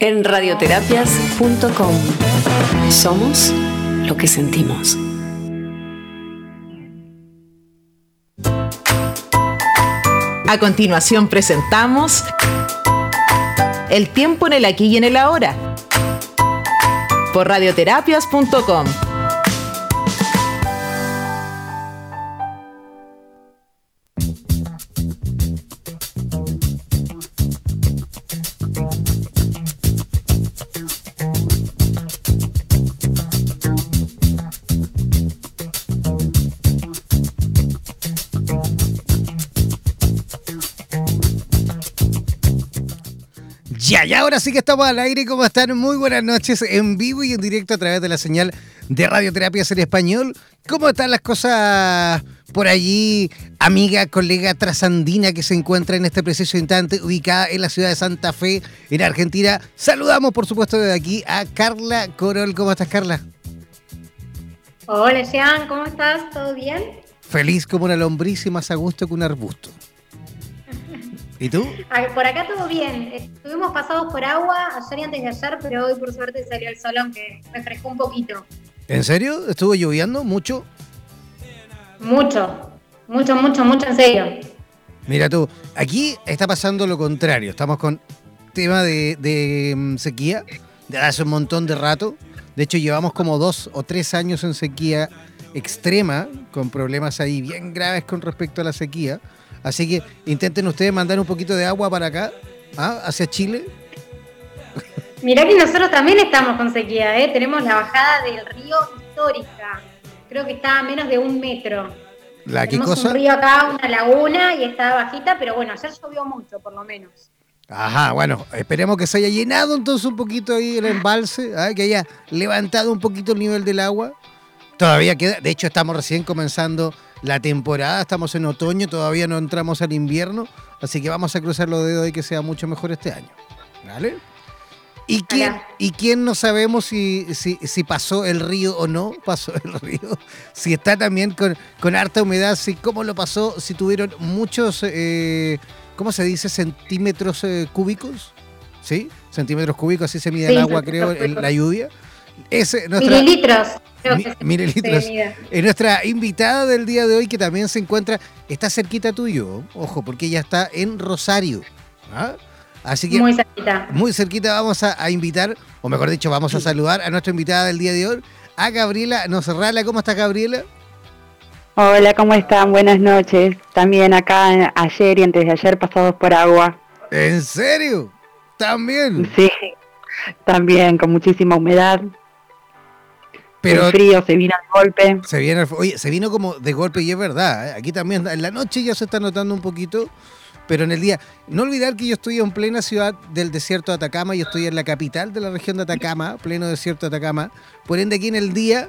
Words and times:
en 0.00 0.24
radioterapias.com. 0.24 1.94
Somos 2.90 3.52
lo 4.04 4.16
que 4.16 4.26
sentimos. 4.26 4.98
A 10.48 10.58
continuación 10.58 11.28
presentamos 11.28 12.24
El 13.88 14.08
tiempo 14.08 14.48
en 14.48 14.54
el 14.54 14.64
aquí 14.64 14.86
y 14.86 14.96
en 14.96 15.04
el 15.04 15.16
ahora 15.16 15.54
por 17.32 17.46
radioterapias.com. 17.46 19.09
Ya, 43.90 44.04
ya, 44.04 44.20
ahora 44.20 44.38
sí 44.38 44.52
que 44.52 44.58
estamos 44.58 44.86
al 44.86 45.00
aire. 45.00 45.26
¿Cómo 45.26 45.44
están? 45.44 45.76
Muy 45.76 45.96
buenas 45.96 46.22
noches 46.22 46.62
en 46.62 46.96
vivo 46.96 47.24
y 47.24 47.32
en 47.32 47.40
directo 47.40 47.74
a 47.74 47.76
través 47.76 48.00
de 48.00 48.08
la 48.08 48.18
señal 48.18 48.54
de 48.88 49.08
Radioterapias 49.08 49.68
en 49.72 49.80
Español. 49.80 50.32
¿Cómo 50.68 50.88
están 50.88 51.10
las 51.10 51.20
cosas 51.22 52.22
por 52.52 52.68
allí, 52.68 53.32
amiga, 53.58 54.06
colega 54.06 54.54
trasandina 54.54 55.32
que 55.32 55.42
se 55.42 55.54
encuentra 55.54 55.96
en 55.96 56.04
este 56.04 56.22
preciso 56.22 56.56
instante 56.56 57.02
ubicada 57.02 57.48
en 57.48 57.62
la 57.62 57.68
ciudad 57.68 57.88
de 57.88 57.96
Santa 57.96 58.32
Fe, 58.32 58.62
en 58.90 59.02
Argentina? 59.02 59.60
Saludamos, 59.74 60.30
por 60.30 60.46
supuesto, 60.46 60.78
desde 60.78 60.94
aquí 60.94 61.24
a 61.26 61.44
Carla 61.44 62.14
Corol. 62.16 62.54
¿Cómo 62.54 62.70
estás, 62.70 62.86
Carla? 62.86 63.20
Hola, 64.86 65.22
Jean, 65.22 65.66
¿cómo 65.66 65.84
estás? 65.84 66.30
¿Todo 66.30 66.54
bien? 66.54 66.80
Feliz 67.22 67.66
como 67.66 67.86
una 67.86 67.96
lombriz 67.96 68.46
y 68.46 68.50
más 68.50 68.70
a 68.70 68.76
gusto 68.76 69.08
que 69.08 69.14
un 69.14 69.24
arbusto. 69.24 69.68
¿Y 71.40 71.48
tú? 71.48 71.66
Por 72.14 72.26
acá 72.26 72.46
todo 72.46 72.68
bien. 72.68 73.12
Estuvimos 73.14 73.72
pasados 73.72 74.12
por 74.12 74.22
agua 74.22 74.68
ayer 74.76 74.98
y 74.98 75.02
antes 75.02 75.22
de 75.22 75.28
ayer, 75.28 75.58
pero 75.62 75.86
hoy 75.86 75.98
por 75.98 76.12
suerte 76.12 76.44
salió 76.46 76.68
el 76.68 76.78
sol, 76.78 76.92
aunque 76.98 77.40
refrescó 77.54 77.88
un 77.88 77.96
poquito. 77.96 78.44
¿En 78.86 79.02
serio? 79.02 79.48
¿Estuvo 79.48 79.74
lloviendo 79.74 80.22
mucho? 80.22 80.66
Mucho, 81.98 82.70
mucho, 83.08 83.34
mucho, 83.36 83.64
mucho, 83.64 83.86
en 83.86 83.96
serio. 83.96 84.24
Mira 85.06 85.30
tú, 85.30 85.48
aquí 85.74 86.14
está 86.26 86.46
pasando 86.46 86.86
lo 86.86 86.98
contrario. 86.98 87.50
Estamos 87.50 87.78
con 87.78 87.98
tema 88.52 88.82
de, 88.82 89.16
de 89.16 89.74
mm, 89.74 89.96
sequía 89.96 90.44
de 90.88 90.98
hace 90.98 91.22
un 91.22 91.30
montón 91.30 91.66
de 91.66 91.74
rato. 91.74 92.16
De 92.54 92.64
hecho, 92.64 92.76
llevamos 92.76 93.14
como 93.14 93.38
dos 93.38 93.70
o 93.72 93.82
tres 93.82 94.12
años 94.12 94.44
en 94.44 94.52
sequía 94.52 95.08
extrema, 95.54 96.28
con 96.52 96.68
problemas 96.68 97.18
ahí 97.18 97.40
bien 97.40 97.72
graves 97.72 98.04
con 98.04 98.20
respecto 98.20 98.60
a 98.60 98.64
la 98.64 98.74
sequía. 98.74 99.20
Así 99.62 99.88
que 99.88 100.02
intenten 100.26 100.66
ustedes 100.66 100.92
mandar 100.92 101.18
un 101.20 101.26
poquito 101.26 101.54
de 101.54 101.66
agua 101.66 101.90
para 101.90 102.06
acá, 102.06 102.32
¿ah? 102.76 103.00
hacia 103.04 103.26
Chile. 103.26 103.66
Mirá 105.22 105.46
que 105.46 105.54
nosotros 105.54 105.90
también 105.90 106.18
estamos 106.18 106.56
con 106.56 106.72
sequía, 106.72 107.18
¿eh? 107.18 107.28
tenemos 107.28 107.62
la 107.62 107.74
bajada 107.74 108.22
del 108.24 108.46
río 108.46 108.76
histórica. 108.96 109.82
Creo 110.28 110.46
que 110.46 110.52
está 110.52 110.78
a 110.78 110.82
menos 110.82 111.08
de 111.08 111.18
un 111.18 111.38
metro. 111.40 111.92
¿La 112.46 112.62
qué 112.62 112.72
tenemos 112.78 112.94
cosa? 112.94 113.08
un 113.08 113.14
río 113.14 113.32
acá, 113.32 113.70
una 113.70 113.88
laguna 113.88 114.54
y 114.54 114.64
está 114.64 114.94
bajita, 114.94 115.38
pero 115.38 115.54
bueno, 115.54 115.72
ayer 115.72 115.90
llovió 116.02 116.24
mucho, 116.24 116.58
por 116.60 116.72
lo 116.72 116.84
menos. 116.84 117.30
Ajá, 117.68 118.12
bueno, 118.12 118.46
esperemos 118.52 118.96
que 118.96 119.06
se 119.06 119.18
haya 119.18 119.28
llenado 119.28 119.76
entonces 119.76 120.04
un 120.06 120.16
poquito 120.16 120.54
ahí 120.54 120.78
el 120.78 120.86
embalse, 120.86 121.52
¿ah? 121.56 121.72
que 121.74 121.82
haya 121.82 122.04
levantado 122.30 122.90
un 122.90 122.98
poquito 122.98 123.32
el 123.32 123.38
nivel 123.38 123.64
del 123.64 123.78
agua. 123.78 124.12
Todavía 124.76 125.14
queda, 125.14 125.38
de 125.40 125.50
hecho 125.50 125.66
estamos 125.66 125.94
recién 125.94 126.24
comenzando 126.24 126.94
la 127.22 127.40
temporada, 127.40 128.00
estamos 128.00 128.34
en 128.34 128.46
otoño, 128.46 128.88
todavía 128.88 129.26
no 129.26 129.38
entramos 129.38 129.82
al 129.82 129.92
invierno, 129.92 130.46
así 130.80 131.00
que 131.02 131.10
vamos 131.10 131.36
a 131.36 131.40
cruzar 131.40 131.68
los 131.68 131.84
dedos 131.84 132.04
de 132.04 132.12
que 132.12 132.22
sea 132.22 132.42
mucho 132.42 132.66
mejor 132.66 132.92
este 132.92 133.12
año. 133.12 133.28
¿Vale? 133.86 134.16
¿Y 135.06 135.22
quién. 135.22 135.60
¿y 135.78 135.90
quién 135.90 136.24
no 136.24 136.36
sabemos 136.36 136.84
si, 136.84 137.26
si, 137.34 137.58
si 137.62 137.82
pasó 137.82 138.24
el 138.24 138.38
río 138.38 138.76
o 138.78 138.86
no 138.86 139.12
pasó 139.24 139.52
el 139.64 139.72
río? 139.80 140.16
Si 140.52 140.72
está 140.72 140.96
también 140.96 141.32
con, 141.32 141.56
con 141.80 141.96
harta 141.96 142.22
humedad, 142.22 142.54
si 142.56 142.74
cómo 142.74 143.02
lo 143.02 143.14
pasó, 143.14 143.58
si 143.58 143.74
tuvieron 143.74 144.14
muchos, 144.20 144.82
eh, 144.84 145.58
¿cómo 145.96 146.12
se 146.12 146.22
dice? 146.22 146.48
Centímetros 146.48 147.42
eh, 147.42 147.68
cúbicos, 147.72 148.34
¿sí? 148.82 149.10
Centímetros 149.30 149.76
cúbicos, 149.76 150.04
así 150.04 150.20
se 150.20 150.30
mide 150.30 150.46
Sí, 150.46 150.52
el 150.52 150.58
agua, 150.58 150.82
creo, 150.82 151.10
en 151.10 151.16
cúbicos. 151.18 151.42
la 151.42 151.50
lluvia. 151.50 151.88
Nuestra, 152.50 152.98
Mililitros. 152.98 153.68
creo 154.02 154.16
Mi- 154.16 154.24
que 154.24 154.30
se- 154.34 154.44
mililitros. 154.44 155.04
es 155.50 155.62
nuestra 155.62 156.04
invitada 156.04 156.66
del 156.66 156.86
día 156.86 157.06
de 157.06 157.16
hoy 157.16 157.26
que 157.26 157.38
también 157.38 157.68
se 157.68 157.78
encuentra, 157.78 158.18
está 158.48 158.70
cerquita 158.70 159.12
tuyo, 159.12 159.62
ojo, 159.74 160.02
porque 160.02 160.26
ella 160.26 160.40
está 160.40 160.68
en 160.72 160.98
Rosario. 160.98 161.62
¿ah? 162.14 162.32
Así 162.82 163.08
que 163.10 163.18
Muy 163.18 163.32
muy, 163.32 163.34
cerquita. 163.34 163.88
cerquita 164.12 164.52
vamos 164.54 164.82
a, 164.82 165.02
a 165.02 165.10
invitar, 165.10 165.56
o 165.82 165.88
mejor 165.88 166.08
dicho, 166.10 166.30
vamos 166.30 166.54
a 166.54 166.60
saludar 166.60 167.02
a 167.02 167.10
nuestra 167.10 167.30
invitada 167.30 167.66
del 167.66 167.78
día 167.78 167.92
de 167.92 168.06
hoy, 168.06 168.22
a 168.56 168.70
Gabriela 168.70 169.26
Nocerrala. 169.28 169.84
¿Cómo 169.84 169.98
está 169.98 170.14
Gabriela? 170.14 170.62
Hola, 171.74 172.14
¿cómo 172.14 172.34
están? 172.34 172.72
Buenas 172.72 172.98
noches. 172.98 173.56
También 173.74 174.12
acá 174.12 174.72
ayer 174.74 175.18
y 175.18 175.22
antes 175.22 175.44
de 175.44 175.52
ayer 175.52 175.78
pasados 175.78 176.14
por 176.16 176.34
agua. 176.34 176.78
¿En 177.10 177.42
serio? 177.42 178.12
También. 178.58 179.30
Sí, 179.36 179.50
también 180.44 180.98
con 180.98 181.10
muchísima 181.12 181.56
humedad. 181.56 182.00
Pero 183.60 183.86
el 183.86 183.92
frío 183.92 184.24
se 184.26 184.36
vino 184.36 184.54
de 184.60 184.68
golpe. 184.72 185.20
se 185.26 185.38
viene, 185.38 185.66
oye, 185.70 185.98
se 185.98 186.10
vino 186.10 186.30
como 186.30 186.54
de 186.54 186.72
golpe 186.72 187.02
y 187.02 187.10
es 187.10 187.18
verdad. 187.18 187.68
¿eh? 187.68 187.74
Aquí 187.76 187.92
también 187.92 188.26
en 188.26 188.42
la 188.42 188.50
noche 188.50 188.82
ya 188.82 188.94
se 188.94 189.04
está 189.04 189.20
notando 189.20 189.52
un 189.52 189.60
poquito, 189.60 190.08
pero 190.66 190.84
en 190.84 190.92
el 190.92 191.00
día. 191.00 191.20
No 191.46 191.62
olvidar 191.62 191.96
que 191.96 192.06
yo 192.06 192.14
estoy 192.14 192.38
en 192.38 192.52
plena 192.52 192.80
ciudad 192.80 193.14
del 193.32 193.50
desierto 193.50 193.92
de 193.92 193.96
Atacama, 193.96 194.34
yo 194.34 194.44
estoy 194.44 194.66
en 194.66 194.74
la 194.74 194.84
capital 194.84 195.32
de 195.32 195.40
la 195.40 195.50
región 195.50 195.76
de 195.76 195.82
Atacama, 195.82 196.38
pleno 196.38 196.68
desierto 196.68 197.08
de 197.08 197.16
Atacama. 197.16 197.52
Por 197.86 197.98
ende, 197.98 198.16
aquí 198.16 198.28
en 198.28 198.36
el 198.36 198.54
día, 198.54 198.88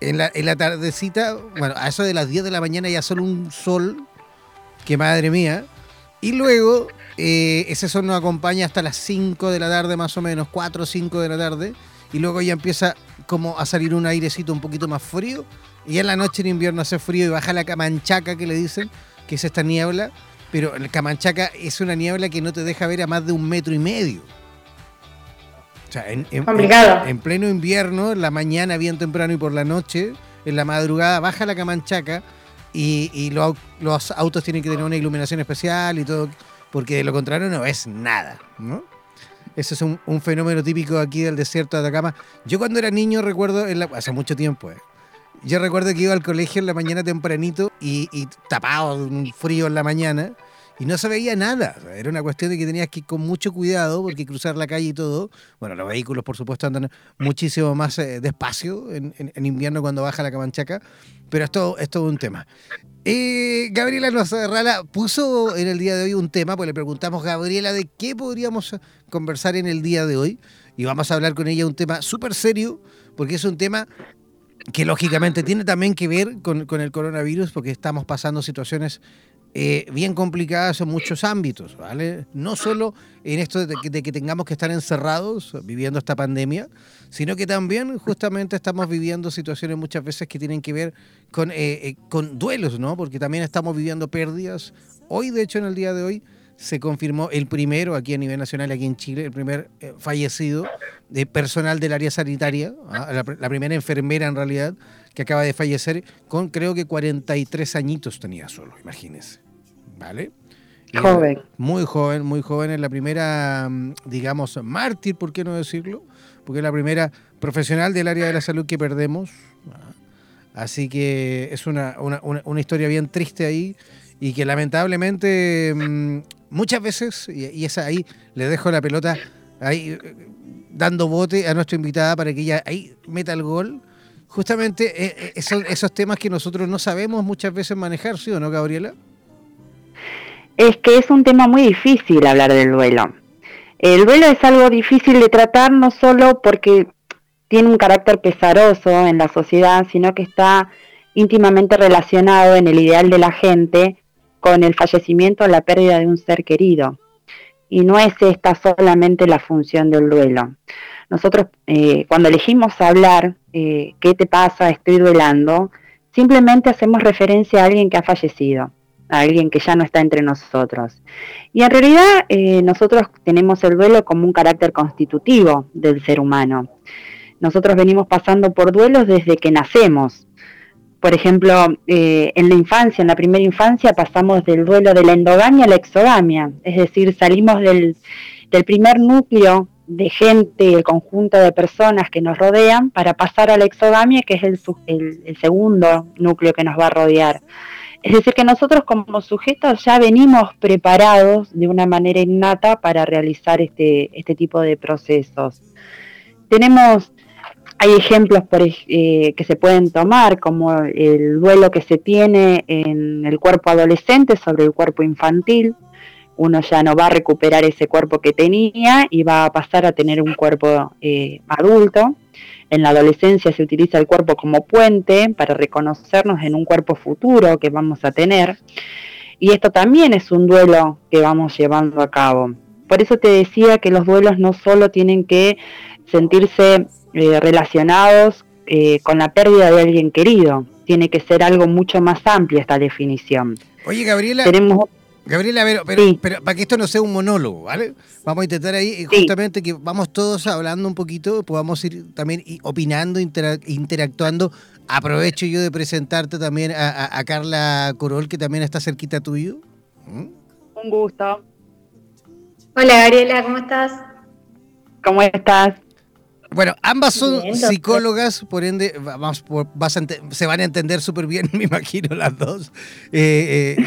en 0.00 0.18
la, 0.18 0.30
en 0.34 0.44
la 0.44 0.56
tardecita, 0.56 1.36
bueno, 1.58 1.74
a 1.76 1.88
eso 1.88 2.02
de 2.02 2.12
las 2.12 2.28
10 2.28 2.44
de 2.44 2.50
la 2.50 2.60
mañana 2.60 2.88
ya 2.88 3.00
solo 3.00 3.22
un 3.22 3.50
sol, 3.50 4.06
que 4.84 4.96
madre 4.98 5.30
mía. 5.30 5.64
Y 6.20 6.32
luego, 6.32 6.88
eh, 7.16 7.64
ese 7.68 7.88
sol 7.88 8.04
nos 8.04 8.18
acompaña 8.18 8.66
hasta 8.66 8.82
las 8.82 8.96
5 8.96 9.50
de 9.50 9.58
la 9.58 9.70
tarde, 9.70 9.96
más 9.96 10.16
o 10.16 10.22
menos, 10.22 10.48
4 10.50 10.82
o 10.82 10.86
5 10.86 11.20
de 11.20 11.28
la 11.28 11.38
tarde. 11.38 11.74
Y 12.12 12.18
luego 12.18 12.40
ya 12.42 12.52
empieza 12.52 12.94
como 13.26 13.58
a 13.58 13.66
salir 13.66 13.94
un 13.94 14.06
airecito 14.06 14.52
un 14.52 14.60
poquito 14.60 14.88
más 14.88 15.02
frío. 15.02 15.44
Y 15.86 15.94
ya 15.94 16.00
en 16.00 16.06
la 16.08 16.16
noche 16.16 16.42
en 16.42 16.48
invierno 16.48 16.82
hace 16.82 16.98
frío 16.98 17.26
y 17.26 17.28
baja 17.28 17.52
la 17.52 17.64
camanchaca 17.64 18.36
que 18.36 18.46
le 18.46 18.54
dicen, 18.54 18.90
que 19.26 19.36
es 19.36 19.44
esta 19.44 19.62
niebla. 19.62 20.10
Pero 20.52 20.74
el 20.74 20.90
camanchaca 20.90 21.46
es 21.46 21.80
una 21.80 21.94
niebla 21.94 22.28
que 22.28 22.40
no 22.42 22.52
te 22.52 22.64
deja 22.64 22.86
ver 22.88 23.02
a 23.02 23.06
más 23.06 23.24
de 23.24 23.32
un 23.32 23.48
metro 23.48 23.72
y 23.72 23.78
medio. 23.78 24.20
O 25.88 25.92
sea, 25.92 26.08
en, 26.10 26.26
en- 26.30 26.44
Complicado. 26.44 27.02
en- 27.04 27.10
en 27.10 27.18
pleno 27.18 27.48
invierno, 27.48 28.12
en 28.12 28.20
la 28.20 28.30
mañana 28.30 28.76
bien 28.76 28.98
temprano 28.98 29.32
y 29.32 29.36
por 29.36 29.52
la 29.52 29.64
noche, 29.64 30.12
en 30.44 30.56
la 30.56 30.64
madrugada 30.64 31.20
baja 31.20 31.46
la 31.46 31.54
camanchaca 31.54 32.22
y, 32.72 33.10
y 33.12 33.30
los, 33.30 33.48
au- 33.54 33.56
los 33.80 34.10
autos 34.12 34.44
tienen 34.44 34.62
que 34.62 34.70
tener 34.70 34.84
una 34.84 34.96
iluminación 34.96 35.40
especial 35.40 35.98
y 35.98 36.04
todo, 36.04 36.28
porque 36.70 36.96
de 36.96 37.04
lo 37.04 37.12
contrario 37.12 37.48
no 37.48 37.60
ves 37.60 37.86
nada, 37.88 38.38
¿no? 38.58 38.84
Ese 39.56 39.74
es 39.74 39.82
un, 39.82 39.98
un 40.06 40.20
fenómeno 40.20 40.62
típico 40.62 40.98
aquí 40.98 41.22
del 41.22 41.36
desierto 41.36 41.76
de 41.76 41.86
Atacama. 41.86 42.14
Yo 42.44 42.58
cuando 42.58 42.78
era 42.78 42.90
niño 42.90 43.22
recuerdo, 43.22 43.66
la- 43.66 43.90
hace 43.94 44.12
mucho 44.12 44.36
tiempo, 44.36 44.70
eh, 44.70 44.76
yo 45.42 45.58
recuerdo 45.58 45.92
que 45.94 46.00
iba 46.02 46.12
al 46.12 46.22
colegio 46.22 46.60
en 46.60 46.66
la 46.66 46.74
mañana 46.74 47.02
tempranito 47.02 47.72
y, 47.80 48.08
y 48.12 48.28
tapado, 48.48 49.04
un 49.04 49.32
frío 49.36 49.66
en 49.66 49.74
la 49.74 49.82
mañana, 49.82 50.32
y 50.78 50.86
no 50.86 50.96
se 50.96 51.08
veía 51.08 51.36
nada. 51.36 51.76
Era 51.94 52.08
una 52.08 52.22
cuestión 52.22 52.50
de 52.50 52.56
que 52.58 52.64
tenías 52.64 52.88
que 52.88 53.00
ir 53.00 53.06
con 53.06 53.20
mucho 53.20 53.52
cuidado, 53.52 54.02
porque 54.02 54.24
cruzar 54.24 54.56
la 54.56 54.66
calle 54.66 54.88
y 54.88 54.92
todo, 54.94 55.30
bueno, 55.58 55.74
los 55.74 55.86
vehículos 55.88 56.24
por 56.24 56.36
supuesto 56.36 56.66
andan 56.66 56.90
muchísimo 57.18 57.74
más 57.74 57.98
eh, 57.98 58.20
despacio 58.20 58.92
en, 58.92 59.14
invierno 59.36 59.82
cuando 59.82 60.02
baja 60.02 60.22
la 60.22 60.30
camanchaca, 60.30 60.80
pero 61.28 61.44
es 61.44 61.50
todo, 61.50 61.76
es 61.78 61.90
todo 61.90 62.04
un 62.08 62.16
tema. 62.16 62.46
Eh, 63.04 63.70
Gabriela 63.72 64.10
Nocerrala 64.10 64.84
puso 64.84 65.56
en 65.56 65.68
el 65.68 65.78
día 65.78 65.96
de 65.96 66.04
hoy 66.04 66.14
un 66.14 66.28
tema, 66.28 66.56
pues 66.56 66.66
le 66.66 66.74
preguntamos, 66.74 67.22
Gabriela, 67.22 67.72
de 67.72 67.88
qué 67.96 68.14
podríamos 68.14 68.76
conversar 69.08 69.56
en 69.56 69.66
el 69.66 69.80
día 69.80 70.04
de 70.04 70.18
hoy, 70.18 70.38
y 70.76 70.84
vamos 70.84 71.10
a 71.10 71.14
hablar 71.14 71.34
con 71.34 71.48
ella 71.48 71.66
un 71.66 71.74
tema 71.74 72.02
súper 72.02 72.34
serio, 72.34 72.80
porque 73.16 73.36
es 73.36 73.44
un 73.44 73.56
tema 73.56 73.88
que 74.74 74.84
lógicamente 74.84 75.42
tiene 75.42 75.64
también 75.64 75.94
que 75.94 76.08
ver 76.08 76.42
con 76.42 76.80
el 76.80 76.90
coronavirus, 76.90 77.52
porque 77.52 77.70
estamos 77.70 78.04
pasando 78.04 78.42
situaciones 78.42 79.00
eh, 79.52 79.86
bien 79.92 80.14
complicadas 80.14 80.80
en 80.80 80.88
muchos 80.88 81.24
ámbitos, 81.24 81.76
¿vale? 81.76 82.26
No 82.32 82.54
solo 82.54 82.94
en 83.24 83.40
esto 83.40 83.66
de 83.66 83.74
que, 83.82 83.90
de 83.90 84.02
que 84.02 84.12
tengamos 84.12 84.46
que 84.46 84.54
estar 84.54 84.70
encerrados 84.70 85.56
viviendo 85.64 85.98
esta 85.98 86.14
pandemia, 86.14 86.68
sino 87.10 87.34
que 87.34 87.46
también 87.46 87.98
justamente 87.98 88.54
estamos 88.54 88.88
viviendo 88.88 89.30
situaciones 89.30 89.76
muchas 89.76 90.04
veces 90.04 90.28
que 90.28 90.38
tienen 90.38 90.62
que 90.62 90.72
ver 90.72 90.94
con, 91.32 91.50
eh, 91.50 91.56
eh, 91.56 91.96
con 92.08 92.38
duelos, 92.38 92.78
¿no? 92.78 92.96
Porque 92.96 93.18
también 93.18 93.42
estamos 93.42 93.76
viviendo 93.76 94.08
pérdidas. 94.08 94.72
Hoy, 95.08 95.30
de 95.30 95.42
hecho, 95.42 95.58
en 95.58 95.64
el 95.64 95.74
día 95.74 95.92
de 95.92 96.04
hoy, 96.04 96.22
se 96.56 96.78
confirmó 96.78 97.30
el 97.30 97.46
primero 97.46 97.96
aquí 97.96 98.14
a 98.14 98.18
nivel 98.18 98.38
nacional, 98.38 98.70
aquí 98.70 98.84
en 98.84 98.94
Chile, 98.94 99.24
el 99.24 99.32
primer 99.32 99.70
eh, 99.80 99.94
fallecido 99.98 100.66
de 101.08 101.26
personal 101.26 101.80
del 101.80 101.92
área 101.92 102.10
sanitaria, 102.10 102.74
¿ah? 102.90 103.08
la, 103.12 103.24
la, 103.38 103.48
primera 103.48 103.74
enfermera 103.74 104.26
en 104.26 104.36
realidad, 104.36 104.74
que 105.14 105.22
acaba 105.22 105.42
de 105.42 105.52
fallecer 105.52 106.04
con 106.28 106.48
creo 106.48 106.74
que 106.74 106.84
43 106.84 107.76
añitos 107.76 108.20
tenía 108.20 108.48
solo, 108.48 108.74
imagínense. 108.82 109.40
¿Vale? 109.98 110.32
Joven. 110.94 111.42
Muy 111.56 111.84
joven, 111.84 112.24
muy 112.24 112.42
joven. 112.42 112.70
Es 112.70 112.80
la 112.80 112.88
primera, 112.88 113.68
mm, 113.70 113.94
digamos, 114.06 114.58
mártir, 114.62 115.14
¿por 115.14 115.32
qué 115.32 115.44
no 115.44 115.54
decirlo? 115.54 116.02
Porque 116.44 116.58
es 116.58 116.62
la 116.62 116.72
primera 116.72 117.12
profesional 117.38 117.92
del 117.94 118.08
área 118.08 118.26
de 118.26 118.32
la 118.32 118.40
salud 118.40 118.66
que 118.66 118.78
perdemos. 118.78 119.30
Así 120.54 120.88
que 120.88 121.48
es 121.52 121.66
una, 121.66 121.96
una, 122.00 122.20
una 122.44 122.60
historia 122.60 122.88
bien 122.88 123.08
triste 123.08 123.46
ahí 123.46 123.76
y 124.18 124.32
que 124.32 124.44
lamentablemente 124.44 125.72
mm, 125.74 126.18
muchas 126.50 126.82
veces, 126.82 127.28
y, 127.28 127.64
es 127.64 127.78
ahí, 127.78 128.04
le 128.34 128.48
dejo 128.48 128.70
la 128.70 128.82
pelota 128.82 129.16
ahí 129.60 129.96
dando 130.70 131.08
bote 131.08 131.48
a 131.48 131.54
nuestra 131.54 131.76
invitada 131.76 132.16
para 132.16 132.34
que 132.34 132.40
ella 132.40 132.62
ahí 132.66 132.94
meta 133.08 133.32
el 133.32 133.42
gol. 133.42 133.80
Justamente 134.30 135.04
eh, 135.04 135.14
eh, 135.16 135.32
esos, 135.36 135.62
esos 135.64 135.92
temas 135.92 136.18
que 136.18 136.30
nosotros 136.30 136.66
no 136.68 136.78
sabemos 136.78 137.22
muchas 137.22 137.52
veces 137.52 137.76
manejar, 137.76 138.18
¿sí 138.18 138.30
o 138.30 138.40
no, 138.40 138.50
Gabriela? 138.50 138.94
es 140.68 140.76
que 140.76 140.98
es 140.98 141.10
un 141.10 141.24
tema 141.24 141.48
muy 141.48 141.62
difícil 141.62 142.26
hablar 142.26 142.52
del 142.52 142.72
duelo. 142.72 143.14
El 143.78 144.04
duelo 144.04 144.26
es 144.26 144.44
algo 144.44 144.68
difícil 144.68 145.18
de 145.18 145.30
tratar 145.30 145.72
no 145.72 145.90
solo 145.90 146.42
porque 146.42 146.86
tiene 147.48 147.70
un 147.70 147.78
carácter 147.78 148.20
pesaroso 148.20 148.90
en 149.06 149.16
la 149.16 149.28
sociedad, 149.28 149.86
sino 149.90 150.14
que 150.14 150.22
está 150.22 150.68
íntimamente 151.14 151.78
relacionado 151.78 152.56
en 152.56 152.68
el 152.68 152.78
ideal 152.78 153.08
de 153.08 153.16
la 153.16 153.32
gente 153.32 153.96
con 154.38 154.62
el 154.62 154.74
fallecimiento 154.74 155.44
o 155.44 155.48
la 155.48 155.62
pérdida 155.62 155.98
de 155.98 156.06
un 156.06 156.18
ser 156.18 156.44
querido. 156.44 156.98
Y 157.70 157.80
no 157.80 157.98
es 157.98 158.12
esta 158.20 158.54
solamente 158.54 159.26
la 159.26 159.38
función 159.38 159.90
del 159.90 160.10
duelo. 160.10 160.56
Nosotros 161.08 161.46
eh, 161.66 162.04
cuando 162.08 162.28
elegimos 162.28 162.78
hablar, 162.80 163.36
eh, 163.54 163.94
¿qué 164.00 164.14
te 164.14 164.26
pasa? 164.26 164.68
Estoy 164.68 164.98
duelando, 164.98 165.70
simplemente 166.12 166.68
hacemos 166.68 167.02
referencia 167.02 167.62
a 167.62 167.66
alguien 167.66 167.88
que 167.88 167.96
ha 167.96 168.02
fallecido 168.02 168.72
a 169.10 169.20
alguien 169.20 169.50
que 169.50 169.58
ya 169.58 169.76
no 169.76 169.84
está 169.84 170.00
entre 170.00 170.22
nosotros. 170.22 171.02
Y 171.52 171.62
en 171.62 171.70
realidad 171.70 172.24
eh, 172.28 172.62
nosotros 172.62 173.02
tenemos 173.24 173.62
el 173.64 173.76
duelo 173.76 174.04
como 174.04 174.24
un 174.24 174.32
carácter 174.32 174.72
constitutivo 174.72 175.68
del 175.74 176.02
ser 176.04 176.20
humano. 176.20 176.68
Nosotros 177.40 177.74
venimos 177.74 178.06
pasando 178.06 178.52
por 178.52 178.70
duelos 178.70 179.06
desde 179.06 179.36
que 179.36 179.50
nacemos. 179.50 180.26
Por 181.00 181.14
ejemplo, 181.14 181.52
eh, 181.86 182.32
en 182.34 182.48
la 182.48 182.54
infancia, 182.54 183.02
en 183.02 183.08
la 183.08 183.16
primera 183.16 183.42
infancia, 183.42 183.92
pasamos 183.92 184.44
del 184.44 184.64
duelo 184.64 184.92
de 184.92 185.02
la 185.02 185.12
endogamia 185.12 185.64
a 185.64 185.68
la 185.68 185.76
exogamia, 185.76 186.52
es 186.62 186.76
decir, 186.76 187.14
salimos 187.14 187.60
del, 187.60 187.96
primer 188.66 189.00
núcleo 189.00 189.68
de 189.86 190.10
gente, 190.10 190.74
el 190.74 190.82
conjunto 190.82 191.38
de 191.38 191.52
personas 191.52 192.10
que 192.10 192.20
nos 192.20 192.36
rodean, 192.36 192.90
para 192.90 193.14
pasar 193.14 193.50
a 193.50 193.56
la 193.56 193.64
exogamia, 193.64 194.22
que 194.22 194.34
es 194.34 194.42
el 194.42 195.36
segundo 195.40 196.06
núcleo 196.16 196.52
que 196.52 196.64
nos 196.64 196.78
va 196.78 196.88
a 196.88 196.90
rodear. 196.90 197.40
Es 198.02 198.14
decir, 198.14 198.32
que 198.32 198.44
nosotros 198.44 198.84
como 198.84 199.20
sujetos 199.20 199.84
ya 199.84 199.98
venimos 199.98 200.54
preparados 200.58 201.50
de 201.52 201.68
una 201.68 201.84
manera 201.84 202.20
innata 202.20 202.80
para 202.80 203.04
realizar 203.04 203.60
este, 203.60 204.10
este 204.18 204.34
tipo 204.34 204.60
de 204.60 204.78
procesos. 204.78 205.60
Tenemos, 206.48 207.12
hay 207.82 207.92
ejemplos 207.94 208.42
por, 208.42 208.60
eh, 208.62 209.32
que 209.34 209.44
se 209.44 209.56
pueden 209.56 209.90
tomar, 209.90 210.38
como 210.38 210.70
el 210.82 211.40
duelo 211.40 211.70
que 211.70 211.80
se 211.80 211.96
tiene 211.96 212.62
en 212.66 213.24
el 213.24 213.40
cuerpo 213.40 213.70
adolescente 213.70 214.36
sobre 214.36 214.64
el 214.64 214.72
cuerpo 214.72 215.02
infantil. 215.02 215.74
Uno 216.36 216.60
ya 216.60 216.82
no 216.82 216.94
va 216.94 217.06
a 217.06 217.10
recuperar 217.10 217.64
ese 217.64 217.86
cuerpo 217.86 218.18
que 218.18 218.34
tenía 218.34 219.06
y 219.08 219.22
va 219.22 219.46
a 219.46 219.50
pasar 219.50 219.86
a 219.86 219.92
tener 219.92 220.20
un 220.20 220.34
cuerpo 220.34 220.94
eh, 221.00 221.40
adulto. 221.48 222.16
En 222.68 222.82
la 222.82 222.90
adolescencia 222.90 223.50
se 223.50 223.62
utiliza 223.62 223.96
el 223.96 224.06
cuerpo 224.06 224.36
como 224.36 224.66
puente 224.66 225.30
para 225.34 225.54
reconocernos 225.54 226.42
en 226.42 226.54
un 226.54 226.66
cuerpo 226.66 226.94
futuro 226.96 227.56
que 227.56 227.70
vamos 227.70 228.04
a 228.04 228.12
tener. 228.12 228.58
Y 229.38 229.52
esto 229.52 229.70
también 229.70 230.12
es 230.12 230.30
un 230.30 230.46
duelo 230.46 230.98
que 231.10 231.22
vamos 231.22 231.56
llevando 231.56 232.02
a 232.02 232.10
cabo. 232.10 232.52
Por 232.86 233.00
eso 233.00 233.16
te 233.16 233.28
decía 233.28 233.78
que 233.78 233.90
los 233.90 234.04
duelos 234.04 234.38
no 234.38 234.52
solo 234.52 234.90
tienen 234.90 235.24
que 235.24 235.56
sentirse 236.10 236.86
eh, 237.12 237.40
relacionados 237.40 238.44
eh, 238.66 239.00
con 239.00 239.18
la 239.18 239.32
pérdida 239.32 239.70
de 239.70 239.82
alguien 239.82 240.10
querido, 240.10 240.66
tiene 240.84 241.08
que 241.08 241.20
ser 241.20 241.42
algo 241.42 241.66
mucho 241.66 242.00
más 242.00 242.20
amplio 242.24 242.60
esta 242.60 242.78
definición. 242.78 243.56
Oye, 243.86 244.04
Gabriela, 244.04 244.44
Gabriela, 245.26 245.62
pero, 245.64 246.18
pero, 246.20 246.42
para 246.42 246.54
que 246.54 246.62
esto 246.62 246.76
no 246.76 246.86
sea 246.86 247.02
un 247.02 247.12
monólogo, 247.12 247.62
¿vale? 247.62 247.94
Vamos 248.24 248.42
a 248.42 248.44
intentar 248.44 248.74
ahí 248.74 249.04
justamente 249.04 249.62
que 249.62 249.74
vamos 249.74 250.12
todos 250.12 250.46
hablando 250.46 250.88
un 250.88 250.94
poquito, 250.94 251.42
podamos 251.42 251.84
ir 251.84 252.14
también 252.14 252.42
opinando, 252.62 253.20
interactuando. 253.20 254.50
Aprovecho 254.88 255.46
yo 255.46 255.60
de 255.60 255.70
presentarte 255.70 256.38
también 256.38 256.72
a, 256.74 257.22
Carla 257.24 257.94
Corol, 257.96 258.28
que 258.28 258.38
también 258.38 258.64
está 258.64 258.80
cerquita 258.80 259.20
tuyo. 259.20 259.58
¿Mm? 260.06 260.26
Un 260.82 260.90
gusto. 260.90 261.44
Hola 262.74 262.96
Gabriela, 263.02 263.42
¿cómo 263.44 263.58
estás? 263.58 263.92
¿Cómo 265.04 265.22
estás? 265.22 265.74
Bueno, 266.52 266.74
ambas 266.82 267.14
son 267.14 267.54
psicólogas, 267.54 268.44
por 268.48 268.64
ende, 268.64 268.94
vamos, 269.00 269.44
se 270.30 270.46
van 270.46 270.60
a 270.60 270.64
entender 270.64 271.00
súper 271.00 271.26
bien, 271.26 271.48
me 271.52 271.64
imagino, 271.64 272.14
las 272.16 272.36
dos. 272.36 272.72
Eh, 273.12 273.76
eh, 273.78 273.84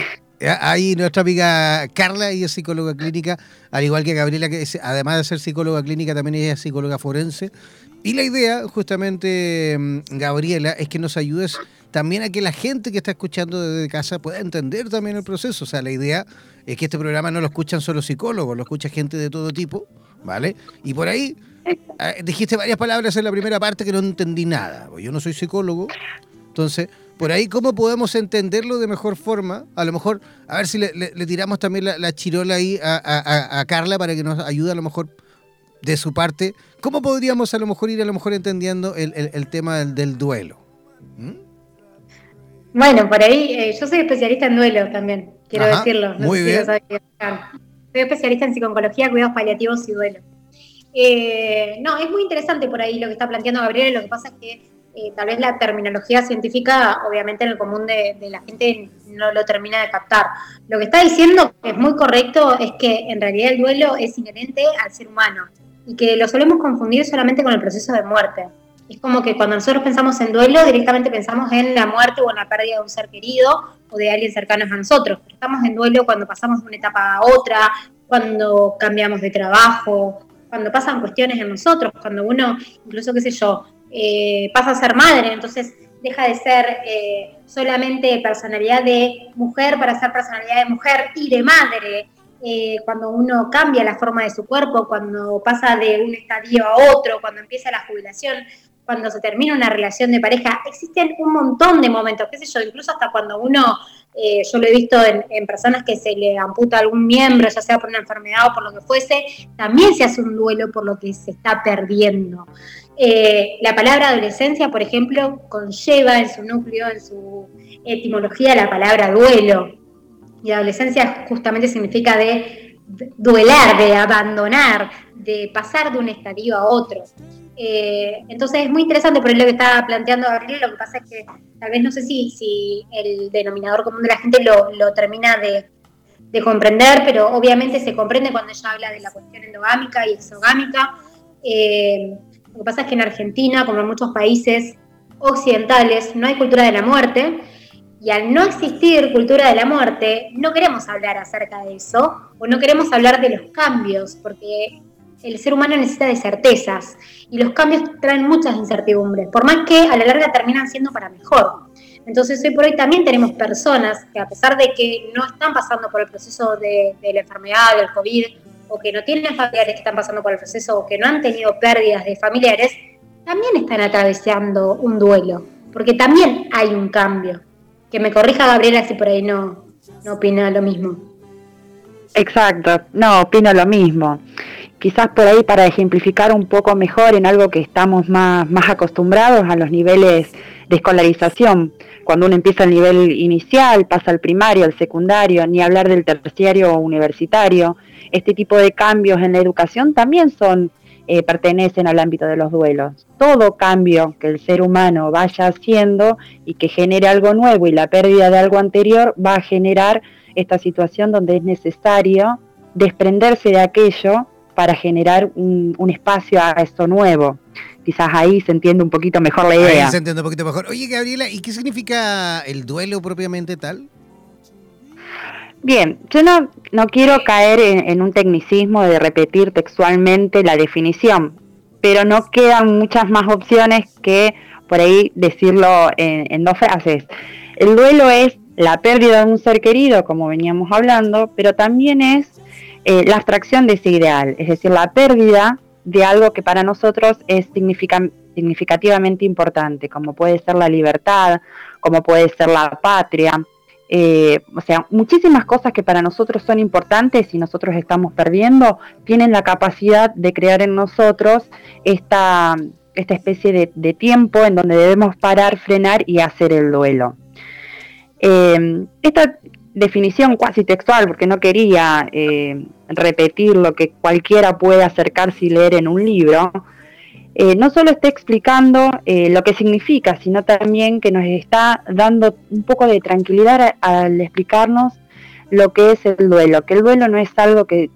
Ahí 0.60 0.96
nuestra 0.96 1.22
amiga 1.22 1.88
Carla, 1.94 2.32
ella 2.32 2.48
es 2.48 2.52
psicóloga 2.52 2.94
clínica, 2.96 3.40
al 3.72 3.84
igual 3.84 4.04
que 4.04 4.14
Gabriela, 4.14 4.50
que 4.50 4.66
además 4.82 5.18
de 5.18 5.24
ser 5.24 5.40
psicóloga 5.40 5.82
clínica, 5.82 6.14
también 6.14 6.36
ella 6.36 6.54
es 6.54 6.60
psicóloga 6.60 6.98
forense. 6.98 7.52
Y 8.04 8.14
la 8.14 8.24
idea, 8.24 8.68
justamente, 8.68 9.78
mm, 9.80 10.18
Gabriela, 10.18 10.72
es 10.72 10.90
que 10.90 11.00
nos 11.00 11.16
ayudes 11.16 11.58
también 11.92 12.24
a 12.24 12.30
que 12.30 12.42
la 12.42 12.52
gente 12.52 12.92
que 12.92 12.98
está 12.98 13.12
escuchando 13.12 13.62
desde 13.62 13.88
casa 13.88 14.20
pueda 14.20 14.40
entender 14.40 14.90
también 14.90 15.16
el 15.16 15.24
proceso. 15.24 15.64
O 15.64 15.68
sea, 15.68 15.82
la 15.82 15.92
idea 15.92 16.26
es 16.66 16.76
que 16.76 16.86
este 16.86 16.98
programa 16.98 17.32
no 17.32 17.40
lo 17.40 17.48
escuchan 17.48 17.80
solo 17.80 18.02
psicólogos, 18.02 18.58
lo 18.58 18.64
escucha 18.64 18.90
gente 18.90 19.16
de 19.16 19.30
todo 19.30 19.52
tipo, 19.52 19.88
¿vale? 20.26 20.58
Y 20.84 20.94
por 20.94 21.08
ahí 21.08 21.38
ah, 21.38 21.53
dijiste 22.24 22.58
varias 22.58 22.78
palabras 22.78 23.16
en 23.16 23.24
la 23.24 23.32
primera 23.32 23.60
parte 23.60 23.86
que 23.86 23.92
no 23.92 24.00
entendí 24.00 24.46
nada. 24.46 24.90
Yo 25.00 25.12
no 25.12 25.20
soy 25.20 25.34
psicólogo, 25.34 25.88
entonces 26.48 26.90
por 27.18 27.32
ahí, 27.32 27.48
¿cómo 27.48 27.74
podemos 27.74 28.16
entenderlo 28.16 28.80
de 28.80 28.88
mejor 28.88 29.16
forma? 29.16 29.66
A 29.76 29.86
lo 29.86 29.94
mejor, 29.94 30.20
a 30.48 30.58
ver 30.58 30.68
si 30.68 30.78
le, 30.78 30.92
tiramos 31.26 31.60
también 31.60 31.86
la, 31.86 32.12
chirola 32.12 32.56
ahí 32.56 32.80
a, 32.84 33.64
Carla 33.68 33.98
para 33.98 34.16
que 34.16 34.24
nos 34.24 34.40
ayude 34.40 34.72
a 34.72 34.76
lo 34.76 34.82
mejor 34.82 35.10
de 35.82 35.96
su 35.96 36.14
parte. 36.14 36.54
¿Cómo 36.82 37.02
podríamos 37.02 37.54
a 37.54 37.60
lo 37.60 37.68
mejor 37.68 37.92
ir 37.92 38.02
a 38.02 38.06
lo 38.06 38.14
mejor 38.14 38.34
entendiendo 38.34 38.96
el, 38.96 39.48
tema 39.48 39.86
del, 39.86 40.18
duelo? 40.18 40.58
¿Mm? 41.18 41.32
Bueno, 42.74 43.08
por 43.08 43.24
ahí, 43.24 43.54
eh, 43.54 43.78
yo 43.80 43.86
soy 43.86 44.00
especialista 44.00 44.48
en 44.48 44.56
duelo 44.56 44.92
también, 44.92 45.32
quiero 45.48 45.68
decirlo. 45.68 46.16
muy 46.18 46.42
bien. 46.42 46.66
soy 46.66 46.82
especialista 47.94 48.46
en 48.46 48.54
psicología, 48.56 49.12
cuidados 49.12 49.36
paliativos 49.36 49.88
y 49.88 49.92
duelo. 49.92 50.20
Eh, 50.94 51.78
no, 51.82 51.98
es 51.98 52.10
muy 52.10 52.22
interesante 52.22 52.68
por 52.68 52.82
ahí 52.82 53.00
lo 53.00 53.08
que 53.08 53.14
está 53.14 53.28
planteando 53.28 53.62
Gabriel, 53.62 53.96
lo 53.96 54.02
que 54.02 54.08
pasa 54.08 54.28
es 54.30 54.34
que 54.40 54.74
eh, 54.96 55.12
tal 55.16 55.26
vez 55.26 55.40
la 55.40 55.58
terminología 55.58 56.22
científica, 56.22 57.02
obviamente 57.08 57.44
en 57.44 57.52
el 57.52 57.58
común 57.58 57.88
de, 57.88 58.16
la 58.30 58.42
gente 58.42 58.92
no 59.08 59.32
lo 59.32 59.44
termina 59.44 59.82
de 59.82 59.90
captar. 59.90 60.28
Lo 60.68 60.78
que 60.78 60.86
está 60.86 61.02
diciendo, 61.04 61.56
que 61.64 61.72
es 61.72 61.78
muy 61.78 61.96
correcto, 61.96 62.58
es 62.60 62.74
que 62.78 63.08
en 63.10 63.20
realidad 63.20 63.54
el 63.54 63.60
duelo 63.60 63.96
es 63.96 64.18
inherente 64.20 64.64
al 64.84 64.92
ser 64.92 65.08
humano 65.08 65.46
y 65.88 65.96
que 65.96 66.16
lo 66.16 66.28
solemos 66.28 66.60
confundir 66.60 67.06
solamente 67.06 67.44
con 67.44 67.54
el 67.54 67.60
proceso 67.60 67.92
de 67.92 68.04
muerte. 68.04 68.48
Es 68.88 69.00
como 69.00 69.24
que 69.24 69.36
cuando 69.36 69.56
nosotros 69.56 69.82
pensamos 69.82 70.22
en 70.22 70.32
duelo, 70.32 70.64
directamente 70.64 71.10
pensamos 71.10 71.52
en 71.52 71.74
la 71.74 71.88
muerte 71.88 72.22
o 72.22 72.30
en 72.30 72.36
la 72.36 72.48
pérdida 72.48 72.76
de 72.76 72.84
un 72.84 72.90
ser 72.90 73.10
querido 73.10 73.50
o 73.90 73.98
de 73.98 74.12
alguien 74.12 74.32
cercano 74.32 74.66
a 74.66 74.78
nosotros. 74.78 75.20
Pero 75.24 75.34
estamos 75.34 75.64
en 75.64 75.74
duelo 75.74 76.06
cuando 76.06 76.28
pasamos 76.28 76.62
de 76.62 76.68
una 76.68 76.78
etapa 76.78 77.16
a 77.16 77.22
otra, 77.22 77.72
cuando 78.08 78.76
cambiamos 78.80 79.22
de 79.22 79.32
trabajo, 79.32 80.20
cuando 80.54 80.72
pasan 80.72 81.00
cuestiones 81.00 81.40
en 81.40 81.50
nosotros, 81.50 81.92
cuando 82.00 82.24
uno, 82.26 82.60
incluso, 82.86 83.12
qué 83.12 83.22
sé 83.22 83.32
yo, 83.32 83.66
eh, 83.90 84.52
pasa 84.54 84.70
a 84.70 84.76
ser 84.76 84.96
madre, 84.96 85.34
entonces 85.34 85.74
deja 86.04 86.28
de 86.28 86.36
ser 86.36 86.78
eh, 86.86 87.40
solamente 87.48 88.20
personalidad 88.22 88.84
de 88.84 89.32
mujer 89.34 89.80
para 89.80 90.00
ser 90.00 90.12
personalidad 90.12 90.64
de 90.64 90.70
mujer 90.70 91.10
y 91.16 91.28
de 91.28 91.42
madre. 91.42 92.10
Eh, 92.46 92.76
cuando 92.86 93.10
uno 93.10 93.50
cambia 93.52 93.84
la 93.84 93.96
forma 93.96 94.26
de 94.26 94.30
su 94.30 94.46
cuerpo, 94.46 94.88
cuando 94.88 95.42
pasa 95.44 95.76
de 95.76 96.04
un 96.04 96.14
estadio 96.14 96.68
a 96.68 96.94
otro, 96.94 97.20
cuando 97.20 97.42
empieza 97.42 97.72
la 97.72 97.88
jubilación, 97.88 98.46
cuando 98.86 99.10
se 99.10 99.22
termina 99.22 99.56
una 99.56 99.72
relación 99.72 100.12
de 100.12 100.20
pareja, 100.20 100.62
existen 100.68 101.16
un 101.18 101.34
montón 101.34 101.82
de 101.82 101.90
momentos, 101.90 102.28
qué 102.30 102.38
sé 102.38 102.46
yo, 102.46 102.64
incluso 102.64 102.92
hasta 102.92 103.12
cuando 103.12 103.40
uno, 103.40 103.80
yo 104.16 104.60
lo 104.60 104.68
he 104.68 104.72
visto 104.72 105.04
en, 105.04 105.26
en, 105.30 105.48
personas 105.48 105.84
que 105.84 105.96
se 105.96 106.12
le 106.12 106.38
amputa 106.38 106.78
algún 106.78 107.08
miembro, 107.08 107.50
ya 107.50 107.62
sea 107.62 107.80
por 107.80 107.90
una 107.90 108.00
enfermedad 108.00 108.48
o 108.52 108.54
por 108.54 108.64
lo 108.64 108.72
que 108.72 108.86
fuese, 108.86 109.26
también 109.56 109.96
se 109.96 110.04
hace 110.04 110.22
un 110.22 110.36
duelo 110.36 110.72
por 110.72 110.86
lo 110.86 111.00
que 111.00 111.14
se 111.14 111.32
está 111.32 111.62
perdiendo. 111.64 112.46
Eh, 112.96 113.58
la 113.62 113.76
palabra 113.76 114.10
adolescencia, 114.10 114.70
por 114.70 114.82
ejemplo, 114.82 115.42
conlleva 115.50 116.20
en 116.20 116.30
su 116.30 116.44
núcleo, 116.44 116.88
en 116.90 117.02
su 117.02 117.48
etimología, 117.86 118.56
la 118.56 118.70
palabra 118.70 119.12
duelo. 119.12 119.74
Y 120.44 120.52
adolescencia 120.52 121.26
justamente 121.28 121.68
significa 121.68 122.18
de 122.18 122.78
duelar, 123.18 123.78
de 123.78 123.96
abandonar, 123.96 124.92
de 125.16 125.50
pasar 125.54 125.92
de 125.92 126.00
un 126.00 126.10
estadio 126.10 126.56
a 126.56 126.66
otro. 126.66 127.04
Eh, 127.56 128.24
entonces 128.30 128.62
es 128.62 128.70
muy 128.70 128.82
interesante 128.82 129.22
por 129.22 129.32
lo 129.32 129.44
que 129.44 129.52
estaba 129.52 129.86
planteando 129.86 130.28
Gabriel, 130.28 130.62
lo 130.62 130.72
que 130.72 130.78
pasa 130.78 130.98
es 130.98 131.10
que 131.10 131.26
tal 131.60 131.70
vez 131.70 131.84
no 131.84 131.92
sé 131.92 132.02
si, 132.02 132.32
si 132.32 132.86
el 132.92 133.30
denominador 133.30 133.84
común 133.84 134.02
de 134.02 134.08
la 134.08 134.18
gente 134.18 134.44
lo, 134.44 134.94
termina 134.94 135.38
de, 135.38 135.70
comprender, 136.44 137.04
pero 137.06 137.28
obviamente 137.28 137.80
se 137.80 137.96
comprende 137.96 138.32
cuando 138.32 138.52
ella 138.52 138.72
habla 138.72 138.92
de 138.92 139.00
la 139.02 139.12
cuestión 139.12 139.44
endogámica 139.44 140.08
y 140.08 140.14
exogámica. 140.14 140.96
Eh, 141.44 142.18
lo 142.52 142.58
que 142.58 142.64
pasa 142.64 142.82
es 142.82 142.88
que 142.88 142.96
en 142.96 143.02
Argentina, 143.02 143.68
como 143.68 143.82
en 143.82 143.88
muchos 143.88 144.12
países 144.12 144.76
occidentales, 145.20 146.16
no 146.16 146.26
hay 146.26 146.36
cultura 146.36 146.64
de 146.64 146.72
la 146.72 146.82
muerte, 146.82 147.40
y 148.02 148.10
al 148.10 148.34
no 148.34 148.44
existir 148.44 149.14
cultura 149.14 149.48
de 149.48 149.56
la 149.56 149.66
muerte, 149.66 150.30
no 150.34 150.52
queremos 150.52 150.90
hablar 150.90 151.18
acerca 151.18 151.64
de 151.64 151.76
eso, 151.76 152.34
o 152.38 152.48
no 152.48 152.60
queremos 152.60 152.92
hablar 152.92 153.22
de 153.22 153.30
los 153.30 153.52
cambios, 153.52 154.18
porque 154.22 154.82
el 155.24 155.40
ser 155.40 155.54
humano 155.54 155.78
necesita 155.78 156.06
de 156.06 156.18
certezas 156.18 156.98
y 157.32 157.38
los 157.38 157.54
cambios 157.54 157.84
traen 158.02 158.28
muchas 158.28 158.56
incertidumbres, 158.56 159.30
por 159.30 159.46
más 159.46 159.66
que 159.66 159.80
a 159.80 159.96
la 159.98 160.06
larga 160.06 160.32
terminan 160.32 160.68
siendo 160.68 160.92
para 160.92 161.10
mejor. 161.10 161.64
Entonces 162.06 162.44
hoy 162.44 162.52
por 162.54 162.66
hoy 162.66 162.76
también 162.76 163.06
tenemos 163.06 163.32
personas 163.32 164.06
que 164.12 164.20
a 164.20 164.28
pesar 164.28 164.58
de 164.58 164.74
que 164.76 165.12
no 165.16 165.26
están 165.26 165.54
pasando 165.54 165.90
por 165.90 166.02
el 166.02 166.10
proceso 166.10 166.58
de, 166.58 166.96
la 167.02 167.22
enfermedad, 167.22 167.78
del 167.78 167.92
COVID, 167.94 168.26
o 168.68 168.78
que 168.78 168.92
no 168.92 169.04
tienen 169.04 169.36
familiares 169.36 169.76
que 169.76 169.80
están 169.80 169.96
pasando 169.96 170.22
por 170.22 170.34
el 170.34 170.38
proceso, 170.38 170.80
o 170.80 170.86
que 170.86 170.98
no 170.98 171.08
han 171.08 171.22
tenido 171.22 171.58
pérdidas 171.60 172.04
de 172.04 172.18
familiares, 172.18 172.72
también 173.24 173.56
están 173.56 173.80
atravesando 173.80 174.74
un 174.74 175.00
duelo, 175.00 175.46
porque 175.72 175.94
también 175.94 176.50
hay 176.52 176.68
un 176.70 176.90
cambio. 176.90 177.42
Que 177.90 178.00
me 178.00 178.12
corrija 178.12 178.48
Gabriela 178.48 178.86
si 178.86 178.96
por 178.96 179.08
ahí 179.08 179.22
no, 179.22 179.66
no 180.04 180.14
opina 180.16 180.50
lo 180.52 180.62
mismo. 180.62 180.98
Exacto, 182.16 182.82
no, 182.92 183.22
opino 183.22 183.54
lo 183.54 183.66
mismo 183.66 184.20
quizás 184.84 185.08
por 185.16 185.26
ahí 185.26 185.44
para 185.44 185.66
ejemplificar 185.66 186.34
un 186.34 186.46
poco 186.46 186.76
mejor 186.76 187.16
en 187.16 187.26
algo 187.26 187.48
que 187.48 187.62
estamos 187.62 188.10
más, 188.10 188.50
más 188.52 188.70
acostumbrados 188.70 189.46
a 189.50 189.56
los 189.56 189.72
niveles 189.72 190.34
de 190.68 190.76
escolarización. 190.76 191.72
Cuando 192.04 192.26
uno 192.26 192.36
empieza 192.36 192.66
el 192.66 192.72
nivel 192.72 193.14
inicial, 193.14 193.88
pasa 193.88 194.12
al 194.12 194.20
primario, 194.20 194.66
al 194.66 194.78
secundario, 194.78 195.48
ni 195.48 195.62
hablar 195.62 195.88
del 195.88 196.04
terciario 196.04 196.74
o 196.74 196.80
universitario. 196.80 197.78
Este 198.12 198.34
tipo 198.34 198.58
de 198.58 198.74
cambios 198.74 199.22
en 199.22 199.32
la 199.32 199.40
educación 199.40 199.94
también 199.94 200.30
son, 200.32 200.70
eh, 201.08 201.24
pertenecen 201.24 201.88
al 201.88 201.98
ámbito 201.98 202.26
de 202.26 202.36
los 202.36 202.52
duelos. 202.52 203.08
Todo 203.18 203.56
cambio 203.56 204.18
que 204.20 204.28
el 204.28 204.42
ser 204.42 204.62
humano 204.62 205.12
vaya 205.12 205.48
haciendo 205.48 206.18
y 206.44 206.56
que 206.56 206.68
genere 206.68 207.08
algo 207.08 207.34
nuevo 207.34 207.68
y 207.68 207.72
la 207.72 207.88
pérdida 207.88 208.30
de 208.30 208.38
algo 208.38 208.58
anterior 208.58 209.16
va 209.16 209.36
a 209.36 209.42
generar 209.42 210.02
esta 210.36 210.58
situación 210.58 211.14
donde 211.14 211.38
es 211.38 211.44
necesario 211.44 212.40
desprenderse 212.76 213.48
de 213.48 213.62
aquello 213.62 214.28
para 214.56 214.76
generar 214.76 215.32
un, 215.36 215.90
espacio 215.90 216.40
a 216.42 216.52
esto 216.62 216.88
nuevo. 216.88 217.38
Quizás 217.84 218.10
ahí 218.14 218.40
se 218.42 218.52
entiende 218.52 218.84
un 218.84 218.90
poquito 218.90 219.20
mejor 219.20 219.46
la 219.46 219.56
idea. 219.56 219.86
Ahí 219.86 219.92
se 219.92 219.98
entiende 219.98 220.22
un 220.22 220.26
poquito 220.26 220.46
mejor. 220.46 220.68
Oye, 220.70 220.88
Gabriela, 220.88 221.30
¿y 221.30 221.40
qué 221.40 221.52
significa 221.52 222.40
el 222.42 222.66
duelo 222.66 223.02
propiamente 223.02 223.58
tal? 223.58 223.90
Bien, 225.62 226.00
yo 226.10 226.24
no, 226.24 226.50
no 226.72 226.88
quiero 226.88 227.24
caer 227.26 227.60
en, 227.60 228.02
un 228.02 228.12
tecnicismo 228.12 228.84
de 228.84 229.00
repetir 229.00 229.52
textualmente 229.52 230.44
la 230.44 230.58
definición, 230.58 231.40
pero 231.80 232.04
no 232.04 232.30
quedan 232.32 232.80
muchas 232.80 233.10
más 233.10 233.34
opciones 233.34 233.98
que 234.02 234.34
por 234.68 234.82
ahí 234.82 235.12
decirlo 235.16 235.90
en, 235.96 236.28
en 236.34 236.44
dos 236.44 236.58
frases. 236.58 237.06
El 237.56 237.76
duelo 237.76 238.10
es 238.10 238.38
la 238.58 238.82
pérdida 238.82 239.26
de 239.26 239.32
un 239.32 239.38
ser 239.38 239.62
querido, 239.62 240.04
como 240.04 240.28
veníamos 240.28 240.70
hablando, 240.72 241.32
pero 241.36 241.54
también 241.54 242.02
es 242.02 242.42
eh, 242.86 243.04
la 243.06 243.16
abstracción 243.16 243.68
de 243.68 243.74
ese 243.74 243.90
ideal, 243.90 244.36
es 244.38 244.48
decir, 244.48 244.72
la 244.72 244.92
pérdida 244.94 245.60
de 245.86 246.04
algo 246.04 246.32
que 246.34 246.44
para 246.44 246.64
nosotros 246.64 247.18
es 247.28 247.48
significativamente 247.54 249.26
importante, 249.26 249.90
como 249.90 250.14
puede 250.14 250.40
ser 250.40 250.56
la 250.56 250.70
libertad, 250.70 251.42
como 251.80 252.02
puede 252.04 252.30
ser 252.30 252.50
la 252.50 252.80
patria, 252.82 253.44
eh, 253.96 254.40
o 254.56 254.62
sea, 254.62 254.88
muchísimas 254.90 255.46
cosas 255.46 255.72
que 255.72 255.84
para 255.84 256.02
nosotros 256.02 256.42
son 256.42 256.58
importantes 256.58 257.34
y 257.34 257.38
nosotros 257.38 257.76
estamos 257.76 258.12
perdiendo, 258.14 258.80
tienen 259.04 259.32
la 259.32 259.44
capacidad 259.44 260.12
de 260.16 260.34
crear 260.34 260.64
en 260.64 260.74
nosotros 260.74 261.44
esta, 261.84 262.56
esta 262.96 263.14
especie 263.14 263.72
de, 263.76 263.94
tiempo 263.94 264.44
en 264.46 264.56
donde 264.56 264.78
debemos 264.78 265.16
parar, 265.16 265.60
frenar 265.60 266.04
y 266.08 266.22
hacer 266.22 266.54
el 266.54 266.72
duelo. 266.72 267.18
Eh, 268.20 268.88
esta 269.04 269.38
definición 269.74 270.38
cuasi 270.38 270.64
textual, 270.64 271.08
porque 271.08 271.28
no 271.28 271.40
quería 271.40 272.08
eh, 272.12 272.66
repetir 272.88 273.56
lo 273.56 273.74
que 273.74 273.90
cualquiera 273.90 274.58
puede 274.58 274.84
acercarse 274.84 275.46
y 275.46 275.50
leer 275.50 275.76
en 275.76 275.88
un 275.88 276.04
libro, 276.04 276.52
eh, 277.36 277.56
no 277.56 277.72
solo 277.72 277.90
está 277.90 278.08
explicando 278.08 278.92
eh, 279.06 279.30
lo 279.30 279.44
que 279.44 279.56
significa, 279.56 280.20
sino 280.22 280.44
también 280.44 281.02
que 281.02 281.12
nos 281.12 281.26
está 281.26 281.84
dando 281.92 282.36
un 282.52 282.64
poco 282.64 282.86
de 282.86 283.00
tranquilidad 283.00 283.76
al 283.82 284.22
explicarnos 284.22 284.94
lo 285.50 285.74
que 285.74 285.92
es 285.92 286.06
el 286.06 286.30
duelo, 286.30 286.64
que 286.64 286.76
el 286.76 286.82
duelo 286.82 287.08
no 287.08 287.18
es 287.18 287.30
algo 287.38 287.66
que, 287.66 287.90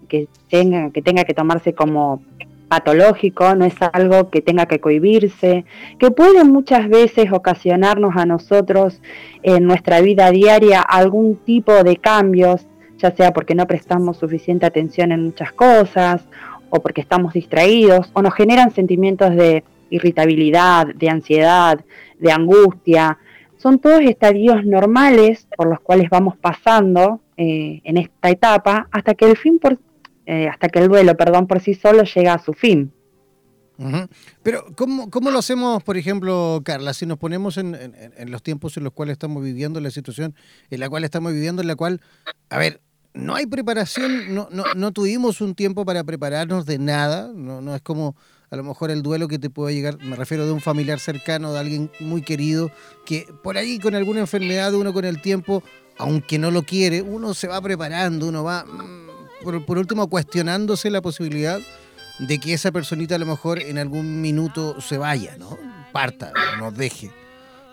tenga, 0.50 0.90
que 0.92 1.02
tenga 1.02 1.24
que 1.24 1.34
tomarse 1.34 1.74
como 1.74 2.22
patológico, 2.68 3.56
no 3.56 3.66
es 3.66 3.76
algo 3.94 4.30
que 4.30 4.42
tenga 4.42 4.66
que 4.66 4.80
cohibirse, 4.80 5.66
que 6.00 6.12
puede 6.12 6.44
muchas 6.44 6.90
veces 6.90 7.32
ocasionarnos 7.32 8.16
a 8.16 8.26
nosotros 8.26 9.02
en 9.44 9.66
nuestra 9.66 10.02
vida 10.02 10.32
diaria 10.32 10.82
algún 10.82 11.38
tipo 11.38 11.84
de 11.84 11.98
cambios, 11.98 12.66
ya 12.98 13.12
sea 13.12 13.32
porque 13.32 13.56
no 13.56 13.66
prestamos 13.68 14.18
suficiente 14.18 14.66
atención 14.66 15.12
en 15.12 15.24
muchas 15.24 15.52
cosas, 15.54 16.26
o 16.70 16.82
porque 16.82 17.02
estamos 17.02 17.34
distraídos, 17.34 18.10
o 18.14 18.22
nos 18.22 18.34
generan 18.34 18.72
sentimientos 18.72 19.36
de 19.36 19.64
irritabilidad, 19.90 20.88
de 20.88 21.10
ansiedad, 21.10 21.80
de 22.20 22.32
angustia. 22.32 23.18
Son 23.58 23.80
todos 23.80 24.02
estadios 24.02 24.66
normales 24.66 25.48
por 25.56 25.68
los 25.68 25.80
cuales 25.80 26.10
vamos 26.10 26.36
pasando 26.38 27.22
eh, 27.38 27.82
en 27.84 27.98
esta 27.98 28.30
etapa 28.30 28.88
hasta 28.92 29.16
que 29.16 29.26
el 29.26 29.38
fin 29.38 29.60
por 29.60 29.78
eh, 30.28 30.50
hasta 30.50 30.68
que 30.68 30.80
el 30.80 30.90
duelo, 30.90 31.16
perdón, 31.16 31.48
por 31.48 31.62
sí 31.62 31.74
solo 31.74 32.04
llega 32.04 32.34
a 32.34 32.44
su 32.44 32.52
fin. 32.52 32.92
Pero, 34.44 34.66
¿cómo, 34.76 35.10
¿cómo, 35.10 35.32
lo 35.32 35.40
hacemos, 35.40 35.84
por 35.84 35.98
ejemplo, 35.98 36.62
Carla, 36.66 36.94
si 36.94 37.06
nos 37.06 37.18
ponemos 37.18 37.58
en, 37.58 37.78
los 38.26 38.44
tiempos 38.44 38.76
en 38.76 38.84
los 38.84 38.92
cuales 38.92 39.14
estamos 39.14 39.42
viviendo, 39.42 39.80
la 39.80 39.92
situación 39.92 40.36
en 40.70 40.80
la 40.82 40.90
cual 40.90 41.06
estamos 41.06 41.32
viviendo, 41.32 41.62
en 41.62 41.68
la 41.70 41.76
cual, 41.76 42.02
a 42.50 42.58
ver, 42.58 42.82
no 43.14 43.36
hay 43.36 43.46
preparación, 43.46 44.34
no, 44.36 44.50
no, 44.52 44.66
no 44.76 44.92
tuvimos 44.92 45.40
un 45.40 45.56
tiempo 45.56 45.86
para 45.86 46.04
prepararnos 46.04 46.66
de 46.66 46.78
nada, 46.78 47.32
no, 47.34 47.62
no 47.62 47.74
es 47.74 47.82
como 47.82 48.16
a 48.50 48.56
lo 48.58 48.64
mejor 48.64 48.92
el 48.92 49.04
duelo 49.04 49.28
que 49.28 49.40
te 49.40 49.50
puede 49.50 49.76
llegar, 49.76 49.98
me 50.04 50.16
refiero 50.18 50.46
de 50.46 50.52
un 50.52 50.62
familiar 50.62 51.00
cercano, 51.00 51.54
de 51.54 51.60
alguien 51.60 51.92
muy 52.00 52.22
querido, 52.22 52.72
que 53.06 53.28
por 53.44 53.58
ahí 53.58 53.80
con 53.80 53.96
alguna 53.96 54.22
enfermedad, 54.22 54.74
uno 54.74 54.92
con 54.92 55.06
el 55.06 55.22
tiempo, 55.22 55.64
aunque 55.98 56.38
no 56.38 56.52
lo 56.52 56.64
quiere, 56.64 57.02
uno 57.02 57.34
se 57.34 57.48
va 57.48 57.62
preparando, 57.62 58.28
uno 58.28 58.44
va 58.44 58.66
por, 59.44 59.78
último, 59.78 60.10
cuestionándose 60.10 60.90
la 60.90 61.02
posibilidad 61.02 61.60
de 62.20 62.40
que 62.40 62.54
esa 62.54 62.72
personita 62.72 63.16
a 63.16 63.20
lo 63.20 63.26
mejor 63.26 63.62
en 63.62 63.78
algún 63.78 64.22
minuto 64.22 64.82
se 64.82 64.98
vaya, 64.98 65.38
¿no? 65.38 65.58
Parta, 65.92 66.32
nos 66.60 66.76
deje. 66.76 67.12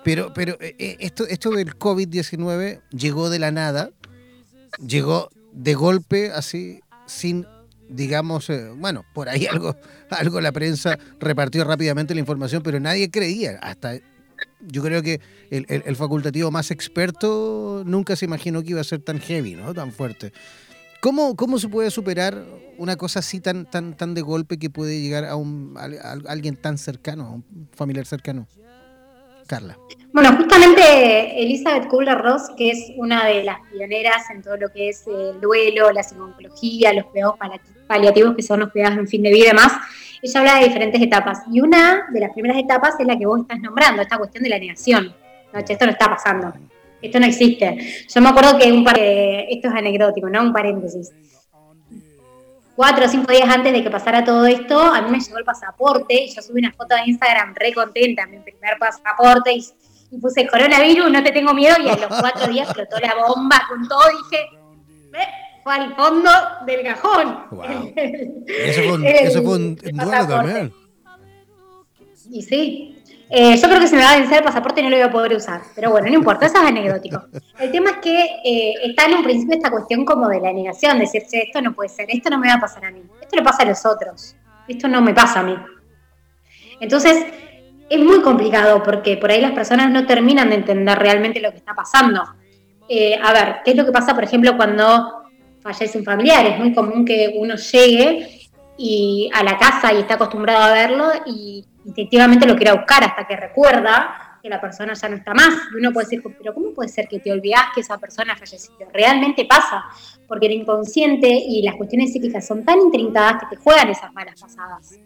Pero, 0.04 0.34
pero 0.34 0.58
eh, 0.60 0.76
eh, 0.78 0.96
esto, 1.00 1.26
esto 1.26 1.50
del 1.50 1.78
COVID-19 1.78 2.82
llegó 2.90 3.30
de 3.30 3.38
la 3.38 3.50
nada, 3.50 3.90
llegó 4.86 5.30
de 5.52 5.74
golpe, 5.74 6.30
así, 6.30 6.80
sin, 7.06 7.46
digamos, 7.88 8.50
eh, 8.50 8.68
bueno, 8.76 9.04
por 9.14 9.30
ahí 9.30 9.46
algo, 9.46 9.76
algo 10.10 10.40
la 10.42 10.52
prensa 10.52 10.98
repartió 11.20 11.64
rápidamente 11.64 12.14
la 12.14 12.20
información, 12.20 12.62
pero 12.62 12.78
nadie 12.80 13.10
creía. 13.10 13.58
Hasta 13.62 13.94
yo 14.60 14.82
creo 14.82 15.02
que 15.02 15.20
el, 15.50 15.64
el 15.68 15.96
facultativo 15.96 16.50
más 16.50 16.70
experto 16.70 17.82
nunca 17.86 18.16
se 18.16 18.26
imaginó 18.26 18.62
que 18.62 18.70
iba 18.70 18.80
a 18.80 18.84
ser 18.84 19.00
tan 19.00 19.20
heavy, 19.20 19.54
¿no? 19.54 19.72
Tan 19.72 19.90
fuerte. 19.90 20.32
¿Cómo, 21.04 21.36
¿Cómo 21.36 21.58
se 21.58 21.68
puede 21.68 21.90
superar 21.90 22.46
una 22.78 22.96
cosa 22.96 23.18
así 23.18 23.38
tan, 23.38 23.66
tan, 23.66 23.94
tan 23.94 24.14
de 24.14 24.22
golpe 24.22 24.58
que 24.58 24.70
puede 24.70 25.02
llegar 25.02 25.26
a, 25.26 25.36
un, 25.36 25.76
alguien 26.26 26.56
tan 26.56 26.78
cercano, 26.78 27.24
a 27.26 27.30
un 27.32 27.68
familiar 27.76 28.06
cercano? 28.06 28.46
Carla. 29.46 29.76
Bueno, 30.14 30.34
justamente 30.34 31.42
Elizabeth 31.42 31.88
Kubler-Ross, 31.88 32.52
que 32.56 32.70
es 32.70 32.90
una 32.96 33.26
de 33.26 33.44
las 33.44 33.58
pioneras 33.70 34.30
en 34.30 34.40
todo 34.40 34.56
lo 34.56 34.70
que 34.70 34.88
es 34.88 35.06
el 35.06 35.38
duelo, 35.42 35.92
la 35.92 36.02
psicología, 36.02 36.94
los 36.94 37.04
cuidados 37.04 37.34
paliativos, 37.86 38.34
que 38.34 38.42
son 38.42 38.60
los 38.60 38.72
cuidados 38.72 38.96
en 38.96 39.06
fin 39.06 39.22
de 39.24 39.30
vida 39.30 39.44
y 39.44 39.48
demás, 39.48 39.72
ella 40.22 40.40
habla 40.40 40.54
de 40.54 40.68
diferentes 40.68 41.02
etapas. 41.02 41.40
Y 41.52 41.60
una 41.60 42.06
de 42.14 42.20
las 42.20 42.30
primeras 42.30 42.56
etapas 42.56 42.94
es 42.98 43.06
la 43.06 43.18
que 43.18 43.26
vos 43.26 43.42
estás 43.42 43.60
nombrando, 43.60 44.00
esta 44.00 44.16
cuestión 44.16 44.42
de 44.42 44.48
la 44.48 44.58
negación. 44.58 45.14
No, 45.52 45.58
esto 45.58 45.84
no 45.84 45.92
está 45.92 46.08
pasando 46.08 46.50
esto 47.06 47.20
no 47.20 47.26
existe. 47.26 48.06
Yo 48.12 48.20
me 48.20 48.28
acuerdo 48.28 48.58
que 48.58 48.72
un 48.72 48.84
par 48.84 48.96
de, 48.96 49.46
esto 49.50 49.68
es 49.68 49.74
anecdótico, 49.74 50.28
¿no? 50.28 50.42
Un 50.42 50.52
paréntesis. 50.52 51.12
Cuatro 52.76 53.04
o 53.04 53.08
cinco 53.08 53.30
días 53.30 53.48
antes 53.48 53.72
de 53.72 53.82
que 53.82 53.90
pasara 53.90 54.24
todo 54.24 54.46
esto, 54.46 54.80
a 54.80 55.00
mí 55.02 55.10
me 55.10 55.20
llegó 55.20 55.38
el 55.38 55.44
pasaporte 55.44 56.14
y 56.14 56.34
yo 56.34 56.42
subí 56.42 56.60
una 56.60 56.72
foto 56.72 56.96
de 56.96 57.02
Instagram 57.06 57.54
re 57.54 57.72
contenta, 57.72 58.26
mi 58.26 58.38
primer 58.40 58.78
pasaporte 58.78 59.52
y, 59.52 59.64
puse 60.20 60.46
coronavirus, 60.46 61.10
no 61.10 61.22
te 61.22 61.32
tengo 61.32 61.54
miedo 61.54 61.74
y 61.80 61.88
a 61.88 61.96
los 61.96 62.06
cuatro 62.06 62.46
días 62.46 62.68
explotó 62.68 62.98
la 63.00 63.14
bomba 63.26 63.64
con 63.68 63.88
todo 63.88 64.02
dije, 64.30 64.46
fue 65.64 65.72
al 65.72 65.96
fondo 65.96 66.30
del 66.66 66.82
cajón. 66.84 67.46
eso 68.46 68.82
fue 68.82 68.92
un, 68.92 69.06
eso 69.06 69.42
fue 69.42 69.56
un 69.56 69.76
duelo 69.76 70.28
también. 70.28 70.72
Y 72.30 72.42
sí. 72.42 72.96
Eh, 73.30 73.56
yo 73.56 73.68
creo 73.68 73.80
que 73.80 73.86
se 73.86 73.96
me 73.96 74.02
va 74.02 74.12
a 74.12 74.18
vencer 74.18 74.38
el 74.38 74.44
pasaporte 74.44 74.80
y 74.80 74.84
no 74.84 74.90
lo 74.90 74.96
voy 74.96 75.04
a 75.04 75.10
poder 75.10 75.34
usar. 75.34 75.62
Pero 75.74 75.90
bueno, 75.90 76.08
no 76.08 76.14
importa, 76.14 76.46
eso 76.46 76.58
es 76.58 76.64
anecdótico. 76.64 77.22
El 77.58 77.70
tema 77.72 77.90
es 77.90 77.96
que 77.98 78.24
eh, 78.44 78.74
está 78.84 79.06
en 79.06 79.14
un 79.14 79.24
principio 79.24 79.56
esta 79.56 79.70
cuestión 79.70 80.04
como 80.04 80.28
de 80.28 80.40
la 80.40 80.52
negación, 80.52 80.98
decirse 80.98 81.44
esto 81.44 81.60
no 81.62 81.74
puede 81.74 81.88
ser, 81.88 82.06
esto 82.10 82.30
no 82.30 82.38
me 82.38 82.48
va 82.48 82.54
a 82.54 82.60
pasar 82.60 82.84
a 82.84 82.90
mí, 82.90 83.02
esto 83.20 83.36
le 83.36 83.42
pasa 83.42 83.62
a 83.62 83.66
los 83.66 83.84
otros, 83.86 84.36
esto 84.68 84.88
no 84.88 85.00
me 85.00 85.14
pasa 85.14 85.40
a 85.40 85.42
mí. 85.42 85.56
Entonces, 86.80 87.26
es 87.88 88.00
muy 88.00 88.20
complicado 88.22 88.82
porque 88.82 89.16
por 89.16 89.30
ahí 89.30 89.40
las 89.40 89.52
personas 89.52 89.90
no 89.90 90.06
terminan 90.06 90.50
de 90.50 90.56
entender 90.56 90.98
realmente 90.98 91.40
lo 91.40 91.50
que 91.50 91.58
está 91.58 91.74
pasando. 91.74 92.22
Eh, 92.88 93.18
a 93.22 93.32
ver, 93.32 93.56
¿qué 93.64 93.70
es 93.70 93.76
lo 93.76 93.86
que 93.86 93.92
pasa, 93.92 94.14
por 94.14 94.24
ejemplo, 94.24 94.56
cuando 94.56 95.22
fallece 95.60 95.98
un 95.98 96.04
familiar? 96.04 96.46
Es 96.46 96.58
muy 96.58 96.74
común 96.74 97.04
que 97.04 97.34
uno 97.36 97.56
llegue 97.56 98.43
y 98.76 99.30
a 99.32 99.42
la 99.42 99.56
casa 99.58 99.92
y 99.92 100.00
está 100.00 100.14
acostumbrado 100.14 100.62
a 100.62 100.72
verlo 100.72 101.10
y 101.26 101.64
instintivamente 101.84 102.46
lo 102.46 102.56
quiere 102.56 102.72
buscar 102.72 103.04
hasta 103.04 103.26
que 103.26 103.36
recuerda 103.36 104.38
que 104.42 104.50
la 104.50 104.60
persona 104.60 104.92
ya 104.92 105.08
no 105.08 105.16
está 105.16 105.32
más. 105.32 105.54
Y 105.72 105.78
uno 105.78 105.90
puede 105.90 106.06
decir, 106.06 106.22
pero 106.38 106.52
¿cómo 106.52 106.74
puede 106.74 106.90
ser 106.90 107.08
que 107.08 107.18
te 107.18 107.32
olvidas 107.32 107.62
que 107.74 107.80
esa 107.80 107.96
persona 107.98 108.36
falleció? 108.36 108.74
Realmente 108.92 109.46
pasa, 109.46 109.84
porque 110.28 110.46
el 110.46 110.52
inconsciente 110.52 111.28
y 111.28 111.62
las 111.62 111.76
cuestiones 111.76 112.12
psíquicas 112.12 112.46
son 112.46 112.62
tan 112.62 112.78
intrincadas 112.78 113.40
que 113.40 113.56
te 113.56 113.62
juegan 113.62 113.88
esas 113.88 114.12
malas 114.12 114.38
pasadas. 114.38 114.98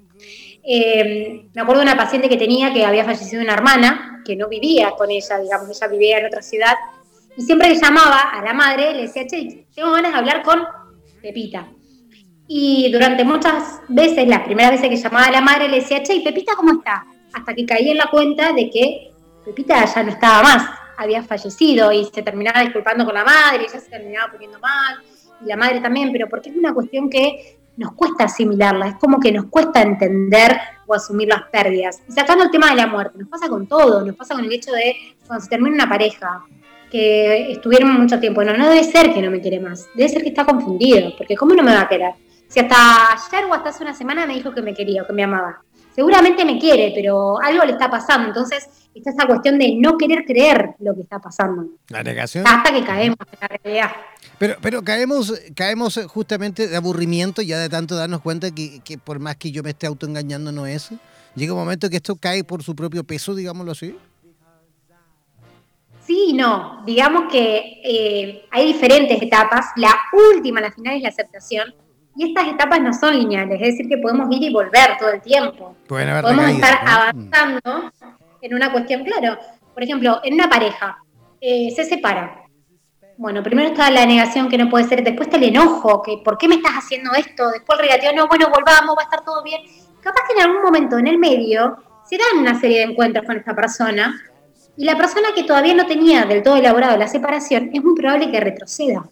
Eh, 0.64 1.46
me 1.54 1.62
acuerdo 1.62 1.82
de 1.82 1.87
una 1.87 1.96
paciente 1.96 2.28
que 2.28 2.37
tenía 2.37 2.72
que 2.72 2.84
había 2.84 3.04
fallecido 3.04 3.40
una 3.40 3.54
hermana, 3.54 4.22
que 4.25 4.34
no 4.34 4.48
vivía 4.48 4.90
con 4.98 5.08
ella, 5.10 5.38
digamos, 5.38 5.70
ella 5.70 5.87
vivía 5.87 6.18
en 6.18 6.26
otra 6.26 6.42
ciudad, 6.42 6.75
y 7.37 7.42
siempre 7.42 7.68
que 7.68 7.76
llamaba 7.76 8.30
a 8.32 8.42
la 8.42 8.52
madre 8.52 8.92
le 8.92 9.02
decía, 9.02 9.25
che, 9.25 9.68
tengo 9.72 9.92
ganas 9.92 10.12
de 10.12 10.18
hablar 10.18 10.42
con 10.42 10.66
Pepita. 11.22 11.68
Y 12.50 12.90
durante 12.90 13.25
muchas 13.25 13.83
veces, 13.88 14.26
las 14.26 14.40
primeras 14.40 14.73
veces 14.73 14.88
que 14.88 14.97
llamaba 14.97 15.26
a 15.26 15.31
la 15.31 15.43
madre, 15.43 15.69
le 15.69 15.81
decía, 15.81 16.02
che, 16.02 16.14
¿y 16.14 16.25
Pepita 16.25 16.57
cómo 16.57 16.73
está? 16.73 17.05
Hasta 17.35 17.55
que 17.55 17.67
caí 17.67 17.90
en 17.90 17.99
la 17.99 18.07
cuenta 18.07 18.55
de 18.55 18.71
que 18.71 19.12
Pepita 19.45 19.85
ya 19.85 20.02
no 20.02 20.11
estaba 20.11 20.43
más, 20.43 20.71
había 20.97 21.23
fallecido 21.23 21.93
y 21.93 22.07
se 22.07 22.23
terminaba 22.23 22.62
disculpando 22.62 23.05
con 23.05 23.14
la 23.14 23.25
madre, 23.25 23.67
ella 23.69 23.78
se 23.78 23.90
terminaba 23.90 24.33
poniendo 24.33 24.59
mal, 24.61 24.97
y 25.43 25.47
la 25.47 25.57
madre 25.57 25.81
también, 25.81 26.11
pero 26.11 26.26
porque 26.26 26.49
es 26.49 26.57
una 26.57 26.73
cuestión 26.73 27.11
que 27.11 27.59
nos 27.76 27.93
cuesta 27.93 28.25
asimilarla, 28.25 28.88
es 28.88 28.95
como 28.97 29.21
que 29.21 29.31
nos 29.31 29.45
cuesta 29.47 29.83
entender 29.83 30.59
o 30.87 30.95
asumir 30.95 31.28
las 31.28 31.43
pérdidas. 31.52 32.02
Y 32.09 32.12
sacando 32.12 32.45
el 32.45 32.50
tema 32.50 32.71
de 32.71 32.76
la 32.76 32.87
muerte, 32.87 33.19
nos 33.19 33.28
pasa 33.28 33.49
con 33.49 33.67
todo, 33.67 34.05
nos 34.05 34.17
pasa 34.17 34.35
con 34.35 34.45
el 34.45 34.52
hecho 34.52 34.73
de 34.73 34.97
cuando 35.26 35.45
se 35.45 35.50
termina 35.50 35.75
una 35.75 35.88
pareja, 35.88 36.45
que 36.90 37.52
estuvieron 37.52 38.00
mucho 38.00 38.19
tiempo, 38.19 38.43
no, 38.43 38.57
no 38.57 38.71
debe 38.71 38.83
ser 38.83 39.12
que 39.12 39.21
no 39.21 39.31
me 39.31 39.43
quiere 39.43 39.61
más, 39.61 39.87
debe 39.95 40.09
ser 40.09 40.23
que 40.23 40.31
está 40.31 40.47
confundido, 40.47 41.12
porque 41.19 41.37
¿cómo 41.37 41.55
no 41.55 41.62
me 41.62 41.75
va 41.75 41.83
a 41.83 41.88
querer? 41.88 42.12
Si 42.49 42.61
hasta 42.61 43.12
ayer 43.12 43.45
o 43.45 43.55
hasta 43.55 43.71
hace 43.71 43.83
una 43.83 43.95
semana 43.95 44.26
me 44.26 44.35
dijo 44.35 44.52
que 44.52 44.62
me 44.62 44.75
quería 44.75 45.02
o 45.02 45.07
que 45.07 45.12
me 45.12 45.23
amaba. 45.23 45.62
Seguramente 45.95 46.45
me 46.45 46.59
quiere, 46.59 46.93
pero 46.95 47.40
algo 47.40 47.64
le 47.64 47.73
está 47.73 47.90
pasando. 47.90 48.28
Entonces 48.28 48.69
está 48.95 49.11
esa 49.11 49.26
cuestión 49.26 49.59
de 49.59 49.75
no 49.76 49.99
querer 49.99 50.25
creer 50.25 50.71
lo 50.78 50.95
que 50.95 51.02
está 51.02 51.19
pasando. 51.19 51.67
La 51.88 52.02
negación. 52.02 52.47
Hasta 52.47 52.73
que 52.73 52.85
caemos 52.85 53.19
en 53.33 53.38
la 53.40 53.49
realidad. 53.49 53.90
Pero, 54.38 54.57
pero 54.62 54.83
caemos, 54.83 55.35
caemos 55.55 56.00
justamente 56.07 56.69
de 56.69 56.76
aburrimiento 56.76 57.43
ya 57.43 57.59
de 57.59 57.69
tanto 57.69 57.97
darnos 57.97 58.21
cuenta 58.21 58.50
que, 58.52 58.81
que 58.81 58.97
por 58.97 59.19
más 59.19 59.37
que 59.37 59.50
yo 59.50 59.62
me 59.62 59.71
esté 59.71 59.87
autoengañando 59.87 60.52
no 60.52 60.67
es. 60.67 60.90
Llega 61.35 61.52
un 61.52 61.59
momento 61.59 61.90
que 61.90 61.97
esto 61.97 62.17
cae 62.17 62.45
por 62.45 62.62
su 62.62 62.75
propio 62.75 63.05
peso, 63.05 63.35
digámoslo 63.35 63.73
así. 63.73 63.97
Sí 66.07 66.33
no. 66.33 66.83
Digamos 66.87 67.31
que 67.31 67.83
eh, 67.85 68.47
hay 68.50 68.67
diferentes 68.73 69.21
etapas. 69.21 69.67
La 69.76 69.95
última, 70.33 70.61
la 70.61 70.73
final, 70.73 70.97
es 70.97 71.02
la 71.02 71.11
aceptación. 71.11 71.75
Y 72.18 72.30
estas 72.30 72.48
etapas 72.48 72.80
no 72.80 72.92
son 72.92 73.16
lineales, 73.16 73.60
es 73.62 73.68
decir, 73.68 73.88
que 73.88 73.96
podemos 73.96 74.26
ir 74.34 74.42
y 74.42 74.52
volver 74.52 74.96
todo 74.98 75.10
el 75.10 75.20
tiempo. 75.20 75.76
podemos 75.87 76.50
estar 76.50 76.80
avanzando 76.84 77.92
en 78.42 78.54
una 78.54 78.72
cuestión, 78.72 79.04
claro. 79.04 79.38
Por 79.72 79.84
ejemplo, 79.84 80.20
en 80.24 80.35
una 80.35 80.50
pareja, 80.50 80.98
eh, 81.40 81.70
se 81.70 81.85
separa. 81.85 82.42
Bueno, 83.18 83.40
primero 83.40 83.68
está 83.68 83.88
la 83.92 84.04
negación 84.04 84.48
que 84.48 84.59
no 84.59 84.68
puede 84.68 84.88
ser, 84.88 85.04
después 85.04 85.28
está 85.28 85.37
el 85.37 85.44
enojo, 85.44 86.02
que 86.02 86.18
¿por 86.24 86.37
qué 86.37 86.48
me 86.48 86.57
estás 86.57 86.72
haciendo 86.72 87.12
esto? 87.14 87.50
Después 87.50 87.78
el 87.78 87.87
regateo, 87.87 88.12
no, 88.12 88.26
bueno, 88.26 88.48
volvamos, 88.52 88.96
va 88.96 89.02
a 89.02 89.04
estar 89.04 89.24
todo 89.24 89.44
bien. 89.44 89.62
Capaz 90.00 90.22
que 90.26 90.40
en 90.40 90.44
algún 90.44 90.61
momento 90.61 90.98
en 90.98 91.07
el 91.07 91.18
medio 91.18 91.76
se 92.04 92.18
dan 92.18 92.40
una 92.40 92.59
serie 92.59 92.78
de 92.78 92.85
encuentros 92.90 93.24
con 93.24 93.37
esta 93.37 93.54
persona 93.54 94.20
y 94.76 94.85
la 94.85 94.96
persona 94.96 95.28
que 95.37 95.44
todavía 95.44 95.74
no 95.74 95.87
tenía 95.87 96.24
del 96.24 96.42
todo 96.42 96.57
elaborado 96.57 96.96
la 96.96 97.07
separación, 97.07 97.70
es 97.72 97.85
muy 97.85 97.94
probable 97.94 98.28
que 98.33 98.40
retroceda. 98.40 99.09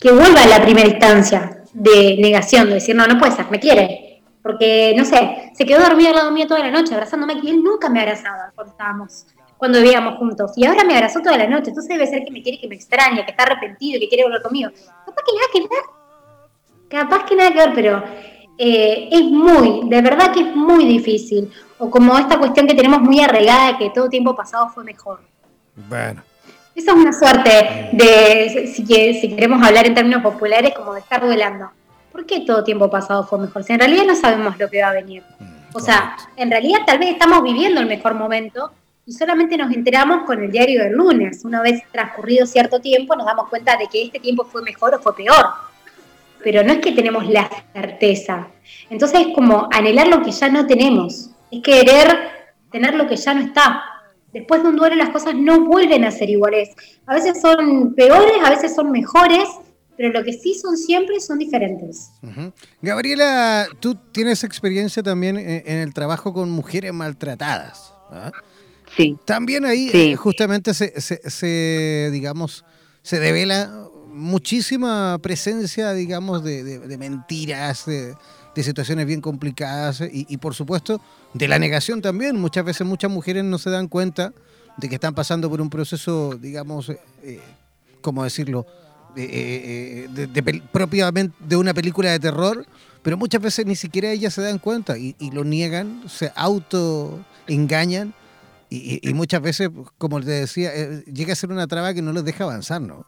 Que 0.00 0.10
vuelva 0.10 0.42
a 0.42 0.46
la 0.46 0.60
primera 0.60 0.88
instancia 0.88 1.57
de 1.72 2.16
negación, 2.18 2.68
de 2.68 2.74
decir, 2.74 2.94
no, 2.94 3.06
no 3.06 3.18
puede 3.18 3.32
ser, 3.32 3.50
me 3.50 3.60
quiere. 3.60 4.22
Porque, 4.42 4.94
no 4.96 5.04
sé, 5.04 5.50
se 5.54 5.64
quedó 5.64 5.80
dormido 5.80 6.10
al 6.10 6.16
lado 6.16 6.30
mío 6.30 6.46
toda 6.46 6.60
la 6.60 6.70
noche, 6.70 6.94
abrazándome, 6.94 7.34
y 7.42 7.50
él 7.50 7.62
nunca 7.62 7.88
me 7.88 8.00
abrazaba 8.00 8.52
cuando 8.54 8.72
estábamos, 8.72 9.26
cuando 9.56 9.80
vivíamos 9.80 10.16
juntos. 10.16 10.52
Y 10.56 10.64
ahora 10.66 10.84
me 10.84 10.94
abrazó 10.94 11.20
toda 11.20 11.36
la 11.36 11.46
noche, 11.46 11.70
entonces 11.70 11.88
debe 11.88 12.06
ser 12.06 12.24
que 12.24 12.30
me 12.30 12.42
quiere, 12.42 12.58
que 12.58 12.68
me 12.68 12.76
extraña, 12.76 13.24
que 13.24 13.32
está 13.32 13.42
arrepentido, 13.42 14.00
que 14.00 14.08
quiere 14.08 14.24
volver 14.24 14.42
conmigo. 14.42 14.70
Capaz 15.04 15.22
que 15.26 15.32
nada 15.34 15.48
que 15.52 15.60
ver. 15.60 15.82
Capaz 16.88 17.24
que 17.24 17.36
nada 17.36 17.52
que 17.52 17.58
ver, 17.58 17.72
pero 17.74 18.04
eh, 18.56 19.08
es 19.10 19.22
muy, 19.24 19.88
de 19.88 20.02
verdad 20.02 20.32
que 20.32 20.40
es 20.40 20.56
muy 20.56 20.84
difícil. 20.86 21.50
O 21.78 21.90
como 21.90 22.16
esta 22.18 22.38
cuestión 22.38 22.66
que 22.66 22.74
tenemos 22.74 23.00
muy 23.00 23.20
arreglada 23.20 23.72
de 23.72 23.78
que 23.78 23.90
todo 23.90 24.08
tiempo 24.08 24.34
pasado 24.34 24.68
fue 24.70 24.84
mejor. 24.84 25.20
Bueno. 25.88 26.22
Esa 26.78 26.92
es 26.92 26.96
una 26.96 27.12
suerte 27.12 27.88
de, 27.90 28.70
si, 28.72 28.86
si 28.86 29.34
queremos 29.34 29.60
hablar 29.66 29.84
en 29.84 29.96
términos 29.96 30.22
populares, 30.22 30.72
como 30.76 30.94
de 30.94 31.00
estar 31.00 31.20
duelando. 31.20 31.72
¿Por 32.12 32.24
qué 32.24 32.44
todo 32.46 32.62
tiempo 32.62 32.88
pasado 32.88 33.26
fue 33.26 33.40
mejor? 33.40 33.64
Si 33.64 33.72
en 33.72 33.80
realidad 33.80 34.04
no 34.06 34.14
sabemos 34.14 34.56
lo 34.60 34.70
que 34.70 34.80
va 34.80 34.90
a 34.90 34.92
venir. 34.92 35.24
Mm, 35.40 35.74
o 35.74 35.80
sea, 35.80 36.16
en 36.36 36.48
realidad 36.48 36.78
tal 36.86 37.00
vez 37.00 37.08
estamos 37.10 37.42
viviendo 37.42 37.80
el 37.80 37.88
mejor 37.88 38.14
momento 38.14 38.70
y 39.04 39.12
solamente 39.12 39.56
nos 39.56 39.72
enteramos 39.72 40.24
con 40.24 40.40
el 40.40 40.52
diario 40.52 40.84
del 40.84 40.92
lunes. 40.92 41.44
Una 41.44 41.62
vez 41.62 41.82
transcurrido 41.90 42.46
cierto 42.46 42.78
tiempo 42.78 43.16
nos 43.16 43.26
damos 43.26 43.48
cuenta 43.48 43.76
de 43.76 43.88
que 43.88 44.04
este 44.04 44.20
tiempo 44.20 44.44
fue 44.44 44.62
mejor 44.62 44.94
o 44.94 45.00
fue 45.00 45.16
peor 45.16 45.46
pero 46.44 46.62
no 46.62 46.72
es 46.72 46.78
que 46.78 46.92
tenemos 46.92 47.28
la 47.28 47.50
certeza. 47.72 48.46
Entonces 48.88 49.26
es 49.26 49.34
como 49.34 49.68
anhelar 49.72 50.06
lo 50.06 50.22
que 50.22 50.30
ya 50.30 50.48
no 50.48 50.68
tenemos, 50.68 51.30
es 51.50 51.60
querer 51.60 52.30
tener 52.70 52.94
lo 52.94 53.08
que 53.08 53.16
ya 53.16 53.34
no 53.34 53.40
está. 53.40 53.97
Después 54.32 54.62
de 54.62 54.68
un 54.68 54.76
duelo 54.76 54.96
las 54.96 55.10
cosas 55.10 55.34
no 55.34 55.64
vuelven 55.64 56.04
a 56.04 56.10
ser 56.10 56.30
iguales. 56.30 56.70
A 57.06 57.14
veces 57.14 57.40
son 57.40 57.94
peores, 57.94 58.32
a 58.44 58.50
veces 58.50 58.74
son 58.74 58.90
mejores, 58.90 59.48
pero 59.96 60.10
lo 60.10 60.22
que 60.22 60.32
sí 60.32 60.54
son 60.54 60.76
siempre 60.76 61.20
son 61.20 61.38
diferentes. 61.38 62.10
Gabriela, 62.82 63.66
tú 63.80 63.96
tienes 64.12 64.44
experiencia 64.44 65.02
también 65.02 65.38
en, 65.38 65.78
el 65.78 65.92
trabajo 65.94 66.32
con 66.32 66.50
mujeres 66.50 66.92
maltratadas. 66.92 67.94
¿ah? 68.10 68.30
Sí. 68.96 69.16
También 69.24 69.64
ahí 69.64 69.90
eh, 69.92 70.14
justamente 70.16 70.74
se, 70.74 71.00
se, 71.00 72.10
digamos, 72.12 72.64
se 73.02 73.18
devela 73.18 73.88
muchísima 74.18 75.18
presencia, 75.22 75.92
digamos, 75.92 76.44
de, 76.44 76.96
mentiras, 76.98 77.86
de, 77.86 78.14
situaciones 78.62 79.06
bien 79.06 79.20
complicadas 79.20 80.02
y, 80.10 80.36
por 80.38 80.54
supuesto, 80.54 81.00
de 81.34 81.48
la 81.48 81.58
negación 81.58 82.02
también. 82.02 82.40
Muchas 82.40 82.64
veces 82.64 82.86
muchas 82.86 83.10
mujeres 83.10 83.44
no 83.44 83.58
se 83.58 83.70
dan 83.70 83.88
cuenta 83.88 84.32
de 84.76 84.88
que 84.88 84.94
están 84.94 85.14
pasando 85.14 85.50
por 85.50 85.60
un 85.60 85.70
proceso, 85.70 86.36
digamos, 86.40 86.90
eh, 86.90 87.40
¿cómo 88.00 88.24
decirlo? 88.24 88.66
Eh, 89.16 90.06
de, 90.10 90.62
propiamente 90.70 91.34
de 91.40 91.56
una 91.56 91.74
película 91.74 92.10
de 92.10 92.20
terror, 92.20 92.66
pero 93.02 93.16
muchas 93.16 93.40
veces 93.40 93.66
ni 93.66 93.74
siquiera 93.74 94.10
ellas 94.10 94.34
se 94.34 94.42
dan 94.42 94.58
cuenta 94.58 94.96
y, 94.98 95.14
lo 95.32 95.44
niegan, 95.44 96.02
se 96.08 96.30
auto 96.36 97.24
engañan 97.46 98.14
y, 98.70 99.00
muchas 99.14 99.40
veces, 99.40 99.70
como 99.96 100.20
te 100.20 100.30
decía, 100.30 100.70
eh, 100.74 101.02
llega 101.06 101.32
a 101.32 101.36
ser 101.36 101.50
una 101.50 101.66
traba 101.66 101.94
que 101.94 102.02
no 102.02 102.12
les 102.12 102.24
deja 102.24 102.44
avanzar, 102.44 102.82
¿no? 102.82 103.06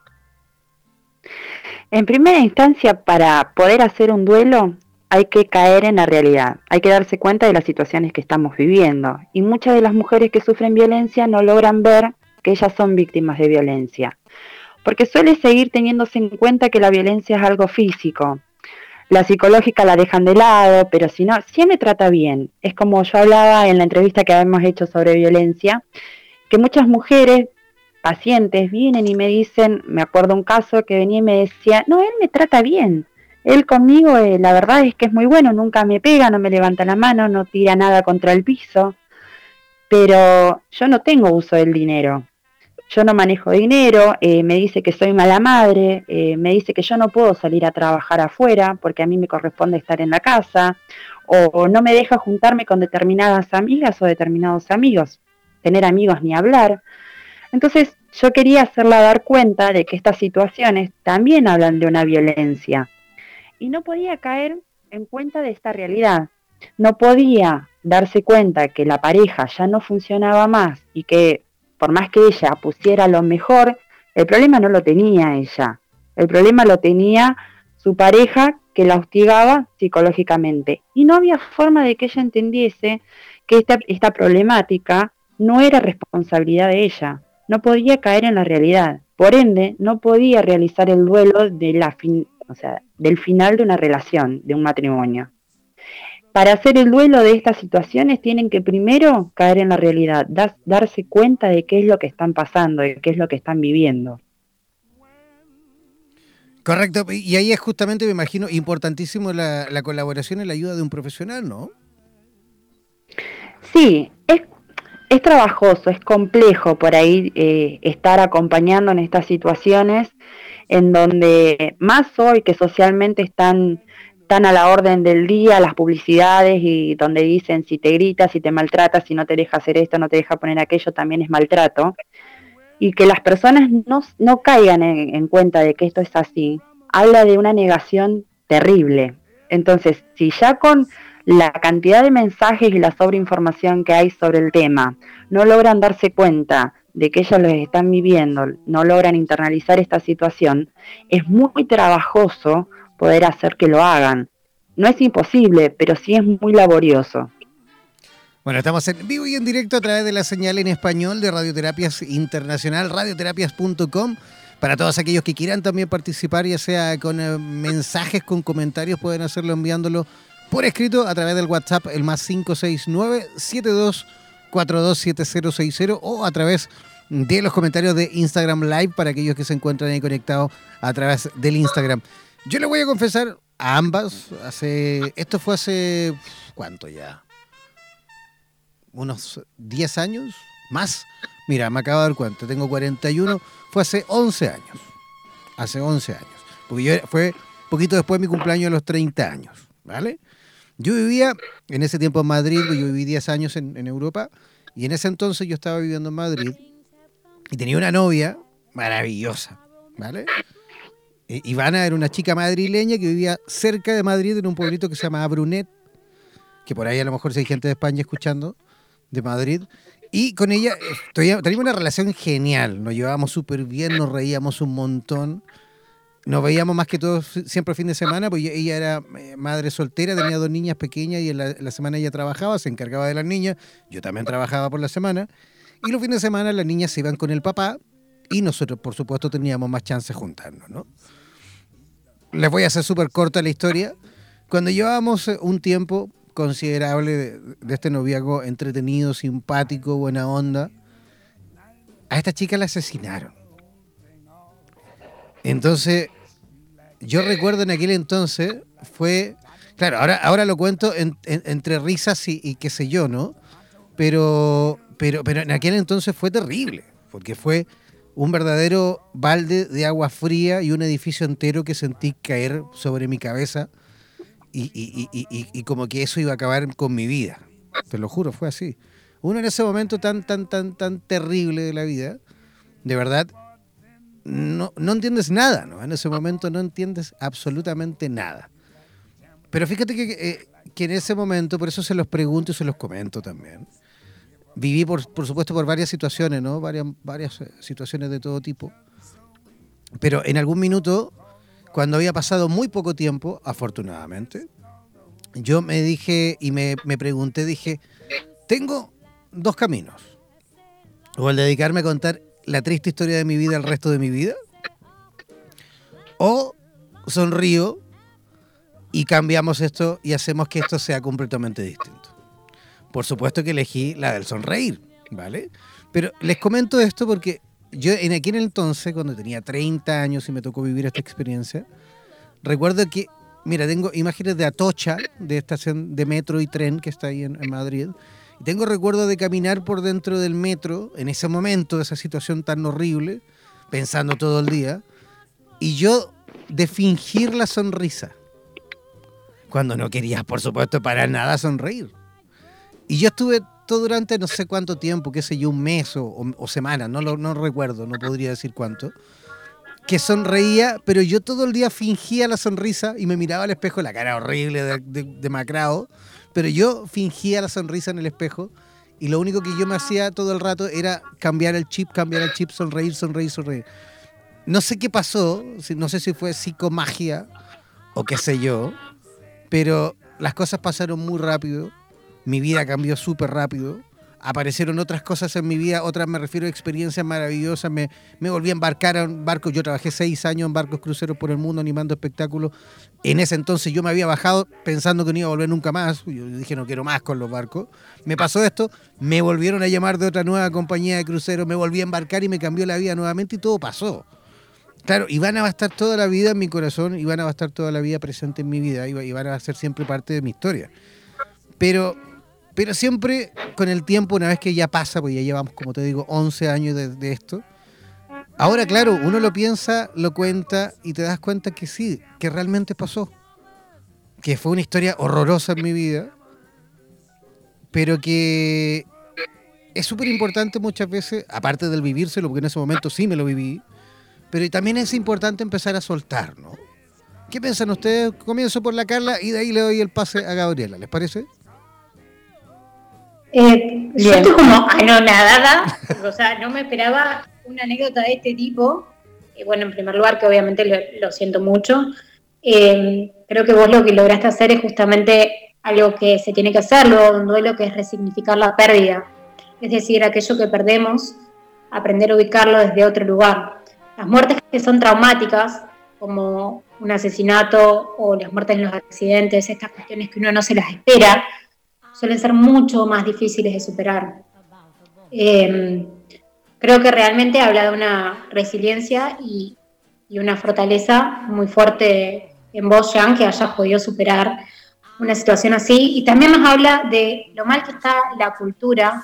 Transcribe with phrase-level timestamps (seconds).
[1.91, 4.75] En primera instancia, para poder hacer un duelo,
[5.13, 8.55] hay que caer en la realidad, hay que darse cuenta de las situaciones que estamos
[8.55, 9.19] viviendo.
[9.33, 13.37] Y muchas de las mujeres que sufren violencia no logran ver que ellas son víctimas
[13.37, 14.17] de violencia,
[14.85, 18.39] porque suele seguir teniéndose en cuenta que la violencia es algo físico.
[19.09, 22.49] La psicológica la dejan de lado, pero si no, si me trata bien.
[22.61, 25.83] Es como yo hablaba en la entrevista que habíamos hecho sobre violencia,
[26.47, 27.49] que muchas mujeres
[28.01, 31.99] pacientes vienen y me dicen, me acuerdo un caso que venía y me decía, no,
[31.99, 33.05] él me trata bien,
[33.43, 36.49] él conmigo eh, la verdad es que es muy bueno, nunca me pega, no me
[36.49, 38.95] levanta la mano, no tira nada contra el piso,
[39.89, 42.23] pero yo no tengo uso del dinero.
[42.89, 46.81] yo no manejo dinero, eh, me dice que soy mala madre, eh, me dice que
[46.81, 50.19] yo no puedo salir a trabajar afuera porque a mí me corresponde estar en la
[50.19, 50.77] casa,
[51.25, 55.21] o, no me deja juntarme con determinadas amigas o determinados amigos,
[55.61, 56.81] tener amigos ni hablar.
[57.53, 62.89] Entonces yo quería hacerla dar cuenta de que estas situaciones también hablan de una violencia
[63.61, 64.57] y no podía caer
[64.89, 66.29] en cuenta de esta realidad.
[66.79, 71.43] No podía darse cuenta que la pareja ya no funcionaba más y que
[71.77, 73.77] por más que ella pusiera lo mejor,
[74.15, 75.79] el problema no lo tenía ella.
[76.15, 77.37] El problema lo tenía
[77.77, 80.81] su pareja que la hostigaba psicológicamente.
[80.95, 83.01] Y no había forma de que ella entendiese
[83.45, 87.21] que esta, esta problemática no era responsabilidad de ella.
[87.47, 89.01] No podía caer en la realidad.
[89.15, 91.91] Por ende, no podía realizar el duelo de la
[92.51, 95.31] o sea, del final de una relación, de un matrimonio
[96.31, 100.27] para hacer el duelo de estas situaciones tienen que primero caer en la realidad,
[100.65, 103.59] darse cuenta de qué es lo que están pasando, de qué es lo que están
[103.59, 104.19] viviendo.
[106.63, 110.89] Correcto, y ahí es justamente, me imagino, importantísimo la, colaboración y la ayuda de un
[110.89, 111.71] profesional, ¿no?
[113.73, 114.41] Sí, es,
[115.09, 120.11] es trabajoso, es complejo por ahí eh, estar acompañando en estas situaciones
[120.71, 123.81] en donde más hoy que socialmente están
[124.31, 128.49] a la orden del día las publicidades y donde dicen si te gritas, si te
[128.49, 131.95] maltratas, si no te deja hacer esto, no te deja poner aquello, también es maltrato.
[132.79, 136.61] Y que las personas no, no caigan en, en cuenta de que esto es así,
[136.93, 139.15] habla de una negación terrible.
[139.49, 140.87] Entonces, si ya con
[141.25, 144.95] la cantidad de mensajes y la sobreinformación que hay sobre el tema
[145.29, 150.69] no logran darse cuenta de que ellos lo están viviendo, no logran internalizar esta situación,
[151.09, 154.29] es muy trabajoso poder hacer que lo hagan.
[154.75, 157.31] No es imposible, pero sí es muy laborioso.
[158.43, 161.29] Bueno, estamos en vivo y en directo a través de la señal en español de
[161.29, 164.15] Radioterapias Internacional, radioterapias.com.
[164.59, 169.23] Para todos aquellos que quieran también participar, ya sea con eh, mensajes, con comentarios, pueden
[169.23, 170.05] hacerlo enviándolo
[170.51, 173.27] por escrito a través del WhatsApp, el más 569
[174.51, 176.69] 72427060 o a través
[177.09, 181.29] de los comentarios de Instagram Live para aquellos que se encuentran ahí conectados a través
[181.35, 182.01] del Instagram.
[182.45, 186.13] Yo le voy a confesar a ambas, hace, esto fue hace,
[186.55, 187.23] ¿cuánto ya?
[188.93, 190.35] Unos 10 años,
[190.69, 191.05] más.
[191.47, 194.79] Mira, me acabo de dar cuenta, tengo 41, fue hace 11 años.
[195.57, 196.27] Hace 11 años.
[196.67, 197.35] Porque yo fue
[197.69, 200.19] poquito después de mi cumpleaños de los 30 años, ¿vale?
[200.81, 201.33] Yo vivía
[201.69, 204.29] en ese tiempo en Madrid, yo viví 10 años en, en Europa,
[204.75, 206.51] y en ese entonces yo estaba viviendo en Madrid
[207.49, 208.37] y tenía una novia
[208.73, 209.59] maravillosa,
[209.97, 210.25] ¿vale?
[211.27, 214.95] Eh, Ivana era una chica madrileña que vivía cerca de Madrid en un pueblito que
[214.95, 215.67] se llama Brunet,
[216.65, 218.55] que por ahí a lo mejor si hay gente de España escuchando,
[219.11, 219.61] de Madrid.
[220.11, 224.73] Y con ella eh, teníamos una relación genial, nos llevábamos súper bien, nos reíamos un
[224.73, 225.43] montón.
[226.25, 230.15] Nos veíamos más que todo siempre fin de semana, porque ella era eh, madre soltera,
[230.15, 233.57] tenía dos niñas pequeñas y en la, semana ella trabajaba, se encargaba de las niñas,
[233.89, 235.27] yo también trabajaba por la semana.
[235.83, 237.77] Y los fines de semana las niñas se iban con el papá
[238.29, 240.85] y nosotros, por supuesto, teníamos más chance de juntarnos, ¿no?
[242.31, 243.95] les voy a hacer súper corta la historia.
[244.49, 250.71] Cuando llevábamos eh, un tiempo considerable de, este noviazgo entretenido, simpático, buena onda,
[252.09, 253.40] a esta chica la asesinaron.
[255.43, 256.09] Entonces,
[256.99, 258.55] yo recuerdo en aquel entonces,
[258.93, 259.35] fue,
[259.75, 263.35] claro, ahora, ahora lo cuento entre risas y, qué sé yo, ¿no?
[263.95, 267.67] Pero, pero, pero en aquel entonces fue terrible, porque fue
[268.15, 273.17] un verdadero balde de agua fría y un edificio entero que sentí caer sobre mi
[273.17, 273.69] cabeza
[274.51, 277.39] y, como que eso iba a acabar con mi vida.
[277.89, 278.77] Te lo juro, fue así.
[279.21, 282.17] Uno en ese momento tan, tan, tan, tan terrible de la vida,
[282.83, 283.27] de verdad,
[284.23, 285.83] no, no entiendes nada, ¿no?
[285.83, 288.49] En ese momento no entiendes absolutamente nada.
[289.49, 292.63] Pero fíjate que, eh, que en ese momento, por eso se los pregunto y se
[292.63, 293.67] los comento también
[294.55, 296.59] viví, por, supuesto, por varias situaciones, ¿no?
[296.59, 298.71] Varias, varias eh, situaciones de todo tipo.
[299.99, 301.13] Pero en algún minuto,
[301.71, 304.47] cuando había pasado muy poco tiempo, afortunadamente,
[305.33, 307.79] yo me dije y me, me pregunté, dije,
[308.47, 308.93] tengo
[309.31, 310.01] dos caminos.
[311.17, 314.09] O el dedicarme a contar la triste historia de mi vida el resto de mi
[314.09, 314.35] vida.
[316.17, 316.55] O
[317.07, 317.79] sonrío
[318.91, 322.11] y cambiamos esto y hacemos que esto sea completamente distinto
[322.91, 325.49] por supuesto que elegí la del sonreír, ¿vale?
[325.91, 330.41] Pero les comento esto porque yo en aquel entonces, cuando tenía 30 años y me
[330.41, 331.65] tocó vivir esta experiencia,
[332.43, 333.07] recuerdo que,
[333.45, 337.37] mira, tengo imágenes de Atocha, de estación de metro y tren que está ahí en,
[337.49, 337.89] Madrid,
[338.43, 342.65] Tengo recuerdo de caminar por dentro del metro en ese momento, de esa situación tan
[342.65, 343.21] horrible,
[343.69, 344.81] pensando todo el día,
[345.59, 346.11] y yo
[346.49, 348.11] de fingir la sonrisa,
[349.49, 351.91] cuando no quería, por supuesto, para nada sonreír.
[352.87, 356.33] Y yo estuve todo durante no sé cuánto tiempo, qué sé yo, un mes o,
[356.37, 358.91] o, semanas, no, lo, no recuerdo, no podría decir cuánto,
[359.87, 363.81] que sonreía, pero yo todo el día fingía la sonrisa y me miraba al espejo,
[363.81, 365.89] la cara horrible, de, de, demacrado,
[366.33, 368.49] pero yo fingía la sonrisa en el espejo
[368.99, 372.21] y lo único que yo me hacía todo el rato era cambiar el chip, cambiar
[372.21, 373.65] el chip, sonreír, sonreír, sonreír.
[374.45, 375.43] No sé qué pasó,
[375.75, 377.27] no sé si fue psicomagia
[377.93, 378.73] o qué sé yo,
[379.49, 381.71] pero las cosas pasaron muy rápido,
[382.25, 383.81] mi vida cambió súper rápido,
[384.21, 388.51] aparecieron otras cosas en mi vida, otras me refiero a experiencias maravillosas, me, volví a
[388.51, 392.51] embarcar en barcos, yo trabajé seis años en barcos cruceros por el mundo animando espectáculos,
[393.03, 396.03] en ese entonces yo me había bajado pensando que no iba a volver nunca más,
[396.05, 397.67] yo dije no quiero más con los barcos,
[398.05, 401.79] me pasó esto, me volvieron a llamar de otra nueva compañía de cruceros, me volví
[401.79, 404.05] a embarcar y me cambió la vida nuevamente y todo pasó.
[404.85, 407.51] Claro, y van a estar toda la vida en mi corazón y van a estar
[407.51, 410.31] toda la vida presente en mi vida y van a ser siempre parte de mi
[410.31, 410.71] historia.
[411.59, 411.95] Pero
[412.55, 415.81] pero siempre con el tiempo, una vez que ya pasa, pues ya llevamos, como te
[415.81, 417.43] digo, 11 años de, de, esto.
[418.37, 422.75] Ahora, claro, uno lo piensa, lo cuenta y te das cuenta que sí, que realmente
[422.75, 423.11] pasó.
[424.21, 426.11] Que fue una historia horrorosa en mi vida,
[427.71, 428.85] pero que
[429.73, 433.25] es súper importante muchas veces, aparte del vivírselo, porque en ese momento sí me lo
[433.25, 433.61] viví,
[434.29, 436.51] pero también es importante empezar a soltar, ¿no?
[437.29, 438.11] ¿Qué piensan ustedes?
[438.25, 441.25] Comienzo por la Carla y de ahí le doy el pase a Gabriela, ¿les parece?
[443.33, 448.87] Eh, yo estoy como anonadada, o sea, no me esperaba una anécdota de este tipo.
[449.35, 451.85] Eh, bueno, en primer lugar, que obviamente lo, lo siento mucho.
[452.41, 456.57] Eh, creo que vos lo que lograste hacer es justamente algo que se tiene que
[456.57, 459.05] hacer, luego un duelo que es resignificar la pérdida.
[459.61, 461.15] Es decir, aquello que perdemos,
[461.69, 463.59] aprender a ubicarlo desde otro lugar.
[463.97, 465.63] Las muertes que son traumáticas,
[465.99, 470.55] como un asesinato o las muertes en los accidentes, estas cuestiones que uno no se
[470.55, 471.23] las espera,
[472.01, 474.23] suelen ser mucho más difíciles de superar.
[475.11, 475.85] Eh,
[476.57, 479.55] creo que realmente habla de una resiliencia y,
[480.09, 484.35] y, una fortaleza muy fuerte en vos, Jean, que hayas podido superar
[484.99, 485.95] una situación así.
[485.95, 489.03] Y también nos habla de lo mal que está la cultura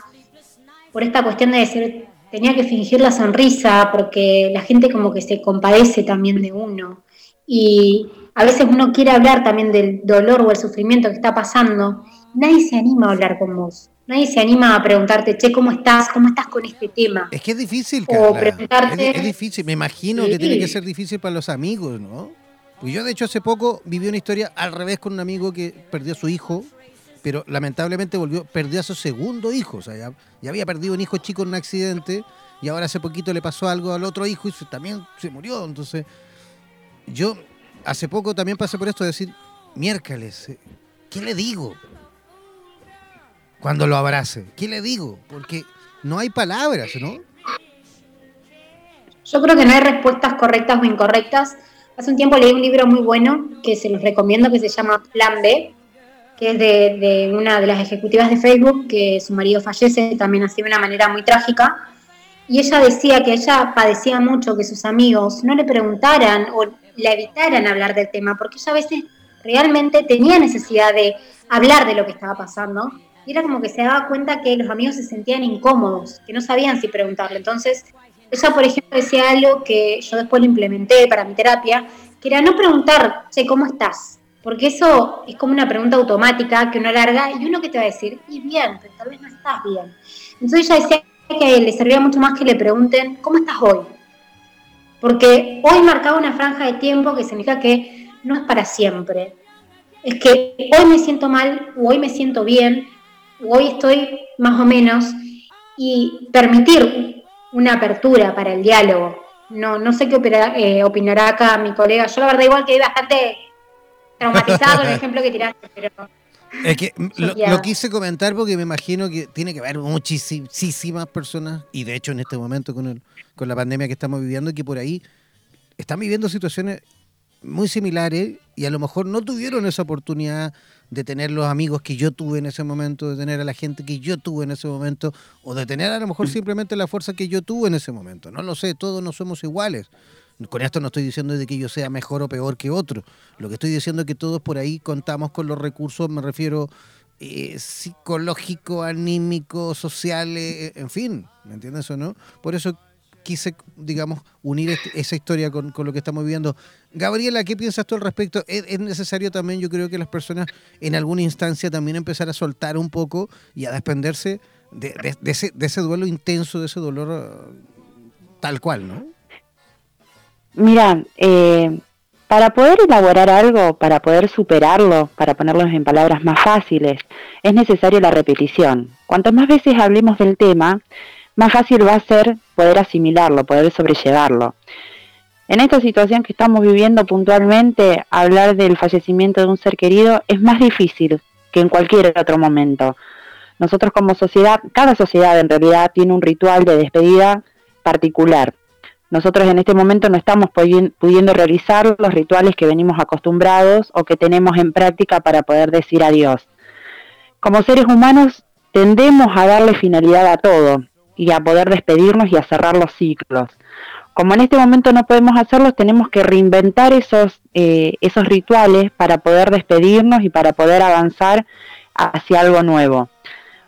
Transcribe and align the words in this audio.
por 0.92 1.04
esta 1.04 1.22
cuestión 1.22 1.52
de 1.52 1.60
decir, 1.60 2.08
tenía 2.32 2.56
que 2.56 2.64
fingir 2.64 3.00
la 3.00 3.12
sonrisa, 3.12 3.90
porque 3.92 4.50
la 4.52 4.62
gente 4.62 4.92
como 4.92 5.14
que 5.14 5.22
se 5.22 5.40
compadece 5.40 6.02
también 6.02 6.42
de 6.42 6.52
uno. 6.52 7.04
Y 7.46 8.10
a 8.34 8.44
veces 8.44 8.66
uno 8.68 8.92
quiere 8.92 9.12
hablar 9.12 9.44
también 9.44 9.72
del 9.72 10.02
dolor 10.04 10.42
o 10.42 10.50
el 10.50 10.58
sufrimiento 10.58 11.10
que 11.10 11.16
está 11.16 11.36
pasando 11.36 12.04
nadie 12.38 12.68
se 12.68 12.78
anima 12.78 13.08
a 13.08 13.12
hablar 13.12 13.38
con 13.40 13.56
vos. 13.56 13.90
Nadie 14.08 14.28
se 14.28 14.40
anima 14.40 14.74
a 14.76 14.82
preguntarte, 14.82 15.38
che, 15.38 15.52
¿cómo 15.52 15.70
estás? 15.72 16.08
¿Cómo 16.14 16.30
estás 16.30 16.48
con 16.48 16.64
este 16.64 16.88
tema? 16.88 17.28
Es 17.30 17.42
que 17.42 17.52
es 17.52 17.58
difícil, 17.58 18.08
Carla. 18.08 18.30
O 18.30 18.34
preguntarte... 18.34 19.10
Es, 19.10 19.18
es, 19.18 19.24
difícil, 19.24 19.66
me 19.66 19.74
imagino 19.74 20.24
sí. 20.24 20.32
que 20.32 20.40
tiene 20.40 20.58
que 20.58 20.68
ser 20.68 20.84
difícil 20.86 21.20
para 21.20 21.34
los 21.36 21.50
amigos, 21.50 22.00
¿no? 22.00 22.32
Pues 22.80 22.94
yo, 22.94 23.04
de 23.04 23.12
hecho, 23.12 23.26
hace 23.26 23.42
poco 23.42 23.82
viví 23.84 24.08
una 24.08 24.16
historia 24.16 24.54
al 24.56 24.72
revés 24.72 25.00
con 25.00 25.14
un 25.14 25.20
amigo 25.20 25.52
que 25.52 25.74
perdió 25.92 26.14
a 26.14 26.16
su 26.16 26.30
hijo, 26.30 26.64
pero 27.22 27.44
lamentablemente 27.48 28.16
volvió, 28.16 28.46
perdió 28.46 28.80
a 28.80 28.84
su 28.84 28.96
segundo 28.96 29.52
hijo. 29.52 29.78
O 29.78 29.82
sea, 29.82 29.98
ya, 29.98 30.14
ya 30.42 30.52
había 30.52 30.66
perdido 30.66 30.94
un 30.94 31.02
hijo 31.02 31.18
chico 31.18 31.42
en 31.42 31.50
un 31.50 31.56
accidente 31.56 32.24
y 32.62 32.70
ahora 32.70 32.86
hace 32.86 33.02
poquito 33.02 33.34
le 33.34 33.42
pasó 33.42 33.68
algo 33.68 33.92
al 33.92 34.04
otro 34.06 34.26
hijo 34.26 34.48
y 34.48 34.52
se, 34.52 34.64
también 34.66 35.06
se 35.18 35.30
murió. 35.30 35.66
Entonces, 35.66 36.06
yo 37.08 37.36
hace 37.84 38.08
poco 38.08 38.34
también 38.34 38.58
pasé 38.58 38.78
por 38.78 38.88
esto 38.88 39.04
de 39.04 39.10
decir, 39.10 39.34
miércoles, 39.76 40.52
¿qué 41.10 41.22
le 41.22 41.36
digo? 41.36 41.76
Cuando 43.60 43.88
lo 43.88 43.98
abrace? 43.98 44.46
¿Qué 44.56 44.68
le 44.68 44.82
digo? 44.82 45.20
Porque 45.28 45.64
no 46.04 46.20
hay 46.20 46.30
palabras, 46.30 46.92
¿no? 47.00 47.18
Yo 49.26 49.42
creo 49.42 49.56
que 49.56 49.66
no 49.66 49.74
hay 49.74 49.82
respuestas 49.82 50.36
correctas 50.36 50.80
o 50.82 50.86
incorrectas. 50.86 51.58
Hace 51.98 52.12
un 52.12 52.18
tiempo 52.18 52.38
leí 52.38 52.54
un 52.54 52.62
libro 52.62 52.88
muy 52.88 53.02
bueno 53.02 53.50
que 53.64 53.76
se 53.76 53.90
los 53.90 54.02
recomiendo 54.02 54.52
que 54.52 54.60
se 54.60 54.70
llama 54.70 55.04
Plan 55.12 55.42
B, 55.42 55.74
que 56.38 56.52
es 56.52 56.60
de, 56.60 56.98
de 56.98 57.36
una 57.36 57.60
de 57.60 57.68
las 57.68 57.82
ejecutivas 57.82 58.30
de 58.30 58.38
Facebook, 58.38 58.88
que 58.88 59.20
su 59.20 59.34
marido 59.34 59.60
fallece 59.60 60.16
también 60.18 60.44
así 60.44 60.62
de 60.62 60.68
una 60.68 60.80
manera 60.80 61.10
muy 61.10 61.24
trágica. 61.24 61.90
Y 62.48 62.60
ella 62.60 62.80
decía 62.80 63.24
que 63.24 63.34
ella 63.34 63.74
padecía 63.76 64.22
mucho 64.22 64.56
que 64.56 64.64
sus 64.64 64.86
amigos 64.86 65.44
no 65.44 65.56
le 65.56 65.66
preguntaran 65.66 66.48
o 66.54 66.66
le 66.96 67.14
evitaran 67.14 67.68
hablar 67.68 67.94
del 67.94 68.10
tema, 68.10 68.36
porque 68.38 68.58
ella 68.58 68.72
a 68.72 68.76
veces 68.76 69.04
realmente 69.44 70.04
tenía 70.04 70.40
necesidad 70.40 70.94
de 70.94 71.16
hablar 71.50 71.86
de 71.86 71.96
lo 71.96 72.06
que 72.06 72.12
estaba 72.12 72.36
pasando 72.36 72.92
y 73.28 73.32
era 73.32 73.42
como 73.42 73.60
que 73.60 73.68
se 73.68 73.84
daba 73.84 74.08
cuenta 74.08 74.42
que 74.42 74.56
los 74.56 74.70
amigos 74.70 74.96
se 74.96 75.04
sentían 75.04 75.44
incómodos, 75.44 76.22
que 76.26 76.32
no 76.32 76.40
sabían 76.40 76.80
si 76.80 76.88
preguntarle. 76.88 77.38
Entonces, 77.38 77.84
ella, 78.32 78.54
por 78.54 78.64
ejemplo, 78.64 78.98
decía 78.98 79.32
algo 79.32 79.66
que 79.66 80.00
yo 80.00 80.16
después 80.16 80.40
lo 80.40 80.46
implementé 80.46 81.08
para 81.10 81.26
mi 81.26 81.34
terapia, 81.34 81.86
que 82.22 82.30
era 82.30 82.42
no 82.42 82.56
preguntar, 82.56 83.26
che, 83.30 83.46
¿cómo 83.46 83.66
estás? 83.66 84.20
Porque 84.42 84.68
eso 84.68 85.24
es 85.28 85.36
como 85.36 85.52
una 85.52 85.68
pregunta 85.68 85.98
automática 85.98 86.72
que 86.72 86.80
uno 86.80 86.90
larga 86.90 87.30
y 87.34 87.46
uno 87.46 87.60
que 87.60 87.68
te 87.68 87.78
va 87.78 87.84
a 87.84 87.88
decir, 87.88 88.18
y 88.30 88.40
bien, 88.40 88.80
pero 88.82 88.94
tal 88.98 89.10
vez 89.10 89.20
no 89.20 89.28
estás 89.28 89.62
bien. 89.66 89.94
Entonces 90.40 90.70
ella 90.70 90.80
decía 90.80 91.04
que 91.38 91.60
le 91.60 91.72
servía 91.74 92.00
mucho 92.00 92.20
más 92.20 92.40
que 92.40 92.46
le 92.46 92.56
pregunten, 92.56 93.16
¿cómo 93.18 93.40
estás 93.40 93.58
hoy? 93.62 93.80
Porque 95.02 95.62
hoy 95.66 95.82
marcaba 95.82 96.18
una 96.18 96.32
franja 96.32 96.66
de 96.66 96.74
tiempo 96.74 97.14
que 97.14 97.26
significa 97.26 97.60
que 97.60 98.10
no 98.24 98.36
es 98.36 98.42
para 98.44 98.64
siempre. 98.64 99.36
Es 100.02 100.16
que 100.16 100.72
hoy 100.80 100.86
me 100.86 100.98
siento 100.98 101.28
mal 101.28 101.74
o 101.78 101.90
hoy 101.90 102.00
me 102.00 102.08
siento 102.08 102.46
bien 102.46 102.88
hoy 103.40 103.68
estoy 103.68 104.20
más 104.38 104.60
o 104.60 104.66
menos, 104.66 105.06
y 105.78 106.28
permitir 106.34 107.24
una 107.54 107.74
apertura 107.74 108.36
para 108.36 108.54
el 108.54 108.64
diálogo. 108.64 109.24
No, 109.50 109.78
no 109.78 109.94
sé 109.94 110.10
qué 110.10 110.16
opera, 110.16 110.54
eh, 110.58 110.84
opinará 110.84 111.30
acá 111.30 111.58
mi 111.58 111.74
colega. 111.74 112.08
Yo 112.08 112.22
la 112.22 112.28
verdad 112.28 112.44
igual 112.44 112.66
que 112.66 112.74
hay 112.74 112.80
bastante 112.80 113.38
traumatizado 114.18 114.80
con 114.80 114.88
el 114.88 114.96
ejemplo 114.96 115.22
que 115.22 115.32
tiraste, 115.32 115.70
pero... 115.74 116.10
Es 116.64 116.78
que 116.78 116.94
lo, 117.18 117.34
lo, 117.36 117.62
quise 117.62 117.90
comentar 117.90 118.34
porque 118.34 118.56
me 118.56 118.64
imagino 118.64 119.10
que 119.10 119.28
tiene 119.28 119.54
que 119.54 119.60
haber 119.60 119.78
muchísimas 119.80 121.06
personas, 121.08 121.64
y 121.72 121.84
de 121.84 121.96
hecho 121.96 122.14
en 122.14 122.22
este 122.22 122.38
momento 122.38 122.74
con, 122.74 122.88
el, 122.88 123.02
con 123.36 123.48
la 123.48 123.56
pandemia 123.56 123.88
que 123.88 123.94
estamos 123.94 124.22
viviendo, 124.22 124.54
que 124.54 124.64
por 124.64 124.78
ahí 124.78 125.04
están 125.78 126.00
viviendo 126.00 126.30
situaciones 126.30 126.82
muy 127.44 127.68
similares 127.68 128.38
y 128.56 128.66
a 128.66 128.72
lo 128.72 128.80
mejor 128.80 129.06
no 129.06 129.22
tuvieron 129.22 129.66
esa 129.66 129.84
oportunidad 129.84 130.54
de 130.90 131.04
tener 131.04 131.32
los 131.32 131.46
amigos 131.46 131.82
que 131.82 131.96
yo 131.96 132.12
tuve 132.12 132.40
en 132.40 132.46
ese 132.46 132.64
momento, 132.64 133.10
de 133.10 133.18
tener 133.18 133.42
a 133.42 133.44
la 133.44 133.54
gente 133.54 133.84
que 133.84 134.00
yo 134.00 134.18
tuve 134.18 134.46
en 134.46 134.52
ese 134.52 134.68
momento, 134.68 135.14
o 135.44 135.54
de 135.54 135.66
tener 135.66 135.92
a 135.92 136.00
lo 136.00 136.08
mejor 136.08 136.30
simplemente 136.30 136.76
la 136.76 136.88
fuerza 136.88 137.14
que 137.14 137.28
yo 137.28 137.42
tuve 137.42 137.68
en 137.68 137.76
ese 137.76 137.92
momento. 137.92 138.32
No 138.32 138.42
lo 138.42 138.56
sé, 138.56 138.74
todos 138.74 139.04
no 139.04 139.12
somos 139.12 139.44
iguales. 139.44 139.88
Con 140.50 140.62
esto 140.62 140.80
no 140.80 140.88
estoy 140.88 141.04
diciendo 141.04 141.36
de 141.36 141.48
que 141.48 141.58
yo 141.58 141.68
sea 141.68 141.90
mejor 141.90 142.22
o 142.22 142.30
peor 142.30 142.58
que 142.58 142.70
otro. 142.70 143.04
Lo 143.40 143.48
que 143.48 143.56
estoy 143.56 143.72
diciendo 143.72 144.04
es 144.04 144.06
que 144.06 144.16
todos 144.16 144.40
por 144.40 144.58
ahí 144.58 144.80
contamos 144.80 145.32
con 145.32 145.48
los 145.48 145.58
recursos, 145.58 146.10
me 146.10 146.22
refiero 146.22 146.70
eh, 147.20 147.58
psicológico, 147.58 148.84
anímico, 148.84 149.74
social, 149.74 150.38
eh, 150.38 150.74
en 150.76 150.92
fin, 150.92 151.26
¿me 151.44 151.56
entiendes 151.56 151.90
o 151.90 151.98
no? 151.98 152.16
Por 152.44 152.54
eso 152.54 152.78
quise, 153.28 153.56
digamos, 153.76 154.22
unir 154.42 154.70
este- 154.70 154.98
esa 154.98 155.18
historia 155.18 155.52
con, 155.52 155.74
lo 155.76 155.92
que 155.92 155.98
estamos 155.98 156.24
viviendo. 156.24 156.56
Gabriela, 156.94 157.44
¿qué 157.44 157.58
piensas 157.58 157.86
tú 157.86 157.96
al 157.96 158.02
respecto? 158.02 158.42
¿Es, 158.48 158.64
es 158.70 158.80
necesario 158.80 159.32
también, 159.32 159.60
yo 159.60 159.70
creo 159.70 159.90
que 159.90 159.98
las 159.98 160.08
personas 160.08 160.46
en 160.80 160.96
alguna 160.96 161.24
instancia 161.24 161.70
también 161.70 161.98
empezar 161.98 162.30
a 162.30 162.34
soltar 162.34 162.78
un 162.78 162.90
poco 162.90 163.30
y 163.54 163.66
a 163.66 163.72
desprenderse 163.72 164.40
de, 164.72 165.18
ese, 165.26 165.82
duelo 165.82 166.08
intenso, 166.08 166.62
de 166.62 166.68
ese 166.68 166.80
dolor 166.80 167.10
eh, 167.12 167.54
tal 168.40 168.62
cual, 168.62 168.88
¿no? 168.88 169.06
Mira, 170.54 171.04
eh, 171.18 171.80
para 172.30 172.52
poder 172.52 172.80
elaborar 172.88 173.30
algo, 173.30 173.78
para 173.78 174.02
poder 174.02 174.30
superarlo, 174.30 175.10
para 175.18 175.34
ponerlo 175.36 175.64
en 175.64 175.84
palabras 175.84 176.24
más 176.24 176.40
fáciles, 176.40 177.02
es 177.44 177.54
necesario 177.54 178.00
la 178.00 178.12
repetición. 178.12 178.90
Cuantas 179.06 179.34
más 179.34 179.48
veces 179.48 179.76
hablemos 179.78 180.18
del 180.18 180.38
tema, 180.38 180.80
más 181.36 181.52
fácil 181.52 181.86
va 181.86 181.96
a 181.96 182.00
ser 182.00 182.38
poder 182.58 182.80
asimilarlo, 182.80 183.46
poder 183.46 183.72
sobrellevarlo. 183.72 184.56
En 185.48 185.62
esta 185.62 185.80
situación 185.80 186.24
que 186.24 186.34
estamos 186.34 186.62
viviendo 186.62 187.06
puntualmente, 187.06 188.04
hablar 188.10 188.56
del 188.56 188.76
fallecimiento 188.78 189.40
de 189.40 189.48
un 189.48 189.58
ser 189.58 189.78
querido 189.78 190.22
es 190.28 190.42
más 190.42 190.60
difícil 190.60 191.22
que 191.52 191.62
en 191.62 191.70
cualquier 191.70 192.14
otro 192.20 192.38
momento. 192.38 192.98
Nosotros 193.60 193.92
como 193.94 194.14
sociedad, 194.16 194.60
cada 194.74 194.96
sociedad 194.96 195.40
en 195.40 195.50
realidad 195.50 195.92
tiene 195.94 196.14
un 196.14 196.22
ritual 196.22 196.66
de 196.66 196.78
despedida 196.78 197.44
particular. 197.84 198.54
Nosotros 199.10 199.48
en 199.48 199.60
este 199.60 199.74
momento 199.74 200.10
no 200.10 200.18
estamos 200.18 200.48
pudi- 200.50 200.92
pudiendo 201.00 201.34
realizar 201.34 201.96
los 201.98 202.14
rituales 202.14 202.56
que 202.58 202.66
venimos 202.66 203.00
acostumbrados 203.00 203.90
o 203.94 204.04
que 204.04 204.18
tenemos 204.18 204.58
en 204.58 204.74
práctica 204.74 205.22
para 205.22 205.44
poder 205.44 205.72
decir 205.72 206.04
adiós. 206.04 206.48
Como 207.40 207.62
seres 207.62 207.86
humanos 207.86 208.44
tendemos 208.74 209.28
a 209.34 209.48
darle 209.48 209.76
finalidad 209.76 210.28
a 210.28 210.38
todo 210.38 210.84
y 211.18 211.32
a 211.32 211.40
poder 211.40 211.70
despedirnos 211.70 212.32
y 212.32 212.38
a 212.38 212.44
cerrar 212.44 212.78
los 212.78 212.94
ciclos. 212.94 213.50
Como 214.14 214.34
en 214.34 214.42
este 214.42 214.58
momento 214.58 214.92
no 214.94 215.06
podemos 215.06 215.40
hacerlos, 215.40 215.76
tenemos 215.76 216.10
que 216.10 216.24
reinventar 216.24 216.94
esos, 216.94 217.42
eh, 217.54 217.94
esos 218.02 218.26
rituales 218.26 218.92
para 218.92 219.20
poder 219.20 219.52
despedirnos 219.52 220.24
y 220.24 220.30
para 220.30 220.54
poder 220.54 220.82
avanzar 220.82 221.46
hacia 221.94 222.40
algo 222.40 222.64
nuevo. 222.64 223.10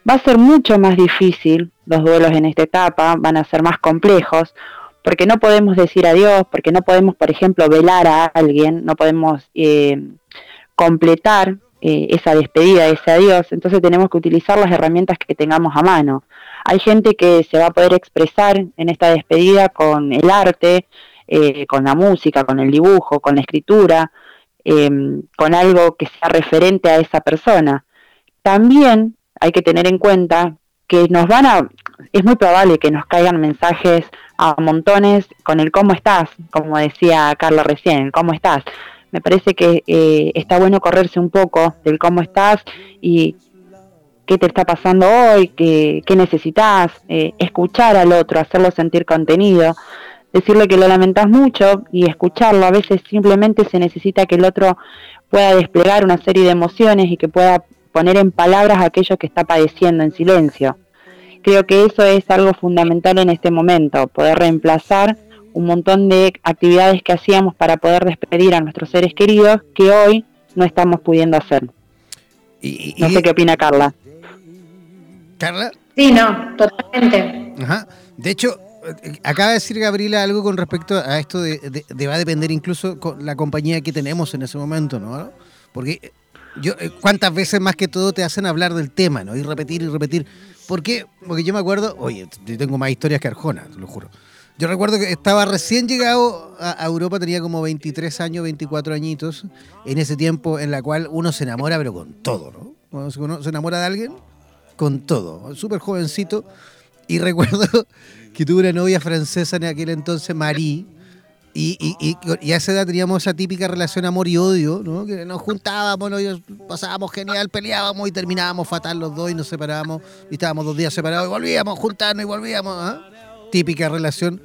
Va 0.10 0.16
a 0.16 0.20
ser 0.20 0.38
mucho 0.38 0.80
más 0.80 0.96
difícil, 0.96 1.72
los 1.86 2.04
duelos 2.04 2.32
en 2.32 2.46
esta 2.46 2.64
etapa 2.64 3.16
van 3.18 3.38
a 3.38 3.44
ser 3.44 3.62
más 3.62 3.78
complejos, 3.80 4.56
porque 5.04 5.26
no 5.26 5.38
podemos 5.38 5.76
decir 5.76 6.08
adiós, 6.08 6.44
porque 6.52 6.72
no 6.72 6.82
podemos, 6.82 7.16
por 7.16 7.30
ejemplo, 7.30 7.68
velar 7.70 8.08
a 8.08 8.26
alguien, 8.26 8.86
no 8.86 8.96
podemos 8.96 9.50
eh, 9.54 10.02
completar 10.76 11.58
eh, 11.82 12.08
esa 12.10 12.36
despedida, 12.36 12.88
ese 12.88 13.12
adiós, 13.12 13.52
entonces 13.52 13.82
tenemos 13.82 14.10
que 14.10 14.18
utilizar 14.18 14.58
las 14.60 14.72
herramientas 14.72 15.18
que 15.18 15.36
tengamos 15.36 15.74
a 15.76 15.82
mano. 15.82 16.24
Hay 16.66 16.80
gente 16.80 17.16
que 17.16 17.44
se 17.50 17.58
va 17.58 17.68
a 17.68 17.72
poder 17.72 17.94
expresar 17.94 18.58
en 18.58 18.90
esta 18.90 19.12
despedida 19.12 19.70
con 19.70 20.12
el 20.12 20.30
arte, 20.30 20.88
eh, 21.28 21.66
con 21.68 21.86
la 21.86 21.96
música, 21.96 22.44
con 22.44 22.60
el 22.60 22.72
dibujo, 22.72 23.20
con 23.20 23.36
la 23.36 23.42
escritura, 23.42 24.12
eh, 24.66 24.90
con 25.38 25.56
algo 25.56 25.96
que 25.96 26.08
sea 26.08 26.30
referente 26.30 26.90
a 26.90 26.98
esa 26.98 27.22
persona. 27.22 27.86
También 28.42 29.16
hay 29.40 29.52
que 29.52 29.62
tener 29.62 29.88
en 29.88 29.98
cuenta 29.98 30.58
que 30.88 31.08
nos 31.10 31.28
van 31.28 31.46
a, 31.46 31.70
es 32.12 32.24
muy 32.26 32.36
probable 32.36 32.80
que 32.80 32.92
nos 32.92 33.06
caigan 33.06 33.40
mensajes 33.40 34.06
a 34.38 34.56
montones 34.60 35.28
con 35.44 35.60
el 35.60 35.72
cómo 35.72 35.94
estás, 35.94 36.30
como 36.50 36.78
decía 36.78 37.34
Carla 37.38 37.64
recién, 37.64 38.12
cómo 38.12 38.34
estás. 38.34 38.64
Me 39.12 39.22
parece 39.22 39.54
que 39.56 39.84
eh, 39.88 40.32
está 40.36 40.60
bueno 40.60 40.80
correrse 40.80 41.20
un 41.20 41.30
poco 41.30 41.76
del 41.84 41.98
cómo 41.98 42.22
estás 42.22 42.64
y 43.02 43.36
qué 44.26 44.38
te 44.38 44.46
está 44.46 44.64
pasando 44.64 45.08
hoy, 45.08 45.48
qué, 45.48 46.04
qué 46.06 46.16
necesitas, 46.16 46.92
eh, 47.08 47.34
escuchar 47.40 47.96
al 47.96 48.12
otro, 48.12 48.40
hacerlo 48.40 48.70
sentir 48.70 49.04
contenido, 49.06 49.76
decirle 50.32 50.68
que 50.68 50.78
lo 50.78 50.88
lamentas 50.88 51.28
mucho 51.28 51.84
y 51.92 52.08
escucharlo. 52.08 52.66
A 52.66 52.72
veces 52.72 53.02
simplemente 53.10 53.66
se 53.66 53.80
necesita 53.80 54.28
que 54.28 54.36
el 54.36 54.46
otro 54.46 54.78
pueda 55.30 55.56
desplegar 55.56 56.04
una 56.04 56.18
serie 56.18 56.44
de 56.44 56.52
emociones 56.52 57.12
y 57.12 57.18
que 57.18 57.28
pueda 57.28 57.64
poner 57.92 58.18
en 58.18 58.32
palabras 58.32 58.80
aquello 58.82 59.18
que 59.18 59.28
está 59.28 59.44
padeciendo 59.46 60.04
en 60.04 60.12
silencio. 60.12 60.78
Creo 61.42 61.66
que 61.66 61.86
eso 61.86 62.04
es 62.04 62.30
algo 62.30 62.54
fundamental 62.54 63.18
en 63.18 63.30
este 63.30 63.50
momento, 63.50 64.08
poder 64.08 64.38
reemplazar 64.38 65.18
un 65.60 65.66
montón 65.66 66.08
de 66.08 66.32
actividades 66.44 67.02
que 67.04 67.12
hacíamos 67.12 67.54
para 67.54 67.76
poder 67.76 68.06
despedir 68.06 68.56
a 68.56 68.62
nuestros 68.62 68.90
seres 68.90 69.14
queridos 69.14 69.60
que 69.76 69.92
hoy 69.92 70.24
no 70.56 70.64
estamos 70.64 71.02
pudiendo 71.02 71.36
hacer. 71.36 71.70
Y, 72.62 72.94
y- 72.98 73.02
No 73.02 73.10
sé 73.10 73.22
qué 73.22 73.30
opina 73.32 73.58
Carla. 73.58 73.94
Carla, 75.38 75.72
Sí, 75.98 76.14
no, 76.14 76.56
totalmente. 76.58 77.56
Ajá. 77.62 77.86
De 78.16 78.30
hecho, 78.30 78.58
acaba 79.24 79.50
de 79.50 79.56
decir 79.56 79.78
Gabriela 79.80 80.24
algo 80.24 80.44
con 80.44 80.56
respecto 80.56 80.96
a 80.98 81.20
esto 81.20 81.42
de, 81.42 81.58
de- 81.60 81.84
de 81.90 82.08
va 82.08 82.16
a 82.16 82.18
depender 82.18 82.52
incluso 82.52 82.98
con 83.02 83.26
la 83.26 83.36
compañía 83.36 83.82
que 83.82 83.92
tenemos 83.92 84.34
en 84.34 84.44
ese 84.44 84.58
momento, 84.58 84.98
¿no? 84.98 85.30
Porque 85.74 86.00
eh, 86.02 86.12
yo, 86.62 86.72
eh, 86.80 86.90
¿cuántas 87.02 87.34
veces 87.34 87.60
más 87.60 87.76
que 87.76 87.90
todo 87.90 88.14
te 88.14 88.24
hacen 88.24 88.46
hablar 88.46 88.74
del 88.74 88.92
tema, 88.92 89.26
¿no? 89.26 89.36
Y 89.36 89.44
repetir 89.44 89.82
y 89.82 89.88
repetir. 89.88 90.26
¿Por 90.70 90.82
qué? 90.84 91.06
Porque 91.28 91.44
yo 91.44 91.54
me 91.54 91.60
acuerdo, 91.60 91.96
oye, 92.00 92.28
yo 92.46 92.58
tengo 92.58 92.78
más 92.78 92.92
historias 92.92 93.20
que 93.20 93.28
Arjona, 93.28 93.64
te 93.64 93.78
lo 93.78 93.88
juro. 93.88 94.10
Yo 94.60 94.68
recuerdo 94.68 95.00
que 95.00 95.10
estaba 95.10 95.46
recién 95.46 95.88
llegado 95.88 96.54
a 96.60 96.86
Europa, 96.86 97.18
tenía 97.18 97.40
como 97.40 97.62
23 97.62 98.20
años, 98.20 98.44
24 98.44 98.94
añitos, 98.94 99.46
en 99.86 99.98
ese 99.98 100.18
tiempo 100.18 100.60
en 100.60 100.70
la 100.70 100.82
cual 100.82 101.08
uno 101.10 101.32
se 101.32 101.46
enamora, 101.46 101.78
pero 101.78 101.94
con 101.94 102.12
todo, 102.16 102.52
¿no? 102.52 102.74
Cuando 102.92 103.24
uno 103.24 103.42
se 103.42 103.48
enamora 103.50 103.80
de 103.80 103.86
alguien, 103.86 104.14
con 104.76 105.00
todo. 105.00 105.56
Súper 105.56 105.80
jovencito. 105.80 106.44
Y 107.08 107.20
recuerdo 107.20 107.66
que 108.34 108.46
tuve 108.46 108.60
una 108.60 108.74
novia 108.74 109.00
francesa 109.00 109.56
en 109.56 109.64
aquel 109.64 109.90
entonces, 109.92 110.36
Marie. 110.36 110.86
Y, 111.54 111.78
y, 111.80 111.96
y- 112.10 112.18
y 112.42 112.52
a 112.52 112.58
esa 112.58 112.74
edad 112.74 112.86
teníamos 112.86 113.24
esa 113.24 113.34
típica 113.34 113.66
relación 113.70 114.04
amor 114.04 114.28
y 114.28 114.36
odio, 114.38 114.82
¿no? 114.84 115.06
Que 115.06 115.24
nos 115.26 115.42
juntábamos, 115.42 116.12
¿no? 116.12 116.20
Y 116.20 116.38
pasábamos 116.68 117.12
genial, 117.14 117.48
peleábamos 117.48 118.10
y 118.10 118.12
terminábamos 118.12 118.68
fatal 118.68 119.00
los 119.00 119.16
dos 119.16 119.32
y 119.32 119.36
nos 119.36 119.48
separábamos. 119.48 120.02
Y 120.30 120.34
estábamos 120.34 120.66
dos 120.66 120.76
días 120.76 120.94
separados 120.94 121.28
y 121.28 121.30
volvíamos 121.30 121.80
juntarnos 121.80 122.24
y 122.24 122.26
volvíamos. 122.28 122.76
¿ah? 122.78 123.02
Típica 123.52 123.90
relación, 123.90 124.42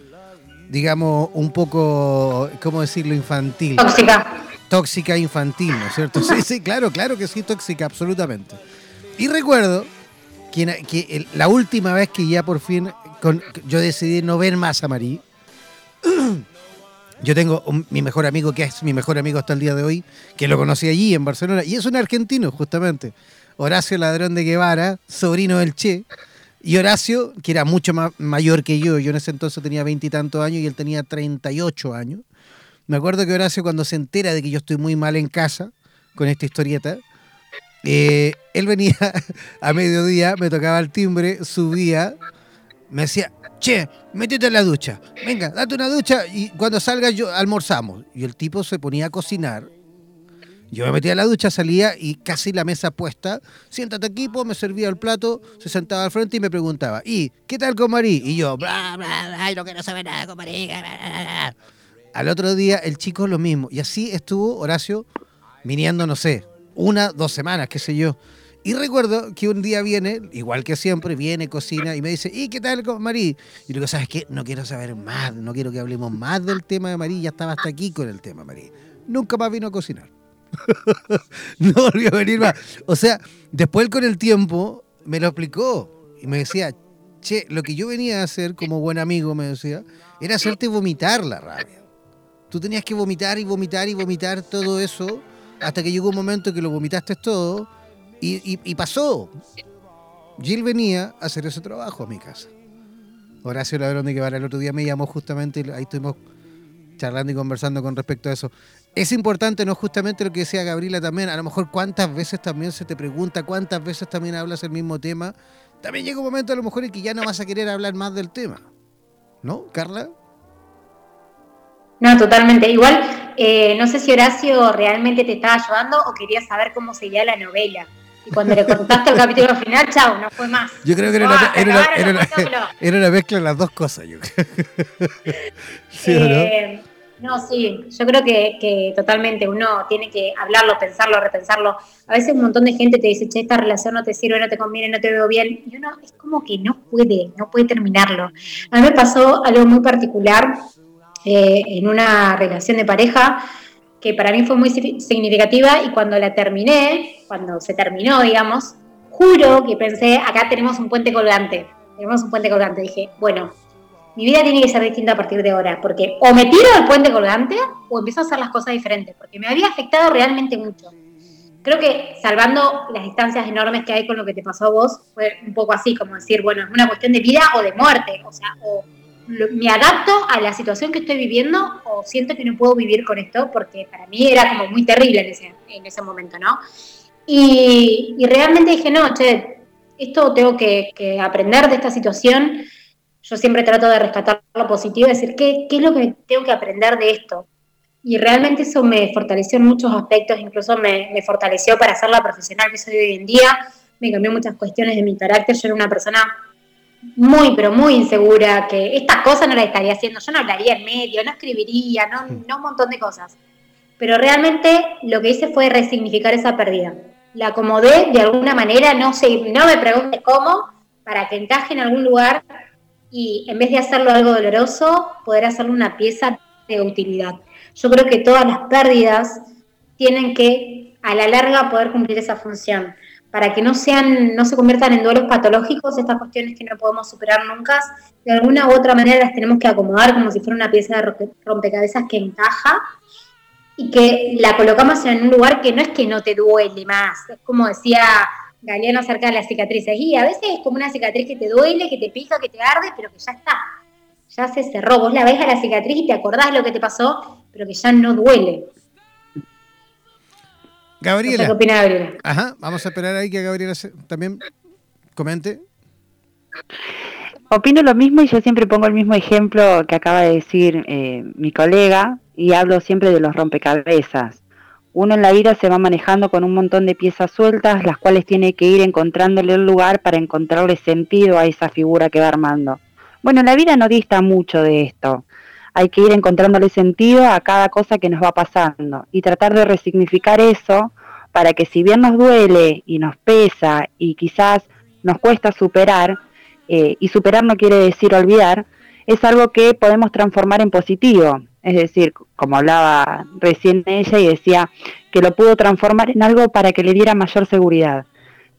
digamos, 0.68 1.30
un 1.34 1.50
poco, 1.52 2.50
¿cómo 2.62 2.80
decirlo? 2.80 3.14
Infantil 3.14 3.76
Tóxica. 3.76 4.42
tóxica 4.68 5.16
infantil, 5.16 5.70
¿no 5.78 5.86
es 5.86 5.94
cierto? 5.94 6.22
Sí, 6.22 6.42
sí, 6.42 6.60
claro, 6.60 6.90
claro 6.90 7.16
que 7.16 7.28
sí, 7.28 7.42
tóxica, 7.42 7.84
absolutamente. 7.86 8.56
Y 9.18 9.28
recuerdo 9.28 9.84
que, 10.52 10.62
en- 10.62 10.86
que 10.86 11.06
el- 11.10 11.26
la 11.34 11.48
última 11.48 11.92
vez 11.92 12.08
que 12.08 12.26
ya 12.26 12.42
por 12.42 12.60
fin 12.60 12.90
con- 13.20 13.42
yo 13.66 13.80
decidí 13.80 14.22
no 14.22 14.38
ver 14.38 14.56
más 14.56 14.82
a 14.82 14.88
Marí, 14.88 15.20
yo 17.22 17.34
tengo 17.34 17.62
un- 17.66 17.86
mi 17.90 18.02
mejor 18.02 18.26
amigo, 18.26 18.52
que 18.52 18.64
es 18.64 18.82
mi 18.82 18.92
mejor 18.92 19.18
amigo 19.18 19.38
hasta 19.38 19.52
el 19.52 19.60
día 19.60 19.74
de 19.74 19.82
hoy, 19.82 20.04
que 20.36 20.48
lo 20.48 20.56
conocí 20.58 20.88
allí 20.88 21.14
en 21.14 21.24
Barcelona, 21.24 21.64
y 21.64 21.74
es 21.76 21.84
un 21.86 21.96
argentino, 21.96 22.50
justamente. 22.50 23.12
Horacio 23.56 23.96
Ladrón 23.98 24.34
de 24.34 24.44
Guevara, 24.44 24.98
sobrino 25.08 25.58
del 25.58 25.74
Che. 25.74 26.04
Y 26.66 26.78
Horacio, 26.78 27.34
que 27.42 27.52
era 27.52 27.66
mucho 27.66 27.92
más 27.92 28.12
mayor 28.16 28.64
que 28.64 28.78
yo, 28.78 28.98
yo 28.98 29.10
en 29.10 29.16
ese 29.16 29.30
entonces 29.30 29.62
tenía 29.62 29.84
veintitantos 29.84 30.42
años 30.42 30.62
y 30.62 30.66
él 30.66 30.74
tenía 30.74 31.02
38 31.02 31.92
años. 31.92 32.20
Me 32.86 32.96
acuerdo 32.96 33.26
que 33.26 33.34
Horacio 33.34 33.62
cuando 33.62 33.84
se 33.84 33.96
entera 33.96 34.32
de 34.32 34.42
que 34.42 34.48
yo 34.48 34.56
estoy 34.56 34.78
muy 34.78 34.96
mal 34.96 35.14
en 35.16 35.28
casa 35.28 35.72
con 36.14 36.26
esta 36.26 36.46
historieta, 36.46 36.96
eh, 37.82 38.32
él 38.54 38.66
venía 38.66 38.96
a 39.60 39.74
mediodía, 39.74 40.36
me 40.38 40.48
tocaba 40.48 40.78
el 40.78 40.88
timbre, 40.88 41.44
subía, 41.44 42.14
me 42.88 43.02
decía, 43.02 43.30
che, 43.60 43.86
métete 44.14 44.46
en 44.46 44.54
la 44.54 44.62
ducha, 44.62 45.02
venga, 45.26 45.50
date 45.50 45.74
una 45.74 45.90
ducha 45.90 46.26
y 46.26 46.48
cuando 46.48 46.80
salgas 46.80 47.14
yo 47.14 47.30
almorzamos. 47.30 48.06
Y 48.14 48.24
el 48.24 48.36
tipo 48.36 48.64
se 48.64 48.78
ponía 48.78 49.06
a 49.06 49.10
cocinar. 49.10 49.68
Yo 50.74 50.84
me 50.86 50.92
metía 50.92 51.12
a 51.12 51.14
la 51.14 51.24
ducha, 51.24 51.52
salía 51.52 51.94
y 51.96 52.16
casi 52.16 52.52
la 52.52 52.64
mesa 52.64 52.90
puesta. 52.90 53.40
Siéntate 53.68 54.06
aquí, 54.06 54.28
pues, 54.28 54.44
me 54.44 54.56
servía 54.56 54.88
el 54.88 54.96
plato, 54.96 55.40
se 55.60 55.68
sentaba 55.68 56.04
al 56.04 56.10
frente 56.10 56.36
y 56.36 56.40
me 56.40 56.50
preguntaba, 56.50 57.00
¿y 57.04 57.30
qué 57.46 57.58
tal 57.58 57.76
con 57.76 57.92
Marí? 57.92 58.20
Y 58.24 58.36
yo, 58.36 58.56
bla, 58.56 58.96
bla, 58.96 59.28
bla, 59.28 59.54
no 59.54 59.64
quiero 59.64 59.84
saber 59.84 60.04
nada 60.04 60.26
con 60.26 60.36
Marí. 60.36 60.66
bla, 60.66 60.80
bla, 60.80 60.98
bla, 60.98 61.22
bla". 61.22 61.56
Al 62.12 62.28
otro 62.28 62.56
día 62.56 62.78
el 62.78 62.98
chico 62.98 63.28
lo 63.28 63.38
mismo. 63.38 63.68
Y 63.70 63.78
así 63.78 64.10
estuvo 64.10 64.56
Horacio 64.58 65.06
viniendo, 65.62 66.08
no 66.08 66.16
sé, 66.16 66.44
una, 66.74 67.12
dos 67.12 67.30
semanas, 67.30 67.68
qué 67.68 67.78
sé 67.78 67.94
yo. 67.94 68.16
Y 68.64 68.74
recuerdo 68.74 69.32
que 69.34 69.48
un 69.48 69.62
día 69.62 69.82
viene, 69.82 70.22
igual 70.32 70.64
que 70.64 70.74
siempre, 70.74 71.14
viene, 71.14 71.48
cocina 71.48 71.94
y 71.94 72.02
me 72.02 72.08
dice, 72.08 72.30
¿y 72.34 72.48
qué 72.48 72.60
tal 72.60 72.82
con 72.82 73.00
Marí? 73.00 73.36
Y 73.68 73.72
le 73.72 73.74
digo, 73.74 73.86
¿sabes 73.86 74.08
qué? 74.08 74.26
No 74.28 74.42
quiero 74.42 74.64
saber 74.64 74.96
más, 74.96 75.34
no 75.34 75.52
quiero 75.52 75.70
que 75.70 75.78
hablemos 75.78 76.10
más 76.10 76.44
del 76.44 76.64
tema 76.64 76.90
de 76.90 76.96
Marí, 76.96 77.20
ya 77.20 77.28
estaba 77.28 77.52
hasta 77.52 77.68
aquí 77.68 77.92
con 77.92 78.08
el 78.08 78.20
tema 78.20 78.42
Marí. 78.42 78.72
Nunca 79.06 79.36
más 79.36 79.52
vino 79.52 79.66
a 79.66 79.70
cocinar. 79.70 80.13
no 81.58 81.72
volvió 81.74 82.08
a 82.12 82.18
venir 82.18 82.40
más. 82.40 82.54
O 82.86 82.96
sea, 82.96 83.20
después 83.52 83.88
con 83.88 84.04
el 84.04 84.18
tiempo 84.18 84.84
me 85.04 85.20
lo 85.20 85.28
explicó 85.28 86.14
y 86.20 86.26
me 86.26 86.38
decía, 86.38 86.74
che, 87.20 87.46
lo 87.48 87.62
que 87.62 87.74
yo 87.74 87.88
venía 87.88 88.20
a 88.20 88.24
hacer 88.24 88.54
como 88.54 88.80
buen 88.80 88.98
amigo, 88.98 89.34
me 89.34 89.46
decía, 89.46 89.84
era 90.20 90.36
hacerte 90.36 90.68
vomitar 90.68 91.24
la 91.24 91.40
rabia. 91.40 91.82
Tú 92.50 92.60
tenías 92.60 92.84
que 92.84 92.94
vomitar 92.94 93.38
y 93.38 93.44
vomitar 93.44 93.88
y 93.88 93.94
vomitar 93.94 94.42
todo 94.42 94.78
eso 94.78 95.20
hasta 95.60 95.82
que 95.82 95.90
llegó 95.90 96.10
un 96.10 96.14
momento 96.14 96.52
que 96.52 96.62
lo 96.62 96.70
vomitaste 96.70 97.16
todo 97.16 97.68
Y, 98.20 98.74
pasó. 98.74 99.28
Jill 100.40 100.62
venía 100.62 101.14
a 101.20 101.26
hacer 101.26 101.46
ese 101.46 101.60
trabajo 101.60 102.04
a 102.04 102.06
mi 102.06 102.18
casa. 102.18 102.48
Horacio 103.42 103.78
Ladrón 103.78 104.06
de 104.06 104.14
Guevara 104.14 104.38
el 104.38 104.44
otro 104.44 104.58
día 104.58 104.72
me 104.72 104.84
llamó 104.84 105.06
justamente 105.06 105.62
y 105.66 105.70
ahí 105.70 105.82
estuvimos 105.82 106.16
charlando 106.96 107.32
y 107.32 107.34
conversando 107.34 107.82
con 107.82 107.96
respecto 107.96 108.28
a 108.28 108.32
eso. 108.32 108.50
Es 108.94 109.12
importante, 109.12 109.64
¿no? 109.64 109.74
Justamente 109.74 110.24
lo 110.24 110.32
que 110.32 110.40
decía 110.40 110.62
Gabriela 110.62 111.00
también, 111.00 111.28
a 111.28 111.36
lo 111.36 111.42
mejor 111.42 111.70
cuántas 111.70 112.14
veces 112.14 112.40
también 112.40 112.72
se 112.72 112.84
te 112.84 112.96
pregunta, 112.96 113.42
cuántas 113.42 113.82
veces 113.82 114.08
también 114.08 114.34
hablas 114.34 114.62
el 114.62 114.70
mismo 114.70 114.98
tema. 114.98 115.34
También 115.80 116.04
llega 116.04 116.18
un 116.18 116.24
momento 116.24 116.52
a 116.52 116.56
lo 116.56 116.62
mejor 116.62 116.84
en 116.84 116.90
que 116.90 117.02
ya 117.02 117.12
no 117.14 117.24
vas 117.24 117.40
a 117.40 117.46
querer 117.46 117.68
hablar 117.68 117.94
más 117.94 118.14
del 118.14 118.30
tema. 118.30 118.60
¿No, 119.42 119.66
Carla? 119.72 120.08
No, 122.00 122.16
totalmente. 122.18 122.70
Igual, 122.70 123.34
eh, 123.36 123.76
no 123.78 123.86
sé 123.86 123.98
si 123.98 124.12
Horacio 124.12 124.72
realmente 124.72 125.24
te 125.24 125.32
estaba 125.32 125.54
ayudando 125.54 125.98
o 126.06 126.14
quería 126.14 126.40
saber 126.40 126.72
cómo 126.74 126.94
seguía 126.94 127.24
la 127.24 127.36
novela. 127.36 127.86
Y 128.26 128.30
cuando 128.30 128.54
le 128.54 128.64
contaste 128.64 129.10
el 129.10 129.16
capítulo 129.16 129.54
final, 129.56 129.88
chao, 129.90 130.18
no 130.18 130.30
fue 130.30 130.48
más. 130.48 130.72
Yo 130.84 130.96
creo 130.96 131.10
que 131.10 131.16
era, 131.16 131.26
una, 131.26 131.52
era, 132.80 132.98
una, 132.98 133.10
mezcla 133.10 133.38
de 133.38 133.44
las 133.44 133.58
dos 133.58 133.70
cosas. 133.70 134.06
Yo 134.06 134.18
¿Sí 135.90 136.14
no? 136.14 136.24
Eh, 136.24 136.82
no, 137.20 137.38
sí, 137.38 137.86
yo 137.88 138.06
creo 138.06 138.22
que, 138.24 138.92
totalmente 138.94 139.48
uno 139.48 139.86
tiene 139.88 140.10
que 140.10 140.34
hablarlo, 140.38 140.78
pensarlo, 140.78 141.20
repensarlo. 141.20 141.76
A 142.06 142.12
veces 142.12 142.34
un 142.34 142.42
montón 142.42 142.64
de 142.64 142.74
gente 142.74 142.98
te 142.98 143.06
dice, 143.06 143.28
che, 143.28 143.40
esta 143.40 143.56
relación 143.56 143.94
no 143.94 144.02
te 144.02 144.12
sirve, 144.12 144.40
no 144.40 144.48
te 144.48 144.58
conviene, 144.58 144.88
no 144.88 145.00
te 145.00 145.10
veo 145.10 145.28
bien. 145.28 145.64
Y 145.70 145.76
uno 145.76 145.90
es 146.02 146.12
como 146.12 146.44
que 146.44 146.58
no 146.58 146.82
puede, 146.90 147.30
no 147.38 147.50
puede 147.50 147.66
terminarlo. 147.66 148.30
A 148.70 148.76
mí 148.76 148.82
me 148.82 148.92
pasó 148.92 149.44
algo 149.44 149.64
muy 149.64 149.80
particular 149.80 150.54
eh, 151.24 151.62
en 151.66 151.88
una 151.88 152.36
relación 152.36 152.76
de 152.76 152.84
pareja 152.84 153.42
que 154.04 154.12
para 154.12 154.32
mí 154.32 154.42
fue 154.42 154.54
muy 154.54 154.68
significativa 154.68 155.82
y 155.82 155.88
cuando 155.88 156.18
la 156.18 156.34
terminé, 156.34 157.24
cuando 157.26 157.58
se 157.58 157.72
terminó, 157.72 158.20
digamos, 158.20 158.74
juro 159.08 159.64
que 159.64 159.78
pensé, 159.78 160.18
acá 160.18 160.46
tenemos 160.50 160.78
un 160.78 160.90
puente 160.90 161.10
colgante, 161.10 161.66
tenemos 161.96 162.22
un 162.22 162.28
puente 162.28 162.50
colgante. 162.50 162.82
Dije, 162.82 163.08
bueno, 163.18 163.50
mi 164.14 164.26
vida 164.26 164.42
tiene 164.42 164.60
que 164.60 164.68
ser 164.68 164.82
distinta 164.82 165.12
a 165.12 165.16
partir 165.16 165.42
de 165.42 165.52
ahora, 165.52 165.80
porque 165.80 166.18
o 166.20 166.34
me 166.34 166.44
tiro 166.44 166.68
del 166.76 166.84
puente 166.84 167.10
colgante 167.10 167.56
o 167.88 167.98
empiezo 167.98 168.20
a 168.20 168.24
hacer 168.24 168.38
las 168.38 168.50
cosas 168.50 168.74
diferentes, 168.74 169.16
porque 169.16 169.40
me 169.40 169.46
había 169.46 169.68
afectado 169.68 170.10
realmente 170.10 170.58
mucho. 170.58 170.90
Creo 171.62 171.78
que 171.78 172.16
salvando 172.20 172.82
las 172.92 173.04
distancias 173.04 173.48
enormes 173.48 173.86
que 173.86 173.94
hay 173.94 174.06
con 174.06 174.18
lo 174.18 174.26
que 174.26 174.34
te 174.34 174.42
pasó 174.42 174.66
a 174.66 174.70
vos, 174.70 175.00
fue 175.14 175.38
un 175.46 175.54
poco 175.54 175.72
así, 175.72 175.96
como 175.96 176.14
decir, 176.14 176.42
bueno, 176.42 176.62
es 176.62 176.68
una 176.70 176.88
cuestión 176.88 177.10
de 177.10 177.20
vida 177.20 177.40
o 177.56 177.62
de 177.62 177.72
muerte, 177.72 178.20
o 178.22 178.30
sea, 178.30 178.48
o 178.62 178.84
me 179.26 179.68
adapto 179.68 180.12
a 180.28 180.40
la 180.40 180.52
situación 180.52 180.92
que 180.92 181.00
estoy 181.00 181.16
viviendo 181.16 181.80
o 181.84 182.02
siento 182.04 182.36
que 182.36 182.44
no 182.44 182.56
puedo 182.56 182.74
vivir 182.74 183.04
con 183.04 183.18
esto 183.18 183.50
porque 183.52 183.86
para 183.90 184.06
mí 184.06 184.26
era 184.26 184.48
como 184.48 184.70
muy 184.70 184.84
terrible 184.84 185.20
en 185.20 185.30
ese, 185.30 185.54
en 185.68 185.86
ese 185.86 186.02
momento, 186.02 186.38
¿no? 186.38 186.58
Y, 187.26 188.16
realmente 188.28 188.72
dije, 188.72 188.90
no, 188.90 189.14
che, 189.14 189.58
esto 189.98 190.34
tengo 190.34 190.56
que, 190.56 191.18
aprender 191.20 191.68
de 191.68 191.76
esta 191.76 191.90
situación. 191.90 192.64
Yo 193.22 193.36
siempre 193.36 193.62
trato 193.62 193.88
de 193.88 193.98
rescatar 193.98 194.42
lo 194.54 194.66
positivo, 194.66 195.08
decir, 195.08 195.34
¿qué, 195.34 195.66
¿qué 195.68 195.76
es 195.76 195.82
lo 195.82 195.94
que 195.94 196.14
tengo 196.26 196.44
que 196.44 196.52
aprender 196.52 196.98
de 196.98 197.10
esto? 197.12 197.46
Y 198.02 198.18
realmente 198.18 198.62
eso 198.62 198.84
me 198.84 199.10
fortaleció 199.14 199.58
en 199.58 199.64
muchos 199.64 199.90
aspectos, 199.94 200.38
incluso 200.38 200.76
me, 200.76 201.10
me 201.14 201.22
fortaleció 201.22 201.78
para 201.78 201.94
ser 201.94 202.10
la 202.10 202.22
profesional 202.22 202.70
que 202.70 202.76
soy 202.76 202.96
hoy 202.96 203.14
en 203.14 203.24
día, 203.24 203.66
me 203.98 204.12
cambió 204.12 204.30
muchas 204.30 204.56
cuestiones 204.56 204.96
de 204.96 205.02
mi 205.02 205.16
carácter, 205.16 205.56
yo 205.56 205.68
era 205.68 205.74
una 205.74 205.88
persona 205.88 206.22
muy, 207.16 207.54
pero 207.54 207.72
muy 207.72 207.94
insegura, 207.94 208.66
que 208.68 208.96
esta 208.96 209.22
cosa 209.22 209.46
no 209.46 209.54
la 209.54 209.62
estaría 209.62 209.92
haciendo, 209.92 210.20
yo 210.20 210.32
no 210.32 210.38
hablaría 210.40 210.74
en 210.74 210.84
medio, 210.84 211.22
no 211.24 211.30
escribiría, 211.30 212.06
no, 212.06 212.26
no 212.46 212.56
un 212.56 212.62
montón 212.62 212.90
de 212.90 212.98
cosas. 212.98 213.36
Pero 213.98 214.18
realmente 214.18 214.84
lo 215.02 215.20
que 215.20 215.30
hice 215.30 215.48
fue 215.48 215.68
resignificar 215.68 216.34
esa 216.34 216.56
pérdida. 216.56 216.94
La 217.34 217.48
acomodé 217.48 218.10
de 218.12 218.20
alguna 218.20 218.54
manera, 218.54 218.94
no, 218.94 219.12
sé, 219.12 219.42
no 219.52 219.66
me 219.66 219.78
pregunte 219.78 220.22
cómo, 220.22 220.68
para 221.04 221.28
que 221.28 221.36
encaje 221.36 221.74
en 221.74 221.80
algún 221.80 222.04
lugar 222.04 222.42
y 223.10 223.46
en 223.48 223.58
vez 223.58 223.70
de 223.70 223.78
hacerlo 223.78 224.10
algo 224.10 224.32
doloroso, 224.32 225.12
poder 225.24 225.44
hacerlo 225.44 225.72
una 225.72 225.96
pieza 225.96 226.38
de 226.66 226.80
utilidad. 226.80 227.34
Yo 227.74 227.90
creo 227.90 228.06
que 228.06 228.18
todas 228.18 228.44
las 228.44 228.58
pérdidas 228.68 229.40
tienen 229.96 230.34
que, 230.34 230.96
a 231.02 231.14
la 231.14 231.28
larga, 231.28 231.70
poder 231.70 231.92
cumplir 231.92 232.18
esa 232.18 232.36
función 232.36 232.94
para 233.34 233.52
que 233.52 233.62
no 233.62 233.74
sean, 233.74 234.36
no 234.36 234.44
se 234.44 234.54
conviertan 234.54 234.92
en 234.92 235.02
duelos 235.02 235.24
patológicos, 235.24 235.98
estas 235.98 236.18
cuestiones 236.18 236.56
que 236.56 236.62
no 236.62 236.78
podemos 236.78 237.10
superar 237.10 237.44
nunca, 237.46 237.80
de 238.24 238.30
alguna 238.30 238.68
u 238.68 238.72
otra 238.72 238.94
manera 238.94 239.24
las 239.24 239.34
tenemos 239.34 239.58
que 239.58 239.66
acomodar 239.66 240.14
como 240.14 240.30
si 240.30 240.38
fuera 240.38 240.54
una 240.54 240.70
pieza 240.70 240.98
de 240.98 241.32
rompecabezas 241.44 242.04
que 242.08 242.16
encaja 242.16 242.80
y 243.76 243.90
que 243.90 244.36
la 244.38 244.56
colocamos 244.56 245.04
en 245.04 245.24
un 245.24 245.30
lugar 245.30 245.60
que 245.62 245.72
no 245.72 245.82
es 245.82 245.88
que 245.88 246.06
no 246.06 246.22
te 246.22 246.36
duele 246.36 246.86
más, 246.86 247.28
es 247.28 247.40
como 247.42 247.66
decía 247.66 248.04
Galeano 248.62 249.00
acerca 249.00 249.26
de 249.26 249.32
las 249.32 249.48
cicatrices, 249.48 249.96
y 249.98 250.14
a 250.14 250.22
veces 250.22 250.50
es 250.52 250.60
como 250.62 250.76
una 250.76 250.90
cicatriz 250.90 251.26
que 251.26 251.34
te 251.34 251.48
duele, 251.48 251.90
que 251.90 251.98
te 251.98 252.10
pica, 252.10 252.38
que 252.38 252.48
te 252.48 252.62
arde, 252.62 252.92
pero 252.96 253.10
que 253.10 253.18
ya 253.18 253.32
está, 253.32 253.58
ya 254.28 254.46
se 254.46 254.62
cerró, 254.62 255.00
vos 255.00 255.12
la 255.12 255.24
ves 255.24 255.40
a 255.40 255.48
la 255.48 255.60
cicatriz 255.60 255.96
y 255.96 256.06
te 256.06 256.12
acordás 256.12 256.54
lo 256.54 256.62
que 256.62 256.70
te 256.70 256.78
pasó, 256.78 257.44
pero 257.50 257.66
que 257.66 257.74
ya 257.74 257.90
no 257.90 258.14
duele. 258.14 258.66
Gabriela. 261.04 261.46
¿Qué 261.46 261.52
opina 261.52 261.74
Gabriela? 261.74 262.12
Ajá, 262.22 262.56
vamos 262.58 262.84
a 262.84 262.88
esperar 262.88 263.14
ahí 263.14 263.30
que 263.30 263.42
Gabriela 263.42 263.74
también 264.06 264.38
comente. 265.14 265.60
Opino 267.50 267.82
lo 267.82 267.94
mismo 267.94 268.22
y 268.22 268.26
yo 268.26 268.40
siempre 268.40 268.66
pongo 268.66 268.86
el 268.86 268.94
mismo 268.94 269.14
ejemplo 269.14 269.84
que 269.86 269.94
acaba 269.94 270.22
de 270.22 270.34
decir 270.34 270.84
eh, 270.88 271.22
mi 271.34 271.52
colega 271.52 272.18
y 272.34 272.52
hablo 272.54 272.80
siempre 272.80 273.10
de 273.10 273.20
los 273.20 273.36
rompecabezas. 273.36 274.42
Uno 274.92 275.14
en 275.14 275.22
la 275.22 275.32
vida 275.32 275.54
se 275.54 275.68
va 275.68 275.78
manejando 275.78 276.30
con 276.30 276.42
un 276.44 276.54
montón 276.54 276.86
de 276.86 276.94
piezas 276.94 277.30
sueltas, 277.30 277.84
las 277.84 277.98
cuales 277.98 278.24
tiene 278.24 278.54
que 278.54 278.64
ir 278.64 278.80
encontrándole 278.80 279.54
el 279.54 279.66
lugar 279.66 280.00
para 280.00 280.16
encontrarle 280.16 280.76
sentido 280.76 281.38
a 281.38 281.46
esa 281.46 281.68
figura 281.68 282.10
que 282.10 282.20
va 282.20 282.28
armando. 282.28 282.80
Bueno, 283.22 283.42
la 283.42 283.56
vida 283.56 283.76
no 283.76 283.88
dista 283.88 284.22
mucho 284.22 284.62
de 284.62 284.82
esto 284.82 285.24
hay 285.74 285.88
que 285.88 286.00
ir 286.00 286.12
encontrándole 286.12 286.68
sentido 286.68 287.28
a 287.28 287.40
cada 287.40 287.68
cosa 287.68 287.98
que 287.98 288.08
nos 288.08 288.22
va 288.22 288.32
pasando 288.32 289.06
y 289.10 289.20
tratar 289.20 289.54
de 289.54 289.64
resignificar 289.64 290.40
eso 290.40 290.92
para 291.34 291.52
que 291.52 291.66
si 291.66 291.82
bien 291.82 292.00
nos 292.00 292.16
duele 292.16 292.84
y 292.86 293.00
nos 293.00 293.16
pesa 293.16 293.88
y 293.98 294.14
quizás 294.14 294.62
nos 295.02 295.18
cuesta 295.18 295.50
superar, 295.50 296.16
eh, 296.68 296.94
y 297.00 297.08
superar 297.08 297.42
no 297.42 297.56
quiere 297.56 297.74
decir 297.74 298.14
olvidar, 298.14 298.66
es 299.04 299.24
algo 299.24 299.48
que 299.50 299.74
podemos 299.74 300.12
transformar 300.12 300.60
en 300.60 300.70
positivo. 300.70 301.40
Es 301.60 301.74
decir, 301.74 302.12
como 302.36 302.56
hablaba 302.56 303.26
recién 303.40 303.82
ella 303.86 304.16
y 304.20 304.28
decía 304.28 304.70
que 305.10 305.22
lo 305.22 305.34
pudo 305.34 305.56
transformar 305.56 306.10
en 306.10 306.22
algo 306.22 306.50
para 306.50 306.70
que 306.70 306.84
le 306.84 306.92
diera 306.92 307.16
mayor 307.16 307.46
seguridad. 307.46 308.06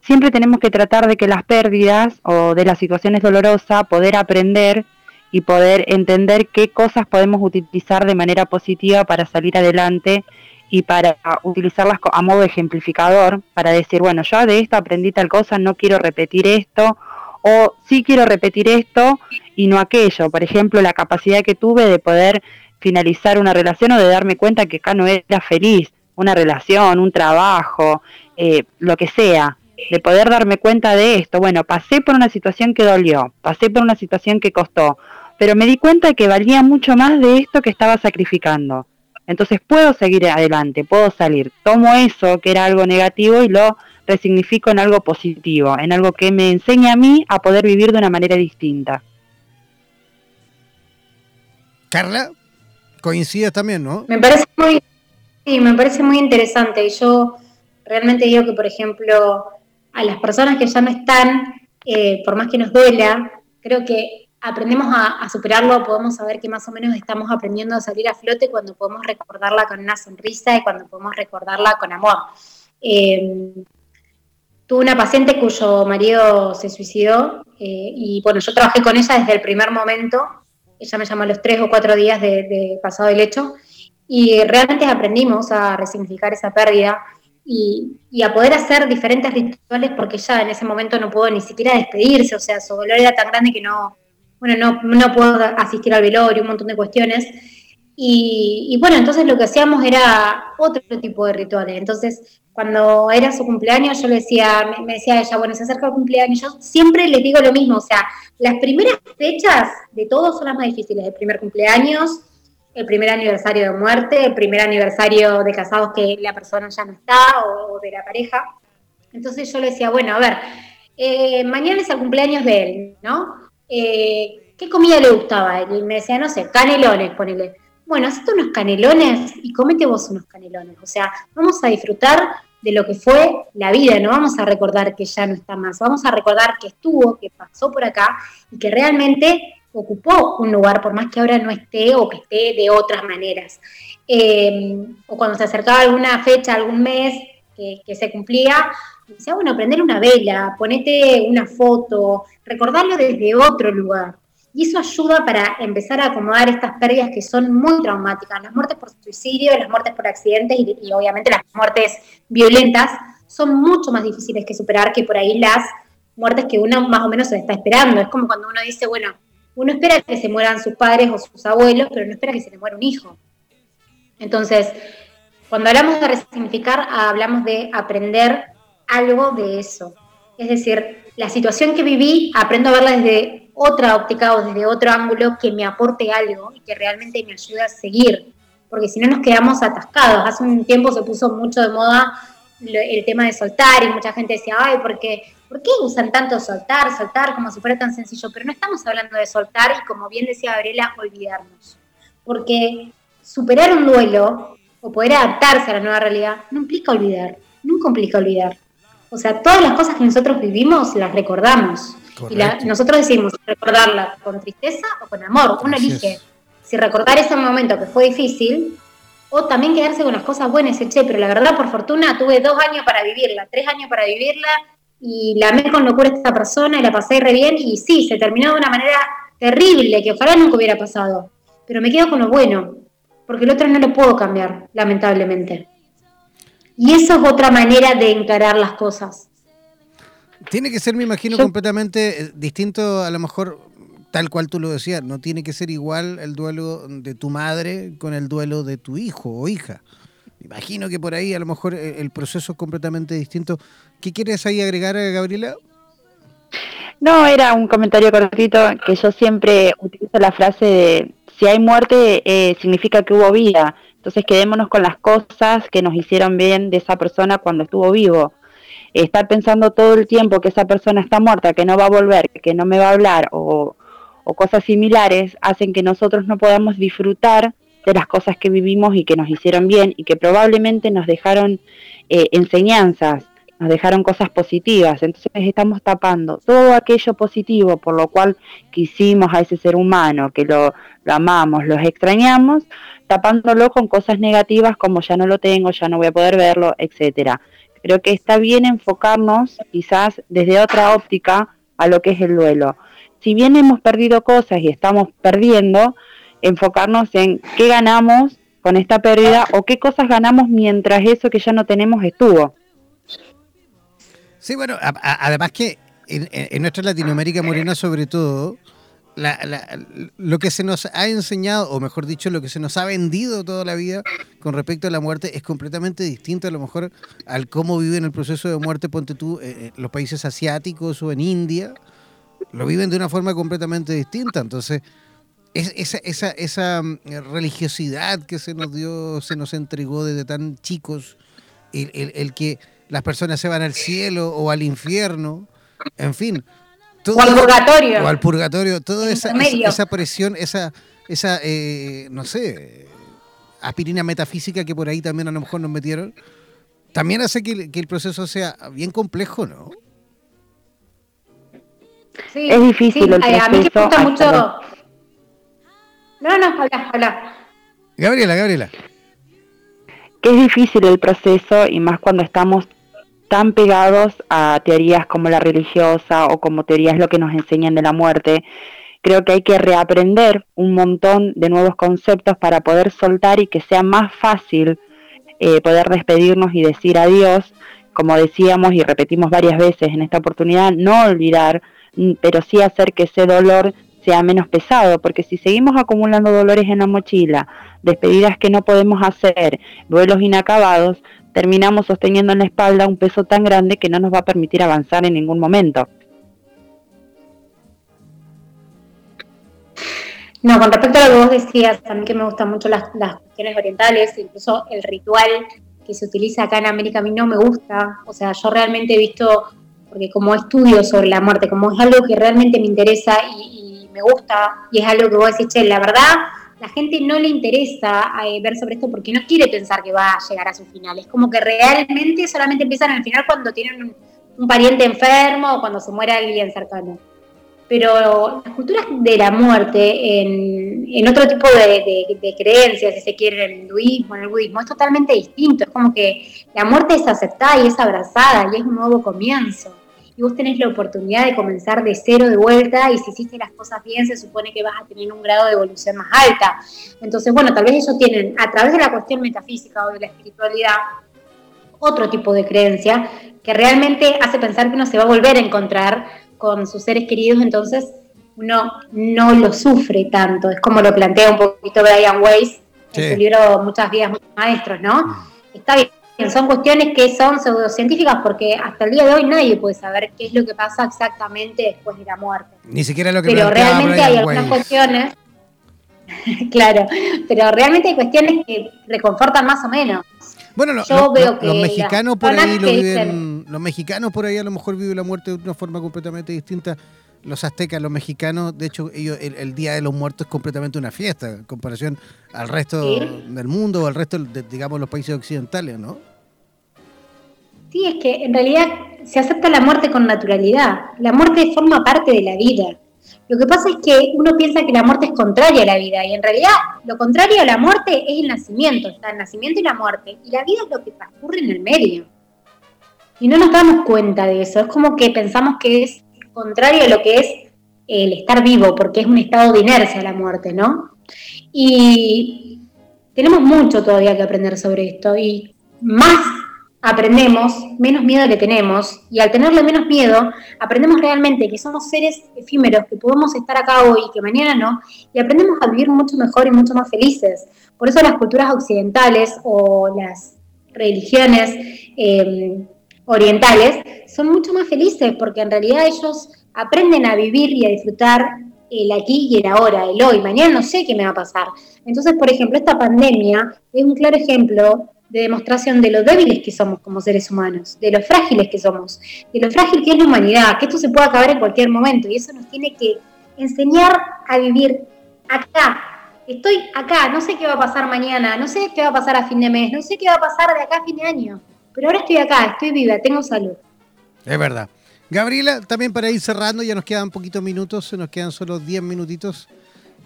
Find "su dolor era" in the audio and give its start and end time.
92.60-93.14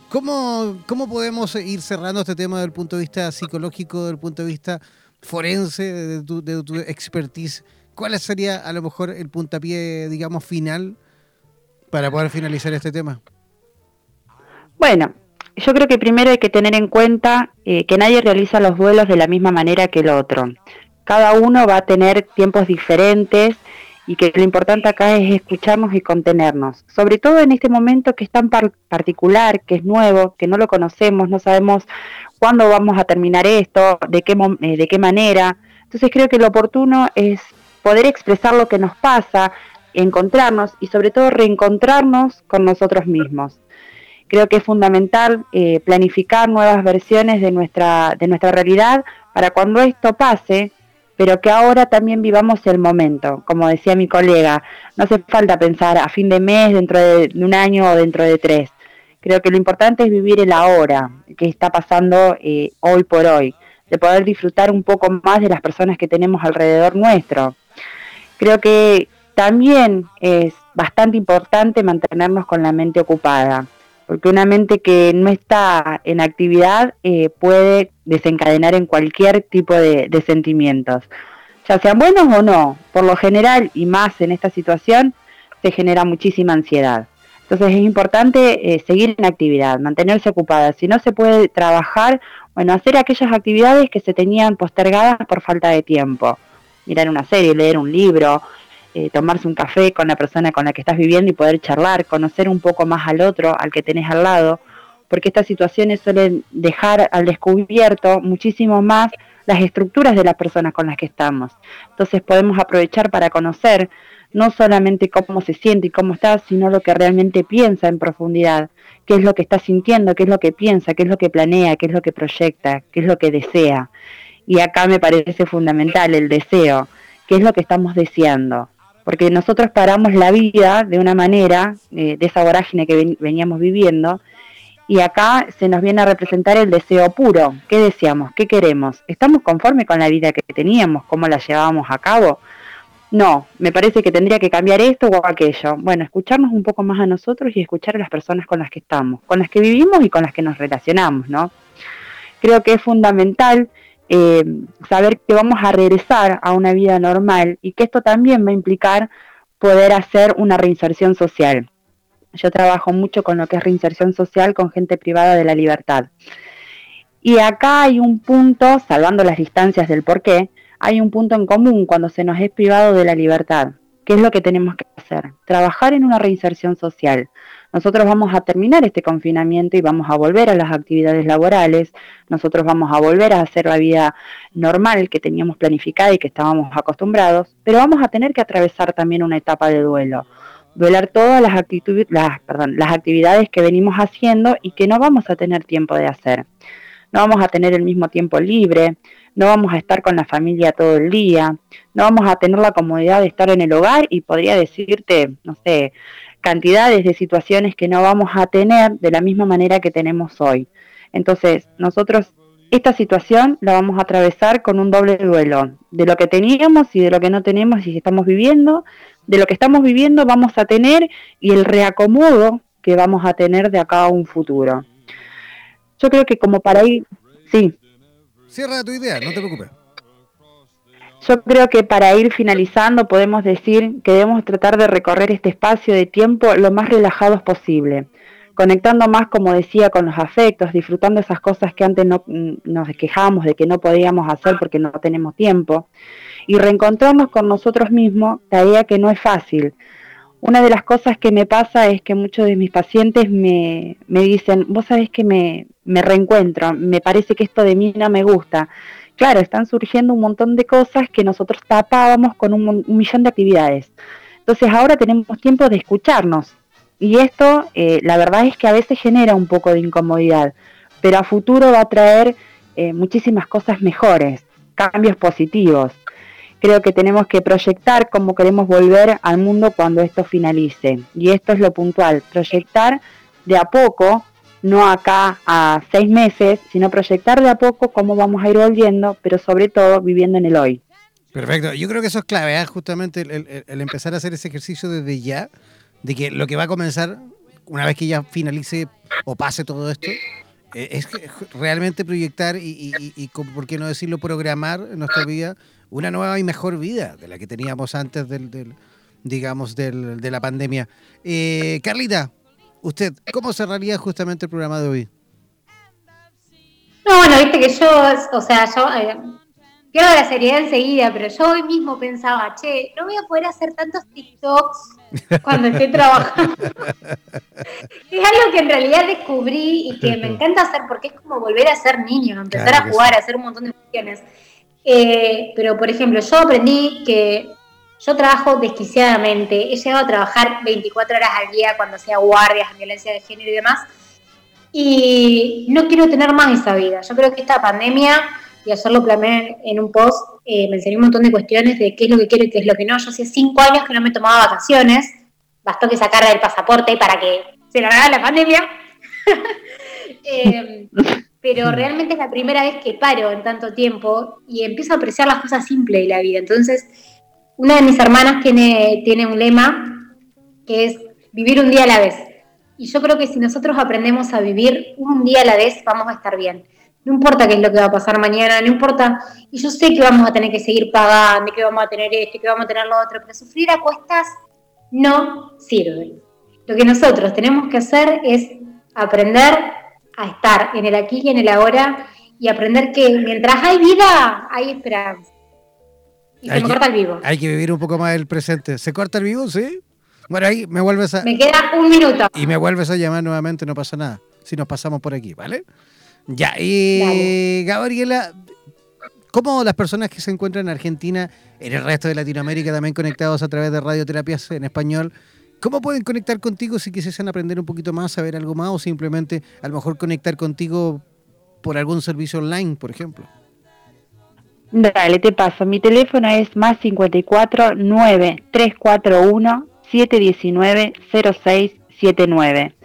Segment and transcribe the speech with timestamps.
[0.09, 4.19] ¿Cómo, ¿Cómo podemos ir cerrando este tema desde el punto de vista psicológico, desde el
[4.19, 4.81] punto de vista
[5.21, 7.63] forense, de tu, de tu expertise?
[7.95, 10.97] ¿Cuál sería a lo mejor el puntapié, digamos, final
[11.89, 13.21] para poder finalizar este tema?
[14.77, 15.13] Bueno,
[15.55, 19.07] yo creo que primero hay que tener en cuenta eh, que nadie realiza los duelos
[19.07, 20.45] de la misma manera que el otro.
[21.03, 23.57] Cada uno va a tener tiempos diferentes
[24.09, 28.23] y que lo importante acá es escucharnos y contenernos, sobre todo en este momento que
[28.23, 31.83] es tan particular, que es nuevo, que no lo conocemos, no sabemos
[32.39, 35.57] cuándo vamos a terminar esto, de qué, eh, de qué manera.
[35.83, 37.39] Entonces creo que lo oportuno es
[37.83, 39.51] poder expresar lo que nos pasa,
[39.93, 43.59] encontrarnos y sobre todo reencontrarnos con nosotros mismos.
[44.27, 49.81] Creo que es fundamental eh, planificar nuevas versiones de nuestra, de nuestra realidad para cuando
[49.81, 50.71] esto pase,
[51.19, 53.43] pero que ahora también vivamos el momento.
[53.45, 54.63] Como decía mi colega,
[54.95, 58.37] no hace falta pensar a fin de mes, dentro de un año o dentro de
[58.37, 58.69] tres.
[59.19, 63.53] Creo que lo importante es vivir el ahora, que está pasando eh, hoy por hoy,
[63.89, 67.53] de poder disfrutar un poco más de las personas que tenemos alrededor nuestro.
[68.37, 73.65] Creo que también es bastante importante mantenernos con la mente ocupada
[74.09, 80.23] porque una mente que no está en actividad eh, puede desencadenar en cualquier tipo de,
[80.25, 81.03] sentimientos,
[81.67, 82.77] ya sean buenos o no.
[82.91, 85.13] Por lo general, y más en esta situación,
[85.61, 87.07] se genera muchísima ansiedad.
[87.43, 90.73] Entonces es importante eh, seguir en actividad, mantenerse ocupada.
[90.73, 92.21] Si no se puede trabajar,
[92.53, 96.37] bueno, hacer aquellas actividades que se tenían postergadas por falta de tiempo.
[96.85, 98.41] Mirar una serie, leer un libro,
[98.93, 102.05] eh, tomarse un café con la persona con la que estás viviendo y poder charlar,
[102.05, 104.59] conocer un poco más al otro, al que tenés al lado,
[105.09, 109.11] porque estas situaciones suelen dejar al descubierto muchísimo más
[109.45, 111.51] las estructuras de las personas con las que estamos.
[111.89, 113.89] Entonces podemos aprovechar para conocer
[114.31, 118.69] no solamente cómo se siente y cómo está, sino lo que realmente piensa en profundidad,
[119.05, 121.31] qué es lo que está sintiendo, qué es lo que piensa, qué es lo que
[121.31, 123.89] planea, qué es lo que proyecta, qué es lo que desea.
[124.45, 126.87] Y acá me parece fundamental el deseo,
[127.27, 128.69] qué es lo que estamos deseando
[129.09, 134.21] porque nosotros paramos la vida de una manera, eh, de esa vorágine que veníamos viviendo,
[134.89, 137.53] y acá se nos viene a representar el deseo puro.
[137.67, 138.31] ¿Qué deseamos?
[138.35, 139.03] ¿Qué queremos?
[139.07, 141.03] ¿Estamos conformes con la vida que teníamos?
[141.05, 142.39] ¿Cómo la llevábamos a cabo?
[143.11, 145.75] No, me parece que tendría que cambiar esto o aquello.
[145.77, 148.79] Bueno, escucharnos un poco más a nosotros y escuchar a las personas con las que
[148.79, 151.51] estamos, con las que vivimos y con las que nos relacionamos, ¿no?
[152.41, 153.69] Creo que es fundamental
[154.09, 154.43] eh,
[154.89, 158.53] saber que vamos a regresar a una vida normal y que esto también va a
[158.53, 159.11] implicar
[159.59, 161.69] poder hacer una reinserción social.
[162.33, 166.09] Yo trabajo mucho con lo que es reinserción social con gente privada de la libertad.
[167.21, 170.49] Y acá hay un punto, salvando las distancias del por qué,
[170.79, 173.73] hay un punto en común cuando se nos es privado de la libertad.
[174.05, 175.33] ¿Qué es lo que tenemos que hacer?
[175.45, 177.29] Trabajar en una reinserción social.
[177.71, 181.93] Nosotros vamos a terminar este confinamiento y vamos a volver a las actividades laborales,
[182.27, 184.15] nosotros vamos a volver a hacer la vida
[184.53, 189.21] normal que teníamos planificada y que estábamos acostumbrados, pero vamos a tener que atravesar también
[189.21, 190.25] una etapa de duelo.
[190.75, 191.53] Duelar todas las,
[192.09, 196.05] las, perdón, las actividades que venimos haciendo y que no vamos a tener tiempo de
[196.05, 196.45] hacer.
[197.11, 198.97] No vamos a tener el mismo tiempo libre,
[199.35, 201.57] no vamos a estar con la familia todo el día,
[201.93, 205.55] no vamos a tener la comodidad de estar en el hogar y podría decirte, no
[205.63, 205.93] sé,
[206.41, 210.67] cantidades de situaciones que no vamos a tener de la misma manera que tenemos hoy.
[211.11, 212.33] Entonces, nosotros
[212.71, 216.99] esta situación la vamos a atravesar con un doble duelo, de lo que teníamos y
[216.99, 218.85] de lo que no tenemos y estamos viviendo,
[219.29, 221.07] de lo que estamos viviendo vamos a tener
[221.39, 224.83] y el reacomodo que vamos a tener de acá a un futuro.
[225.99, 227.05] Yo creo que como para ir,
[227.51, 227.77] sí.
[228.47, 229.69] Cierra tu idea, no te preocupes.
[231.27, 235.93] Yo creo que para ir finalizando podemos decir que debemos tratar de recorrer este espacio
[235.93, 238.07] de tiempo lo más relajados posible,
[238.59, 242.89] conectando más, como decía, con los afectos, disfrutando esas cosas que antes no, mm, nos
[242.89, 245.87] quejamos de que no podíamos hacer porque no tenemos tiempo,
[246.45, 249.73] y reencontrarnos con nosotros mismos, tarea que no es fácil.
[250.41, 254.21] Una de las cosas que me pasa es que muchos de mis pacientes me, me
[254.23, 258.23] dicen, vos sabés que me, me reencuentro, me parece que esto de mí no me
[258.23, 258.67] gusta
[259.19, 263.91] claro, están surgiendo un montón de cosas que nosotros tapábamos con un, millón de actividades.
[264.39, 266.55] Entonces ahora tenemos tiempo de escucharnos.
[266.99, 270.53] Y esto, eh, la verdad es que a veces genera un poco de incomodidad,
[271.01, 272.35] pero a futuro va a traer
[272.75, 274.43] eh, muchísimas cosas mejores,
[274.75, 275.93] cambios positivos.
[276.59, 280.99] Creo que tenemos que proyectar cómo queremos volver al mundo cuando esto finalice.
[281.15, 282.99] Y esto es lo puntual, proyectar
[283.45, 284.25] de a poco
[284.61, 289.17] no acá a seis meses, sino proyectar de a poco cómo vamos a ir volviendo,
[289.21, 290.81] pero sobre todo viviendo en el hoy.
[291.31, 292.65] Perfecto, yo creo que eso es clave, ¿eh?
[292.65, 295.49] justamente el, empezar a hacer ese ejercicio desde ya,
[296.03, 297.19] de que lo que va a comenzar
[297.69, 298.87] una vez que ya finalice
[299.25, 300.09] o pase todo esto,
[300.73, 301.07] eh, es
[301.53, 305.55] realmente proyectar y, y, por qué no decirlo, programar en nuestra vida
[305.89, 308.75] una nueva y mejor vida de la que teníamos antes del,
[309.23, 310.89] digamos, del, de la pandemia.
[311.23, 312.31] Eh, Carlita,
[312.81, 315.09] usted, ¿cómo cerraría justamente el programa de hoy?
[317.07, 317.87] No, bueno, viste que yo,
[318.33, 319.38] o sea, yo
[319.91, 323.73] quiero la seriedad enseguida, pero yo hoy mismo pensaba, che, no voy a poder hacer
[323.73, 324.97] tantos TikToks
[325.43, 326.55] cuando esté trabajando.
[328.11, 331.67] es algo que en realidad descubrí y que me encanta hacer porque es como volver
[331.67, 334.21] a ser niño, empezar a jugar, a hacer un montón de cuestiones.
[334.83, 337.49] Eh, pero, por ejemplo, yo aprendí que
[337.99, 343.11] yo trabajo desquiciadamente, he llegado a trabajar 24 horas al día cuando sea guardias, violencia
[343.11, 343.79] de género y demás,
[344.71, 347.01] y no quiero tener más esa vida.
[347.01, 348.21] Yo creo que esta pandemia,
[348.65, 352.05] y hacerlo planeé en un post, eh, me enseñó un montón de cuestiones de qué
[352.05, 352.97] es lo que quiero y qué es lo que no.
[352.97, 355.13] Yo hace cinco años que no me tomaba vacaciones,
[355.63, 357.41] bastó que sacarle el pasaporte para que
[357.71, 358.63] se largara la pandemia.
[360.31, 360.89] Eh,
[361.39, 365.27] pero realmente es la primera vez que paro en tanto tiempo y empiezo a apreciar
[365.27, 366.39] las cosas simples de la vida.
[366.39, 366.85] Entonces,
[367.57, 370.15] una de mis hermanas tiene, tiene un lema
[370.65, 370.99] que es
[371.31, 372.15] vivir un día a la vez.
[372.77, 376.07] Y yo creo que si nosotros aprendemos a vivir un día a la vez, vamos
[376.07, 376.63] a estar bien.
[377.05, 379.19] No importa qué es lo que va a pasar mañana, no importa.
[379.51, 382.39] Y yo sé que vamos a tener que seguir pagando, que vamos a tener esto,
[382.39, 384.27] que vamos a tener lo otro, pero sufrir a cuestas
[384.91, 386.13] no sirve.
[386.67, 388.49] Lo que nosotros tenemos que hacer es
[388.93, 389.55] aprender
[390.17, 394.47] a estar en el aquí y en el ahora y aprender que mientras hay vida,
[394.51, 395.31] hay esperanza.
[396.41, 397.19] Y se me corta el vivo.
[397.23, 398.77] Hay que vivir un poco más el presente.
[398.77, 399.47] ¿Se corta el vivo?
[399.47, 399.81] Sí.
[400.29, 401.23] Bueno, ahí me vuelves a.
[401.23, 402.27] Me queda un minuto.
[402.35, 404.21] Y me vuelves a llamar nuevamente, no pasa nada.
[404.43, 405.63] Si nos pasamos por aquí, ¿vale?
[406.29, 408.33] Ya, y Gabriela,
[409.31, 413.41] ¿cómo las personas que se encuentran en Argentina, en el resto de Latinoamérica, también conectados
[413.41, 415.11] a través de radioterapias en español,
[415.61, 419.43] ¿Cómo pueden conectar contigo si quisiesen aprender un poquito más, saber algo más o simplemente
[419.61, 421.01] a lo mejor conectar contigo
[421.61, 423.27] por algún servicio online, por ejemplo?
[424.71, 425.65] Dale, te paso.
[425.65, 432.75] Mi teléfono es más 54 9 341 719 0679.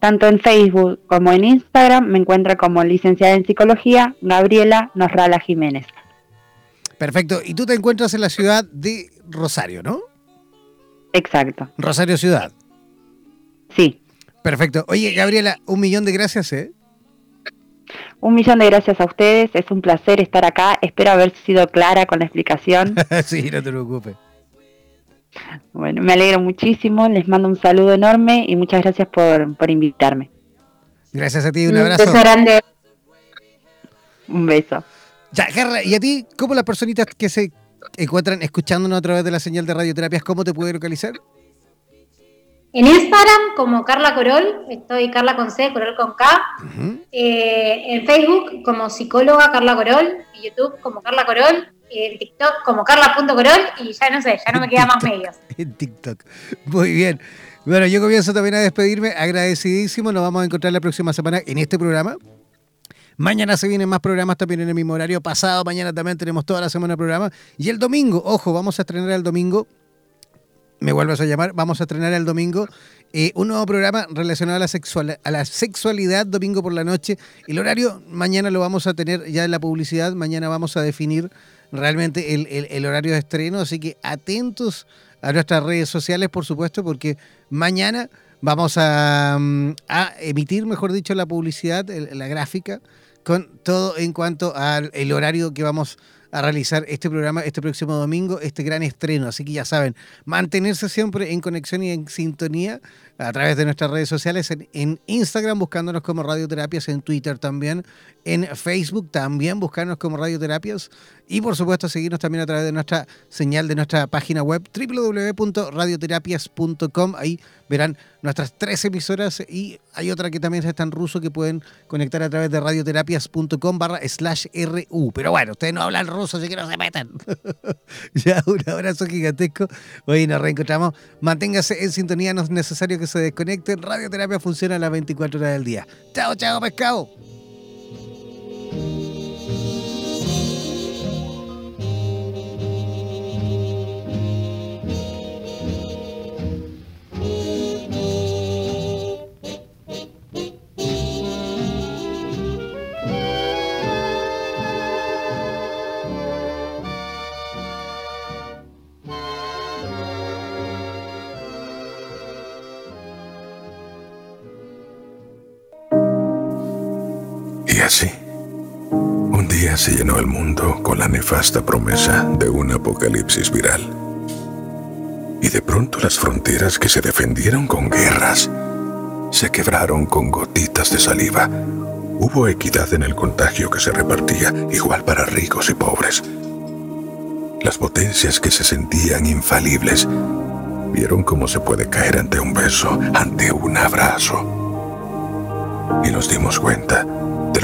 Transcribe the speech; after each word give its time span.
Tanto 0.00 0.26
en 0.26 0.40
Facebook 0.40 1.00
como 1.06 1.30
en 1.30 1.44
Instagram 1.44 2.06
me 2.06 2.18
encuentra 2.18 2.56
como 2.56 2.82
licenciada 2.82 3.34
en 3.34 3.44
psicología 3.44 4.16
Gabriela 4.22 4.90
Norrala 4.94 5.38
Jiménez. 5.40 5.86
Perfecto. 6.98 7.40
Y 7.44 7.54
tú 7.54 7.66
te 7.66 7.74
encuentras 7.74 8.12
en 8.14 8.22
la 8.22 8.30
ciudad 8.30 8.64
de 8.64 9.10
Rosario, 9.28 9.82
¿no? 9.82 10.00
Exacto. 11.12 11.70
Rosario 11.78 12.16
Ciudad. 12.16 12.52
Sí. 13.74 14.02
Perfecto. 14.42 14.84
Oye, 14.88 15.12
Gabriela, 15.12 15.58
un 15.66 15.80
millón 15.80 16.04
de 16.04 16.12
gracias, 16.12 16.52
¿eh? 16.52 16.72
Un 18.20 18.34
millón 18.34 18.58
de 18.58 18.66
gracias 18.66 19.00
a 19.00 19.04
ustedes. 19.04 19.50
Es 19.54 19.70
un 19.70 19.80
placer 19.82 20.20
estar 20.20 20.44
acá. 20.44 20.78
Espero 20.82 21.10
haber 21.10 21.34
sido 21.44 21.66
clara 21.68 22.06
con 22.06 22.20
la 22.20 22.26
explicación. 22.26 22.94
sí, 23.24 23.50
no 23.50 23.62
te 23.62 23.70
preocupes. 23.70 24.16
Bueno, 25.72 26.02
me 26.02 26.12
alegro 26.12 26.40
muchísimo. 26.40 27.08
Les 27.08 27.28
mando 27.28 27.48
un 27.48 27.56
saludo 27.56 27.92
enorme 27.92 28.44
y 28.48 28.56
muchas 28.56 28.82
gracias 28.82 29.08
por, 29.08 29.56
por 29.56 29.70
invitarme. 29.70 30.30
Gracias 31.12 31.44
a 31.44 31.52
ti, 31.52 31.66
un 31.66 31.76
abrazo. 31.76 32.04
Un 32.04 32.12
beso 32.12 32.20
grande. 32.20 32.60
Un 34.28 34.46
beso. 34.46 34.84
Ya, 35.32 35.46
Carla, 35.54 35.82
¿y 35.82 35.94
a 35.94 36.00
ti 36.00 36.26
cómo 36.36 36.54
las 36.54 36.64
personitas 36.64 37.06
que 37.06 37.28
se 37.28 37.52
encuentran 37.96 38.42
escuchándonos 38.42 38.98
a 38.98 39.02
través 39.02 39.24
de 39.24 39.30
la 39.30 39.40
señal 39.40 39.66
de 39.66 39.74
radioterapias, 39.74 40.22
cómo 40.22 40.44
te 40.44 40.52
puede 40.52 40.72
localizar? 40.72 41.12
En 42.72 42.86
Instagram 42.86 43.54
como 43.56 43.84
Carla 43.84 44.14
Corol, 44.14 44.66
estoy 44.70 45.10
Carla 45.10 45.34
con 45.34 45.50
C, 45.50 45.72
Corol 45.72 45.96
con 45.96 46.14
K. 46.14 46.24
Eh, 47.10 47.94
en 47.94 48.06
Facebook 48.06 48.62
como 48.64 48.88
psicóloga 48.88 49.50
Carla 49.50 49.74
Corol, 49.74 50.06
en 50.34 50.42
YouTube 50.42 50.80
como 50.80 51.02
Carla 51.02 51.26
Corol, 51.26 51.72
en 51.90 52.18
TikTok 52.18 52.62
como 52.64 52.84
Carla.corol 52.84 53.60
y 53.80 53.92
ya 53.92 54.10
no 54.10 54.22
sé, 54.22 54.38
ya 54.44 54.52
no 54.52 54.60
me 54.60 54.68
quedan 54.68 54.88
más 54.88 55.02
medios. 55.02 55.36
en 55.56 55.74
TikTok. 55.74 56.22
Muy 56.66 56.92
bien. 56.92 57.20
Bueno, 57.64 57.86
yo 57.86 58.00
comienzo 58.00 58.32
también 58.32 58.54
a 58.54 58.60
despedirme, 58.60 59.10
agradecidísimo. 59.10 60.12
Nos 60.12 60.22
vamos 60.22 60.42
a 60.42 60.44
encontrar 60.44 60.72
la 60.72 60.80
próxima 60.80 61.12
semana 61.12 61.40
en 61.46 61.58
este 61.58 61.78
programa. 61.78 62.16
Mañana 63.16 63.56
se 63.56 63.68
vienen 63.68 63.88
más 63.88 64.00
programas 64.00 64.38
también 64.38 64.60
en 64.60 64.68
el 64.68 64.74
mismo 64.74 64.94
horario. 64.94 65.20
Pasado 65.20 65.62
mañana 65.62 65.92
también 65.92 66.16
tenemos 66.16 66.46
toda 66.46 66.62
la 66.62 66.70
semana 66.70 66.96
programa. 66.96 67.30
Y 67.58 67.68
el 67.68 67.78
domingo, 67.78 68.22
ojo, 68.24 68.52
vamos 68.52 68.78
a 68.78 68.82
estrenar 68.82 69.10
el 69.10 69.22
domingo. 69.22 69.66
Me 70.80 70.92
vuelvas 70.92 71.20
a 71.20 71.26
llamar. 71.26 71.52
Vamos 71.52 71.80
a 71.80 71.84
estrenar 71.84 72.14
el 72.14 72.24
domingo 72.24 72.66
eh, 73.12 73.32
un 73.34 73.48
nuevo 73.48 73.66
programa 73.66 74.06
relacionado 74.08 74.56
a 74.56 74.60
la, 74.60 74.68
sexual, 74.68 75.18
a 75.24 75.30
la 75.32 75.44
sexualidad 75.44 76.26
domingo 76.26 76.62
por 76.62 76.72
la 76.72 76.84
noche. 76.84 77.18
El 77.48 77.58
horario 77.58 78.02
mañana 78.06 78.50
lo 78.50 78.60
vamos 78.60 78.86
a 78.86 78.94
tener 78.94 79.26
ya 79.26 79.44
en 79.44 79.50
la 79.50 79.58
publicidad. 79.58 80.12
Mañana 80.12 80.48
vamos 80.48 80.76
a 80.76 80.82
definir 80.82 81.28
realmente 81.72 82.34
el, 82.34 82.46
el 82.48 82.86
horario 82.86 83.12
de 83.12 83.18
estreno. 83.18 83.60
Así 83.60 83.78
que 83.78 83.96
atentos 84.02 84.86
a 85.22 85.32
nuestras 85.32 85.62
redes 85.62 85.88
sociales, 85.88 86.28
por 86.28 86.44
supuesto, 86.44 86.82
porque 86.82 87.16
mañana 87.50 88.08
vamos 88.40 88.76
a, 88.76 89.36
mm, 89.38 89.74
a 89.88 90.12
emitir, 90.20 90.66
mejor 90.66 90.92
dicho, 90.92 91.14
la 91.14 91.26
publicidad, 91.26 91.86
la 91.88 92.28
gráfica 92.28 92.80
con 93.22 93.50
todo 93.62 93.98
en 93.98 94.12
cuanto 94.12 94.56
al 94.56 94.90
el 94.94 95.12
horario 95.12 95.52
que 95.52 95.62
vamos 95.62 95.98
a 96.32 96.42
realizar 96.42 96.84
este 96.88 97.10
programa 97.10 97.40
este 97.42 97.60
próximo 97.60 97.94
domingo, 97.94 98.40
este 98.40 98.62
gran 98.62 98.82
estreno. 98.82 99.28
Así 99.28 99.44
que 99.44 99.52
ya 99.52 99.64
saben, 99.64 99.96
mantenerse 100.24 100.88
siempre 100.88 101.32
en 101.32 101.40
conexión 101.40 101.82
y 101.82 101.90
en 101.90 102.08
sintonía 102.08 102.80
a 103.20 103.32
través 103.32 103.56
de 103.56 103.64
nuestras 103.64 103.90
redes 103.90 104.08
sociales, 104.08 104.50
en, 104.50 105.00
Instagram 105.06 105.58
buscándonos 105.58 106.02
como 106.02 106.22
Radioterapias, 106.22 106.88
en 106.88 107.02
Twitter 107.02 107.38
también, 107.38 107.84
en 108.24 108.46
Facebook 108.56 109.10
también 109.10 109.60
buscarnos 109.60 109.98
como 109.98 110.16
Radioterapias 110.16 110.90
y 111.28 111.40
por 111.40 111.54
supuesto 111.54 111.88
seguirnos 111.88 112.18
también 112.18 112.42
a 112.42 112.46
través 112.46 112.64
de 112.64 112.72
nuestra 112.72 113.06
señal 113.28 113.68
de 113.68 113.76
nuestra 113.76 114.08
página 114.08 114.42
web 114.42 114.68
www.radioterapias.com. 114.74 117.14
Ahí 117.16 117.38
verán 117.68 117.96
nuestras 118.22 118.58
tres 118.58 118.84
emisoras 118.84 119.40
y 119.48 119.78
hay 119.94 120.10
otra 120.10 120.28
que 120.30 120.40
también 120.40 120.64
está 120.64 120.82
en 120.82 120.90
ruso 120.90 121.20
que 121.20 121.30
pueden 121.30 121.62
conectar 121.86 122.20
a 122.22 122.30
través 122.30 122.50
de 122.50 122.58
radioterapias.com 122.58 123.78
barra 123.78 124.00
slash 124.08 124.46
RU. 124.52 125.12
Pero 125.14 125.30
bueno, 125.30 125.52
ustedes 125.52 125.72
no 125.72 125.82
hablan 125.82 126.08
ruso, 126.08 126.38
así 126.38 126.48
que 126.48 126.56
no 126.56 126.68
se 126.68 126.76
metan. 126.76 127.10
ya, 128.14 128.42
un 128.46 128.58
abrazo 128.66 129.06
gigantesco. 129.06 129.68
Hoy 130.06 130.26
nos 130.26 130.40
reencontramos. 130.40 130.94
Manténgase 131.20 131.84
en 131.84 131.92
sintonía, 131.92 132.34
no 132.34 132.42
es 132.42 132.50
necesario 132.50 132.98
que 132.98 133.06
se 133.10 133.18
desconecten. 133.18 133.82
Radioterapia 133.82 134.40
funciona 134.40 134.76
a 134.76 134.78
las 134.78 134.90
24 134.90 135.40
horas 135.40 135.52
del 135.52 135.64
día. 135.64 135.86
Chao, 136.14 136.34
chao, 136.34 136.60
pescado. 136.60 137.08
Se 169.76 169.92
llenó 169.92 170.18
el 170.18 170.26
mundo 170.26 170.82
con 170.82 170.98
la 170.98 171.08
nefasta 171.08 171.64
promesa 171.64 172.24
de 172.38 172.48
un 172.48 172.72
apocalipsis 172.72 173.50
viral. 173.50 173.80
Y 175.42 175.48
de 175.48 175.62
pronto 175.62 175.98
las 176.00 176.18
fronteras 176.18 176.78
que 176.78 176.88
se 176.88 177.00
defendieron 177.00 177.66
con 177.66 177.88
guerras 177.88 178.50
se 179.30 179.50
quebraron 179.50 180.06
con 180.06 180.30
gotitas 180.30 180.90
de 180.90 180.98
saliva. 180.98 181.48
Hubo 182.18 182.48
equidad 182.48 182.92
en 182.94 183.02
el 183.02 183.14
contagio 183.14 183.70
que 183.70 183.80
se 183.80 183.92
repartía, 183.92 184.52
igual 184.70 185.04
para 185.04 185.24
ricos 185.24 185.70
y 185.70 185.74
pobres. 185.74 186.22
Las 187.62 187.78
potencias 187.78 188.40
que 188.40 188.50
se 188.50 188.64
sentían 188.64 189.26
infalibles 189.26 190.08
vieron 190.92 191.22
cómo 191.22 191.46
se 191.46 191.60
puede 191.60 191.88
caer 191.88 192.18
ante 192.18 192.40
un 192.40 192.52
beso, 192.52 192.98
ante 193.14 193.52
un 193.52 193.76
abrazo. 193.76 194.58
Y 196.04 196.10
nos 196.10 196.28
dimos 196.28 196.58
cuenta 196.58 197.06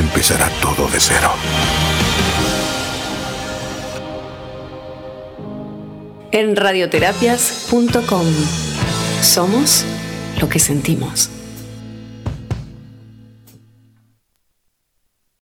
empezará 0.00 0.48
todo 0.60 0.88
de 0.88 1.00
cero. 1.00 1.30
En 6.32 6.56
radioterapias.com 6.56 8.26
somos 9.22 9.84
lo 10.40 10.48
que 10.48 10.58
sentimos. 10.58 11.30